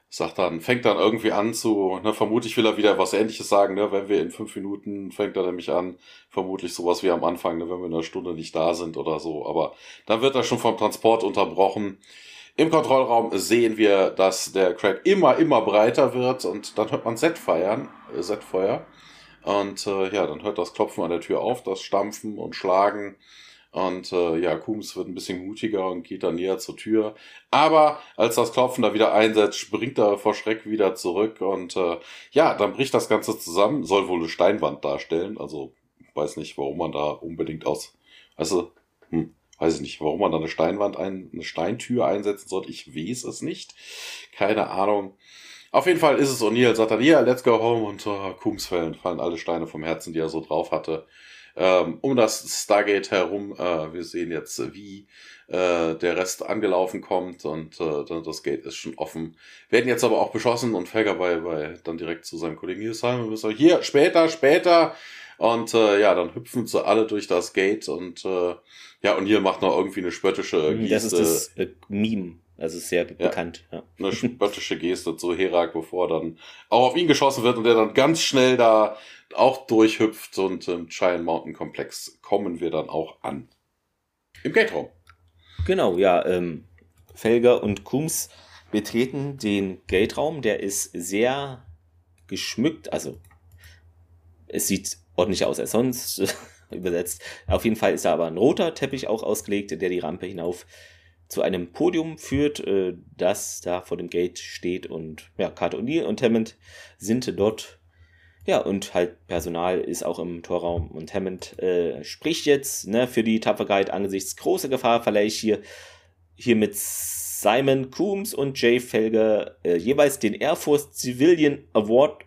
[0.10, 3.76] sagt dann, fängt dann irgendwie an zu, ne, vermutlich will er wieder was ähnliches sagen,
[3.76, 5.98] ne, wenn wir in fünf Minuten, fängt er nämlich an,
[6.30, 9.20] vermutlich sowas wie am Anfang, ne, wenn wir in einer Stunde nicht da sind oder
[9.20, 9.74] so, aber
[10.06, 11.98] dann wird er schon vom Transport unterbrochen.
[12.58, 17.18] Im Kontrollraum sehen wir, dass der Crack immer, immer breiter wird und dann hört man
[17.18, 18.86] Set feiern, äh, Set-Feuer.
[19.44, 23.18] Und äh, ja, dann hört das Klopfen an der Tür auf, das Stampfen und Schlagen.
[23.72, 27.16] Und äh, ja, Kums wird ein bisschen mutiger und geht dann näher zur Tür.
[27.52, 31.42] Aber als das Klopfen da wieder einsetzt, springt er vor Schreck wieder zurück.
[31.42, 31.98] Und äh,
[32.32, 33.84] ja, dann bricht das Ganze zusammen.
[33.84, 35.38] Soll wohl eine Steinwand darstellen.
[35.38, 35.74] Also
[36.14, 37.98] weiß nicht, warum man da unbedingt aus.
[38.38, 38.72] Also,
[39.10, 42.70] hm, weiß ich nicht, warum man da eine Steinwand ein, eine Steintür einsetzen sollte.
[42.70, 43.74] Ich weiß es nicht.
[44.36, 45.18] Keine Ahnung.
[45.72, 48.68] Auf jeden Fall ist es O'Neill, sagt dann, ja, let's go home und uh, Kums
[48.68, 51.06] fallen, fallen alle Steine vom Herzen, die er so drauf hatte.
[51.58, 55.08] Ähm, um das Stargate herum, äh, wir sehen jetzt, wie
[55.48, 59.38] äh, der Rest angelaufen kommt und äh, das Gate ist schon offen.
[59.70, 62.90] Werden jetzt aber auch beschossen und Felger bei, bei dann direkt zu seinem Kollegen hier
[62.90, 64.96] wir sagen, hier, später, später.
[65.38, 68.56] Und äh, ja, dann hüpfen sie alle durch das Gate und äh,
[69.02, 70.94] ja, und hier macht noch irgendwie eine spöttische Geste.
[70.94, 72.40] Das ist das äh, Meme.
[72.58, 73.66] Also sehr ja, bekannt.
[73.72, 73.84] Ja.
[74.00, 76.40] Eine spöttische Geste zu Herak, bevor dann
[76.70, 78.98] auch auf ihn geschossen wird und der dann ganz schnell da
[79.34, 83.50] auch durchhüpft und im Giant Mountain Komplex kommen wir dann auch an.
[84.44, 84.90] Im Gate-Raum.
[85.66, 86.26] Genau, ja.
[86.26, 86.66] Ähm,
[87.14, 88.30] Felger und Kums
[88.72, 90.42] betreten den Gate-Raum.
[90.42, 91.66] Der ist sehr
[92.28, 92.94] geschmückt.
[92.94, 93.20] Also
[94.48, 96.36] es sieht ordentlich aus als sonst
[96.72, 97.22] übersetzt.
[97.48, 100.66] Auf jeden Fall ist da aber ein roter Teppich auch ausgelegt, der die Rampe hinauf
[101.28, 106.04] zu einem Podium führt, äh, das da vor dem Gate steht und ja, Carter O'Neill
[106.04, 106.58] und Hammond
[106.98, 107.80] sind dort.
[108.46, 113.24] Ja, und halt Personal ist auch im Torraum und Hammond äh, spricht jetzt ne, für
[113.24, 115.62] die Tapferkeit angesichts großer Gefahr verleihe ich hier,
[116.36, 122.24] hier mit Simon Coombs und Jay Felger äh, jeweils den Air Force Civilian Award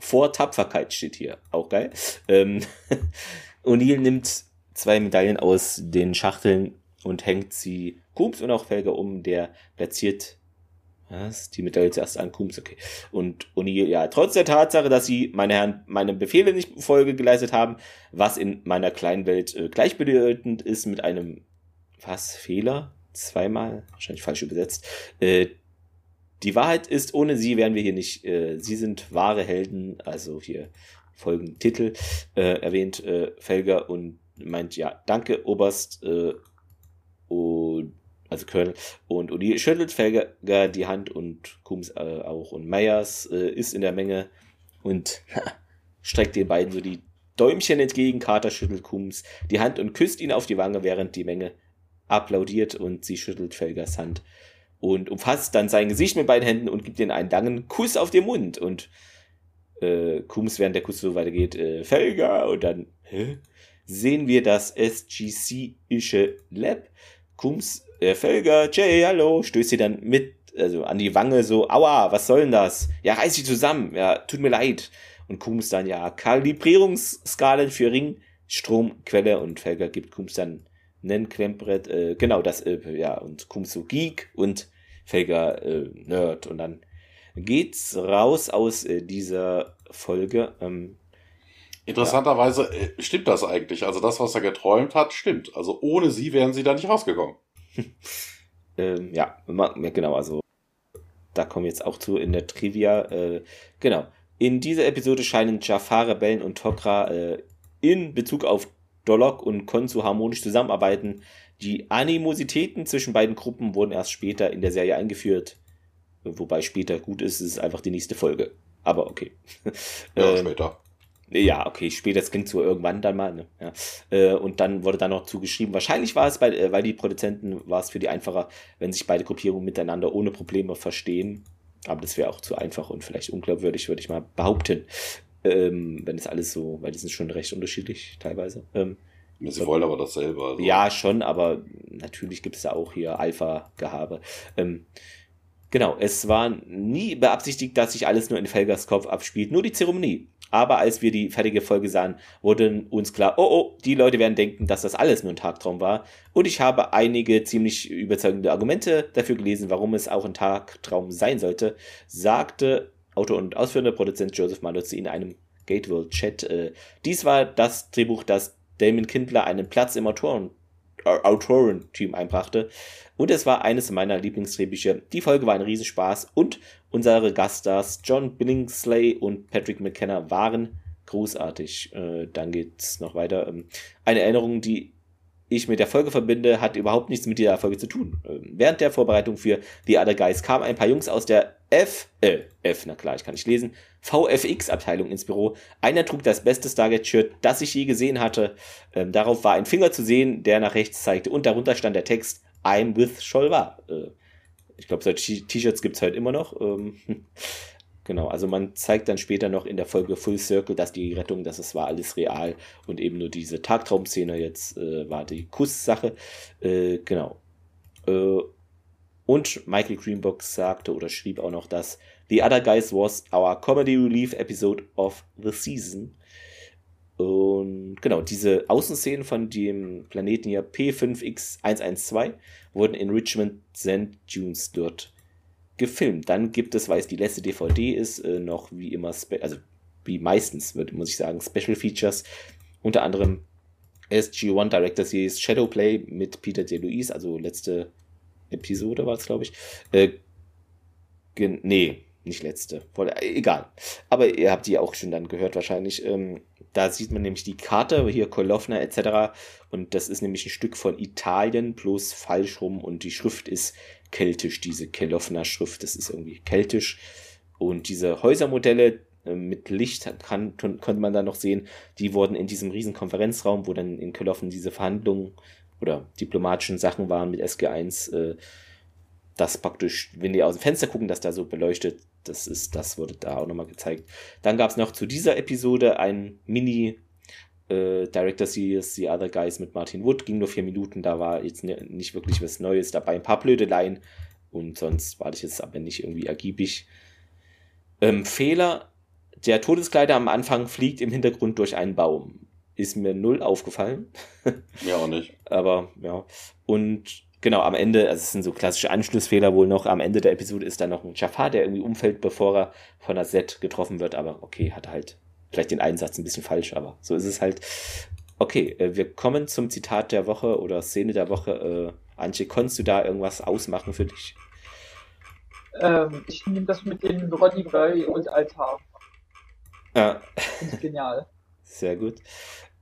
[0.00, 1.38] vor Tapferkeit steht hier.
[1.50, 1.90] Auch geil.
[2.28, 2.60] Ähm,
[3.64, 4.44] O'Neill nimmt
[4.74, 6.74] zwei Medaillen aus den Schachteln
[7.04, 10.38] und hängt sie Kums und auch Felger um, der platziert
[11.10, 11.50] was?
[11.50, 12.76] Die Medaille zuerst an Kums, okay.
[13.10, 17.52] Und O'Neill, ja, trotz der Tatsache, dass sie, meine Herren, meine Befehle nicht Folge geleistet
[17.52, 17.76] haben,
[18.12, 21.44] was in meiner kleinen Welt äh, gleichbedeutend ist mit einem,
[22.00, 22.94] was, Fehler?
[23.12, 24.86] Zweimal, wahrscheinlich falsch übersetzt.
[25.18, 25.48] Äh,
[26.42, 28.24] die Wahrheit ist, ohne sie wären wir hier nicht.
[28.24, 30.70] Äh, sie sind wahre Helden, also hier
[31.12, 31.92] folgenden Titel
[32.34, 36.32] äh, erwähnt äh, Felger und meint, ja, danke, Oberst, äh,
[37.28, 37.94] und
[38.28, 38.74] also Colonel
[39.08, 40.34] und Uli schüttelt Felger
[40.68, 44.30] die Hand und Kums äh, auch und Meyers äh, ist in der Menge
[44.82, 45.22] und
[46.00, 47.00] streckt den beiden so die
[47.36, 48.18] Däumchen entgegen.
[48.18, 51.52] Carter schüttelt Kums die Hand und küsst ihn auf die Wange, während die Menge
[52.06, 54.22] applaudiert und sie schüttelt Felgers Hand
[54.80, 58.10] und umfasst dann sein Gesicht mit beiden Händen und gibt ihm einen langen Kuss auf
[58.10, 58.90] den Mund und
[59.80, 63.38] äh, Kums, während der Kuss so weitergeht, äh, Felger und dann hä?
[63.84, 66.88] sehen wir das SGC-ische Lab
[67.36, 72.12] Kums, äh, Felger, Jay, hallo, stößt sie dann mit, also an die Wange so, aua,
[72.12, 72.88] was soll denn das?
[73.02, 74.90] Ja, reiß dich zusammen, ja, tut mir leid.
[75.26, 80.66] Und Kums dann, ja, Kalibrierungsskalen für Ringstromquelle und Felger gibt Kums dann
[81.02, 84.68] nen Klemmbrett, äh, genau, das, äh, ja, und Kums so Geek und
[85.04, 86.80] Felger äh, Nerd und dann
[87.34, 90.54] geht's raus aus äh, dieser Folge.
[90.60, 90.96] Ähm,
[91.86, 93.84] Interessanterweise äh, stimmt das eigentlich.
[93.84, 95.56] Also das, was er geträumt hat, stimmt.
[95.56, 97.36] Also ohne sie wären sie da nicht rausgekommen.
[98.76, 100.14] ähm, ja, genau.
[100.14, 100.40] Also
[101.34, 103.02] da kommen wir jetzt auch zu in der Trivia.
[103.10, 103.42] Äh,
[103.80, 104.06] genau.
[104.38, 107.40] In dieser Episode scheinen Jafar, Rebellen und Tok'ra
[107.80, 108.68] in Bezug auf
[109.10, 111.22] Dolok und Konsu harmonisch zusammenarbeiten.
[111.60, 115.56] Die Animositäten zwischen beiden Gruppen wurden erst später in der Serie eingeführt.
[116.22, 118.52] Wobei später gut ist, ist einfach die nächste Folge.
[118.84, 119.32] Aber okay.
[120.16, 120.78] Ja, ähm, später.
[121.28, 123.34] Ja, okay, später, das klingt so irgendwann dann mal.
[123.34, 123.46] Ne?
[123.60, 123.72] Ja.
[124.10, 127.60] Äh, und dann wurde dann noch zugeschrieben, wahrscheinlich war es, bei, äh, weil die Produzenten,
[127.68, 131.44] war es für die einfacher, wenn sich beide Gruppierungen miteinander ohne Probleme verstehen.
[131.86, 134.84] Aber das wäre auch zu einfach und vielleicht unglaubwürdig, würde ich mal behaupten.
[135.42, 138.64] Ähm, wenn es alles so, weil die sind schon recht unterschiedlich teilweise.
[138.74, 138.96] Ähm,
[139.40, 140.42] sie wollen aber dasselbe.
[140.42, 140.62] Also.
[140.62, 144.20] Ja, schon, aber natürlich gibt es da auch hier Alpha-Gehabe.
[144.56, 144.86] Ähm,
[145.70, 149.72] genau, es war nie beabsichtigt, dass sich alles nur in Felgers Kopf abspielt, nur die
[149.72, 150.28] Zeremonie.
[150.50, 154.34] Aber als wir die fertige Folge sahen, wurde uns klar, oh oh, die Leute werden
[154.34, 156.04] denken, dass das alles nur ein Tagtraum war.
[156.32, 161.38] Und ich habe einige ziemlich überzeugende Argumente dafür gelesen, warum es auch ein Tagtraum sein
[161.38, 161.76] sollte,
[162.08, 165.34] sagte Autor und ausführender Produzent Joseph Malozzi in einem
[165.66, 166.44] Gateworld Chat.
[166.44, 166.72] Äh,
[167.04, 170.50] dies war das Drehbuch, das Damon Kindler einen Platz im Autoren
[171.04, 172.68] Autorenteam einbrachte.
[173.16, 174.94] Und es war eines meiner Lieblingsdrehbücher.
[174.94, 176.60] Die Folge war ein Riesenspaß und
[176.90, 181.94] unsere Gaststars John Billingsley und Patrick McKenna waren großartig.
[181.94, 183.48] Äh, dann geht's noch weiter.
[183.48, 183.66] Ähm,
[184.04, 184.92] eine Erinnerung, die
[185.48, 188.20] ich mit der Folge verbinde, hat überhaupt nichts mit dieser Folge zu tun.
[188.28, 192.08] Ähm, während der Vorbereitung für The Other Guys kamen ein paar Jungs aus der F,
[192.20, 195.56] äh, F, na klar, ich kann nicht lesen, VFX-Abteilung ins Büro.
[195.80, 198.56] Einer trug das beste Stargate-Shirt, das ich je gesehen hatte.
[198.92, 202.04] Ähm, darauf war ein Finger zu sehen, der nach rechts zeigte und darunter stand der
[202.04, 203.78] Text I'm with Scholva.
[203.88, 204.10] Äh,
[204.76, 206.60] ich glaube, solche T-Shirts gibt es halt immer noch.
[206.60, 206.96] Ähm,
[208.04, 211.44] genau, also man zeigt dann später noch in der Folge Full Circle, dass die Rettung,
[211.44, 212.56] dass es war alles real
[212.86, 216.16] und eben nur diese Tagtraumszene jetzt äh, war die Kusssache.
[216.60, 217.40] Äh, genau.
[218.08, 218.38] Äh,
[219.30, 222.00] und Michael Greenbox sagte oder schrieb auch noch, dass
[222.30, 226.16] The Other Guys was our Comedy Relief Episode of the Season.
[227.16, 232.32] Und genau, diese Außenszenen von dem Planeten hier P5X112
[232.74, 234.18] wurden in Richmond St.
[234.34, 235.12] Dunes dort
[235.76, 236.28] gefilmt.
[236.28, 239.56] Dann gibt es, weil es die letzte DVD ist, äh, noch wie immer, also
[240.04, 242.24] wie meistens, muss ich sagen, Special Features.
[242.82, 243.44] Unter anderem
[244.10, 247.92] SG-1 Director Series Shadowplay mit Peter DeLuise, also letzte
[248.50, 249.52] Episode war es, glaube ich.
[249.92, 250.10] Äh,
[251.36, 252.82] nee, nicht letzte.
[253.20, 253.66] Egal.
[254.08, 256.04] Aber ihr habt die auch schon dann gehört wahrscheinlich.
[256.04, 259.34] Ähm, da sieht man nämlich die Karte, hier Kolofna etc.
[259.70, 262.82] Und das ist nämlich ein Stück von Italien, bloß falsch rum.
[262.82, 263.74] Und die Schrift ist
[264.10, 265.82] keltisch, diese Kelofna-Schrift.
[265.82, 266.98] Das ist irgendwie keltisch.
[267.58, 271.68] Und diese Häusermodelle äh, mit Licht kann, konnte man da noch sehen,
[271.98, 275.32] die wurden in diesem riesen Konferenzraum, wo dann in Kolofna diese Verhandlungen
[275.80, 278.36] oder diplomatischen Sachen waren mit SG1, äh,
[279.36, 282.98] das praktisch, wenn die aus dem Fenster gucken, dass da so beleuchtet, das ist, das
[282.98, 284.08] wurde da auch nochmal gezeigt.
[284.42, 286.98] Dann gab es noch zu dieser Episode ein Mini
[287.68, 291.42] äh, Director Series The Other Guys mit Martin Wood, ging nur vier Minuten, da war
[291.42, 294.00] jetzt nicht wirklich was Neues dabei, ein paar blöde Blödeleien
[294.50, 296.86] und sonst war das jetzt aber nicht irgendwie ergiebig.
[298.00, 298.92] Ähm, Fehler,
[299.46, 302.49] der Todeskleider am Anfang fliegt im Hintergrund durch einen Baum
[302.80, 304.12] ist mir null aufgefallen.
[304.86, 305.36] Ja, auch nicht.
[305.44, 306.24] Aber ja.
[306.64, 309.84] Und genau, am Ende, also es sind so klassische Anschlussfehler wohl noch.
[309.84, 313.16] Am Ende der Episode ist dann noch ein Jafar, der irgendwie umfällt, bevor er von
[313.16, 314.14] der Set getroffen wird.
[314.14, 315.18] Aber okay, hat halt
[315.50, 317.60] vielleicht den Einsatz ein bisschen falsch, aber so ist es halt.
[318.38, 321.92] Okay, äh, wir kommen zum Zitat der Woche oder Szene der Woche.
[321.96, 324.34] Äh, Antje, konntest du da irgendwas ausmachen für dich?
[325.80, 328.78] Ähm, ich nehme das mit dem Roddy Boy und Altar.
[330.60, 331.26] Ist genial.
[331.62, 332.16] Sehr gut.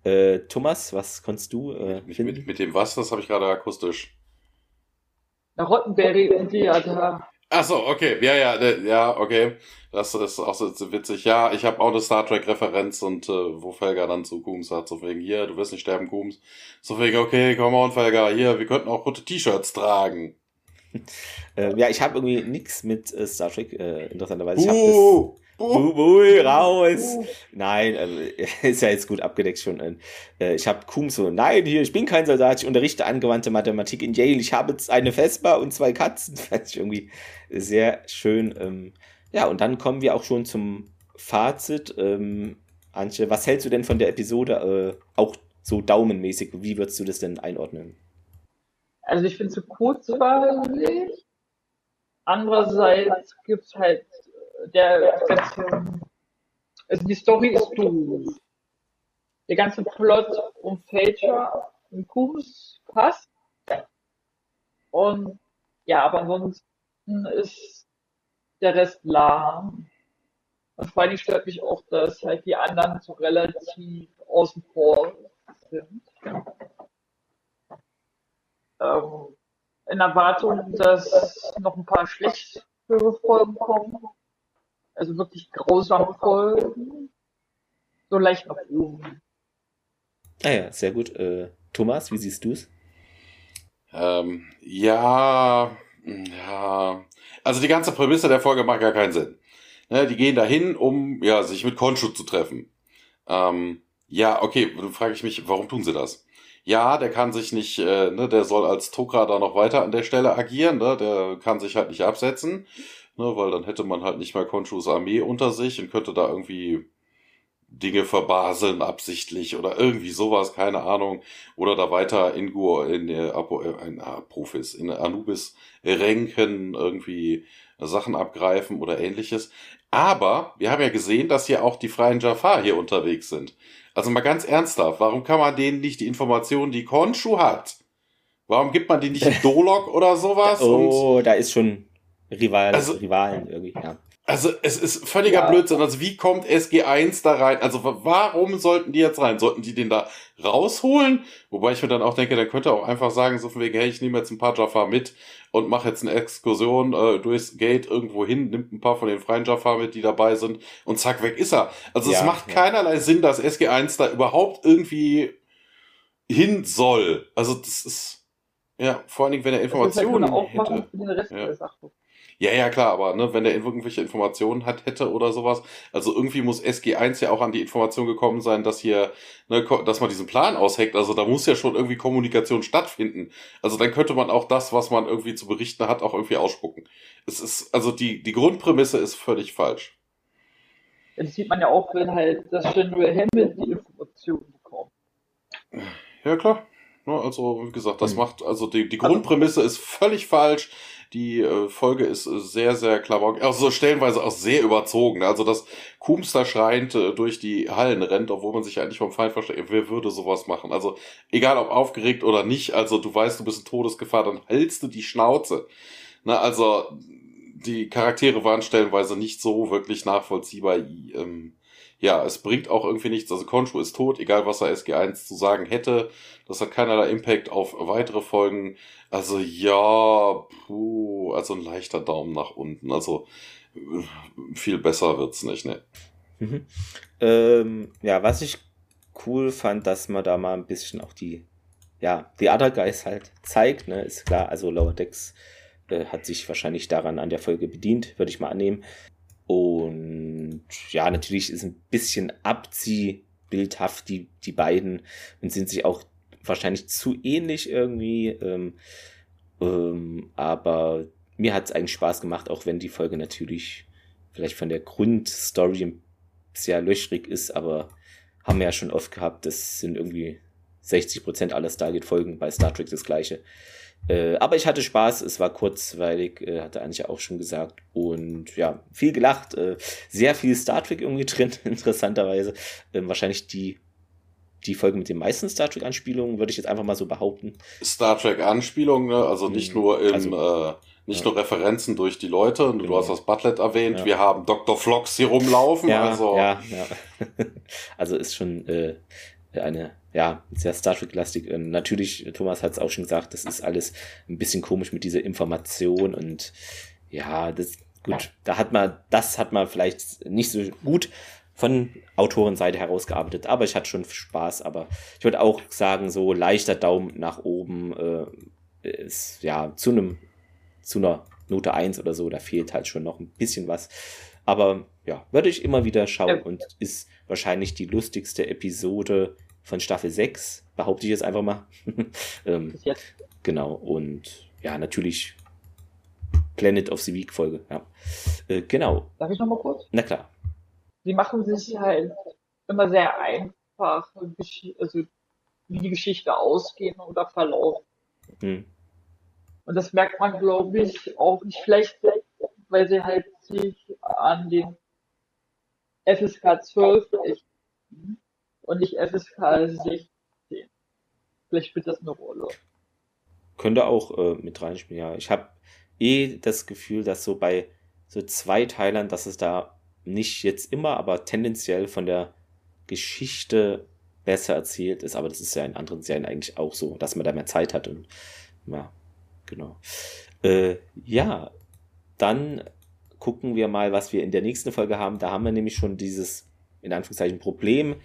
[0.08, 2.94] Äh, Thomas, was konntest du äh, mit, mit, mit, dem was?
[2.94, 4.16] Das habe ich gerade akustisch.
[5.56, 7.28] Na, Rottenberry und die Theater.
[7.50, 8.18] Ach so, okay.
[8.20, 9.56] Ja, ja, ja, okay.
[9.90, 11.24] Das, das ist auch so witzig.
[11.24, 14.88] Ja, ich habe auch eine Star Trek-Referenz und äh, wo Felga dann zu Coombs sagt,
[14.88, 16.40] so wegen, hier, du wirst nicht sterben, Coombs.
[16.82, 20.36] So wegen, okay, come on, Felga, hier, wir könnten auch rote T-Shirts tragen.
[21.56, 24.62] äh, ja, ich habe irgendwie nichts mit äh, Star Trek, äh, interessanterweise.
[24.62, 27.16] Ich uh, Bui, raus!
[27.52, 28.14] Nein, also,
[28.62, 29.98] ist ja jetzt gut abgedeckt schon.
[30.38, 34.02] Äh, ich habe Kum so, nein, hier, ich bin kein Soldat, ich unterrichte angewandte Mathematik
[34.02, 36.36] in Yale, ich habe jetzt eine Vespa und zwei Katzen.
[36.36, 37.10] Fand ich irgendwie
[37.50, 38.54] sehr schön.
[38.58, 38.92] Ähm,
[39.32, 41.94] ja, und dann kommen wir auch schon zum Fazit.
[41.98, 42.56] Ähm,
[42.92, 44.96] Antje, was hältst du denn von der Episode?
[44.96, 47.96] Äh, auch so daumenmäßig, wie würdest du das denn einordnen?
[49.02, 51.26] Also ich finde es kurzweilig.
[52.24, 54.04] Andererseits gibt es halt
[54.66, 56.00] der ganze,
[56.88, 58.26] also die Story ist doof.
[59.48, 60.30] Der ganze Plot
[60.60, 63.30] um Fager und Kubus passt.
[64.90, 65.38] Und
[65.84, 67.86] ja, aber ansonsten ist
[68.60, 69.88] der Rest lahm.
[70.76, 75.16] Und vor allem stört mich auch, dass halt die anderen so relativ außen vor
[75.70, 76.02] sind.
[78.80, 79.36] Ähm,
[79.86, 84.08] in Erwartung, dass noch ein paar schlechtere Folgen kommen,
[84.98, 87.10] also wirklich grausame Folgen,
[88.10, 89.20] so leicht nach oben.
[90.42, 91.14] Ah ja, sehr gut.
[91.16, 92.68] Äh, Thomas, wie siehst du es?
[93.92, 97.04] Ähm, ja, ja.
[97.44, 99.38] Also die ganze Prämisse der Folge macht gar keinen Sinn.
[99.88, 102.70] Ne, die gehen dahin, um ja, sich mit Konshu zu treffen.
[103.26, 106.26] Ähm, ja, okay, dann frage ich mich, warum tun sie das?
[106.64, 109.92] Ja, der kann sich nicht, äh, ne, der soll als Tokra da noch weiter an
[109.92, 112.66] der Stelle agieren, ne, der kann sich halt nicht absetzen
[113.18, 116.28] ne, weil dann hätte man halt nicht mehr Konshus Armee unter sich und könnte da
[116.28, 116.86] irgendwie
[117.70, 121.22] Dinge verbaseln absichtlich oder irgendwie sowas, keine Ahnung,
[121.54, 123.30] oder da weiter in Gur, in, äh,
[123.86, 125.54] in Apophis, in Anubis
[125.84, 127.44] renken, irgendwie
[127.78, 129.50] Sachen abgreifen oder ähnliches.
[129.90, 133.54] Aber wir haben ja gesehen, dass hier auch die freien Jafar hier unterwegs sind.
[133.94, 137.76] Also mal ganz ernsthaft, warum kann man denen nicht die Informationen, die Konshu hat?
[138.46, 140.60] Warum gibt man die nicht in Dolok oder sowas?
[140.62, 141.87] oh, da ist schon
[142.30, 143.96] Rival, also, Rivalen irgendwie, ja.
[144.28, 145.50] Also es ist völliger ja.
[145.50, 145.80] Blödsinn.
[145.80, 147.62] Also wie kommt SG1 da rein?
[147.62, 149.38] Also warum sollten die jetzt rein?
[149.38, 150.06] Sollten die den da
[150.44, 151.24] rausholen?
[151.48, 153.88] Wobei ich mir dann auch denke, der könnte auch einfach sagen, so von wegen, hey,
[153.88, 155.14] ich nehme jetzt ein paar Jafar mit
[155.50, 159.18] und mache jetzt eine Exkursion äh, durchs Gate irgendwo hin, nimmt ein paar von den
[159.18, 161.70] freien Jafar mit, die dabei sind und zack, weg ist er.
[161.94, 162.54] Also ja, es macht ja.
[162.54, 165.30] keinerlei Sinn, dass SG1 da überhaupt irgendwie
[166.30, 167.30] hin soll.
[167.34, 168.26] Also das ist,
[168.78, 170.88] ja, vor allen Dingen, wenn er Informationen halt hätte.
[170.90, 171.46] Für den Rest ja.
[171.46, 171.90] der Sache.
[172.40, 175.60] Ja, ja, klar, aber ne, wenn der irgendwelche Informationen hat, hätte oder sowas,
[175.92, 179.12] also irgendwie muss SG1 ja auch an die Information gekommen sein, dass hier,
[179.48, 180.94] ne, dass man diesen Plan ausheckt.
[180.94, 183.32] Also da muss ja schon irgendwie Kommunikation stattfinden.
[183.60, 186.88] Also dann könnte man auch das, was man irgendwie zu berichten hat, auch irgendwie ausspucken.
[187.26, 189.98] Es ist, also die, die Grundprämisse ist völlig falsch.
[191.16, 194.92] Das sieht man ja auch, wenn halt das General Hammond die Informationen bekommt.
[196.22, 196.64] Ja, klar.
[197.08, 198.18] Ne, also, wie gesagt, das mhm.
[198.18, 200.70] macht, also die, die Grundprämisse ist völlig falsch.
[201.14, 205.22] Die äh, Folge ist äh, sehr, sehr klar, also so stellenweise auch sehr überzogen.
[205.22, 205.64] Also, dass
[206.32, 209.88] da schreiend äh, durch die Hallen rennt, obwohl man sich eigentlich vom Feind versteht, wer
[209.88, 210.72] würde sowas machen?
[210.72, 210.98] Also,
[211.30, 214.88] egal ob aufgeregt oder nicht, also du weißt, du bist in Todesgefahr, dann hältst du
[214.88, 215.66] die Schnauze.
[216.24, 216.84] Na, also,
[217.54, 220.76] die Charaktere waren stellenweise nicht so wirklich nachvollziehbar.
[220.78, 221.54] Ähm,
[222.00, 223.30] ja, es bringt auch irgendwie nichts.
[223.32, 226.10] Also Konshu ist tot, egal was er SG1 zu sagen hätte.
[226.46, 228.76] Das hat keinerlei Impact auf weitere Folgen.
[229.10, 232.92] Also ja, puh, also ein leichter Daumen nach unten.
[232.92, 233.26] Also
[234.54, 235.82] viel besser wird's nicht, ne?
[236.38, 236.66] Mhm.
[237.20, 238.58] Ähm, ja, was ich
[239.26, 241.44] cool fand, dass man da mal ein bisschen auch die,
[242.00, 244.48] ja, die Other Guys halt zeigt, ne, ist klar.
[244.48, 245.34] Also Lower Decks
[245.88, 248.84] äh, hat sich wahrscheinlich daran an der Folge bedient, würde ich mal annehmen.
[249.48, 255.00] Und ja, natürlich ist ein bisschen abziehbildhaft die, die beiden
[255.40, 256.04] und sind sich auch
[256.44, 258.28] wahrscheinlich zu ähnlich irgendwie.
[258.28, 258.74] Ähm,
[259.60, 261.06] ähm, aber
[261.38, 263.86] mir hat es eigentlich Spaß gemacht, auch wenn die Folge natürlich
[264.32, 265.98] vielleicht von der Grundstory
[266.52, 267.88] sehr löchrig ist, aber
[268.44, 270.40] haben wir ja schon oft gehabt, das sind irgendwie
[270.84, 273.42] 60% aller Stargate-Folgen bei Star Trek das gleiche.
[274.08, 277.80] Äh, aber ich hatte Spaß, es war kurzweilig, äh, hatte Anja auch schon gesagt.
[277.92, 279.76] Und ja, viel gelacht, äh,
[280.08, 282.54] sehr viel Star Trek irgendwie drin, interessanterweise.
[282.94, 283.78] Ähm, wahrscheinlich die,
[284.66, 287.54] die Folge mit den meisten Star Trek-Anspielungen, würde ich jetzt einfach mal so behaupten.
[287.82, 289.24] Star Trek-Anspielungen, ne?
[289.26, 289.80] also nicht mhm.
[289.80, 290.74] nur im, also, äh,
[291.06, 291.30] nicht ja.
[291.30, 292.84] nur Referenzen durch die Leute, genau.
[292.84, 294.04] du hast das Butlet erwähnt, ja.
[294.04, 294.76] wir haben Dr.
[294.76, 295.88] Flox hier rumlaufen.
[295.88, 296.36] Ja, also.
[296.36, 296.86] ja, ja.
[297.96, 298.96] also ist schon äh,
[299.60, 301.50] eine ja, sehr Star Trek-lastig.
[301.50, 303.92] Ähm, natürlich, Thomas hat es auch schon gesagt, das ist alles
[304.28, 306.52] ein bisschen komisch mit dieser Information und
[307.10, 307.72] ja, das,
[308.02, 311.10] gut, da hat man, das hat man vielleicht nicht so gut
[311.54, 316.74] von Autorenseite herausgearbeitet, aber ich hatte schon Spaß, aber ich würde auch sagen, so leichter
[316.74, 318.26] Daumen nach oben äh,
[318.88, 320.18] ist, ja, zu einem,
[320.82, 323.88] zu einer Note 1 oder so, da fehlt halt schon noch ein bisschen was.
[324.48, 330.08] Aber ja, würde ich immer wieder schauen und ist wahrscheinlich die lustigste Episode von Staffel
[330.08, 331.66] 6, behaupte ich jetzt einfach mal.
[332.46, 332.72] ähm,
[333.42, 335.36] genau, und ja, natürlich
[336.56, 337.84] Planet of the Week Folge, ja.
[338.48, 339.10] Äh, genau.
[339.18, 339.86] Darf ich nochmal kurz?
[339.90, 340.30] Na klar.
[341.04, 342.10] Sie machen sich halt
[342.68, 345.02] immer sehr einfach, also
[345.68, 347.84] wie die Geschichte ausgehen oder verlaufen.
[348.40, 348.64] Hm.
[349.66, 351.98] Und das merkt man, glaube ich, auch nicht vielleicht,
[352.70, 354.76] weil sie halt sich an den
[356.04, 358.20] FSK 12 richten
[358.62, 360.08] und nicht FSK 16.
[361.48, 362.48] Vielleicht spielt das eine Rolle.
[363.56, 365.14] Könnte auch äh, mit reinspielen, ja.
[365.16, 365.48] Ich habe
[365.98, 367.68] eh das Gefühl, dass so bei
[368.06, 372.34] so zwei Teilern, dass es da nicht jetzt immer, aber tendenziell von der
[372.86, 373.86] Geschichte
[374.24, 375.16] besser erzählt ist.
[375.16, 377.74] Aber das ist ja in anderen Serien eigentlich auch so, dass man da mehr Zeit
[377.74, 377.88] hat.
[377.88, 378.06] Und
[378.66, 378.92] ja,
[379.46, 379.76] genau.
[380.42, 381.50] Äh, ja,
[382.16, 382.62] dann
[383.18, 385.18] gucken wir mal, was wir in der nächsten Folge haben.
[385.18, 386.48] Da haben wir nämlich schon dieses,
[386.82, 387.96] in Anführungszeichen, Problem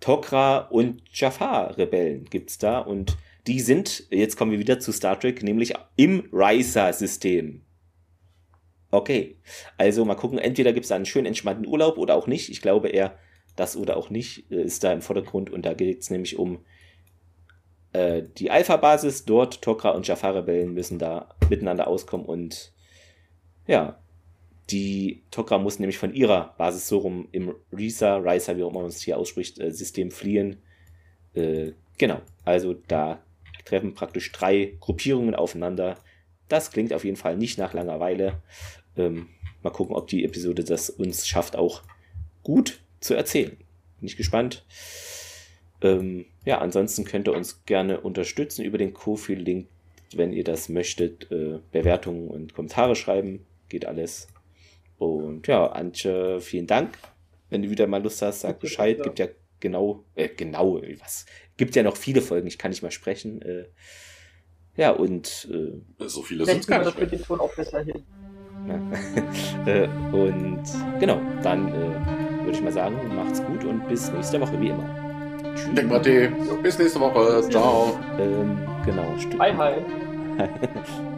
[0.00, 3.16] Tok'ra und Jafar-Rebellen gibt's da und
[3.46, 7.62] die sind, jetzt kommen wir wieder zu Star Trek, nämlich im Riser-System.
[8.90, 9.36] Okay,
[9.78, 12.50] also mal gucken, entweder gibt's da einen schönen entspannten Urlaub oder auch nicht.
[12.50, 13.18] Ich glaube eher,
[13.56, 16.64] das oder auch nicht äh, ist da im Vordergrund und da geht's nämlich um
[17.92, 19.24] äh, die Alpha-Basis.
[19.24, 22.72] Dort Tok'ra und Jafar-Rebellen müssen da miteinander auskommen und
[23.66, 23.98] ja,
[24.70, 28.80] die Tok'ra muss nämlich von ihrer Basis so rum im Risa, Risa, wie auch immer
[28.80, 30.56] man es hier ausspricht, äh, System fliehen.
[31.34, 33.22] Äh, genau, also da
[33.64, 35.98] treffen praktisch drei Gruppierungen aufeinander.
[36.48, 38.40] Das klingt auf jeden Fall nicht nach Langeweile.
[38.96, 39.28] Ähm,
[39.62, 41.82] mal gucken, ob die Episode das uns schafft, auch
[42.42, 43.56] gut zu erzählen.
[44.00, 44.64] Bin ich gespannt.
[45.82, 49.68] Ähm, ja, ansonsten könnt ihr uns gerne unterstützen über den Kofi-Link,
[50.14, 51.30] wenn ihr das möchtet.
[51.30, 54.28] Äh, Bewertungen und Kommentare schreiben, geht alles.
[54.98, 56.96] Und ja, Antje, vielen Dank.
[57.50, 59.02] Wenn du wieder mal Lust hast, sag Bescheid.
[59.02, 59.28] Gibt ja
[59.60, 61.26] genau, äh, genau, was.
[61.56, 63.42] Gibt ja noch viele Folgen, ich kann nicht mal sprechen.
[63.42, 63.66] Äh,
[64.76, 65.48] ja, und.
[65.50, 67.12] Äh, so viele sind es gar nicht.
[67.12, 68.02] Den Ton auch besser hin.
[69.66, 70.64] äh, und
[70.98, 74.88] genau, dann äh, würde ich mal sagen, macht's gut und bis nächste Woche, wie immer.
[75.54, 75.74] Tschüss.
[75.74, 76.00] Denk mal,
[76.62, 77.48] bis nächste Woche.
[77.48, 77.98] Ciao.
[78.18, 79.38] Ähm, genau, stimmt.
[79.40, 79.74] Hi, hi.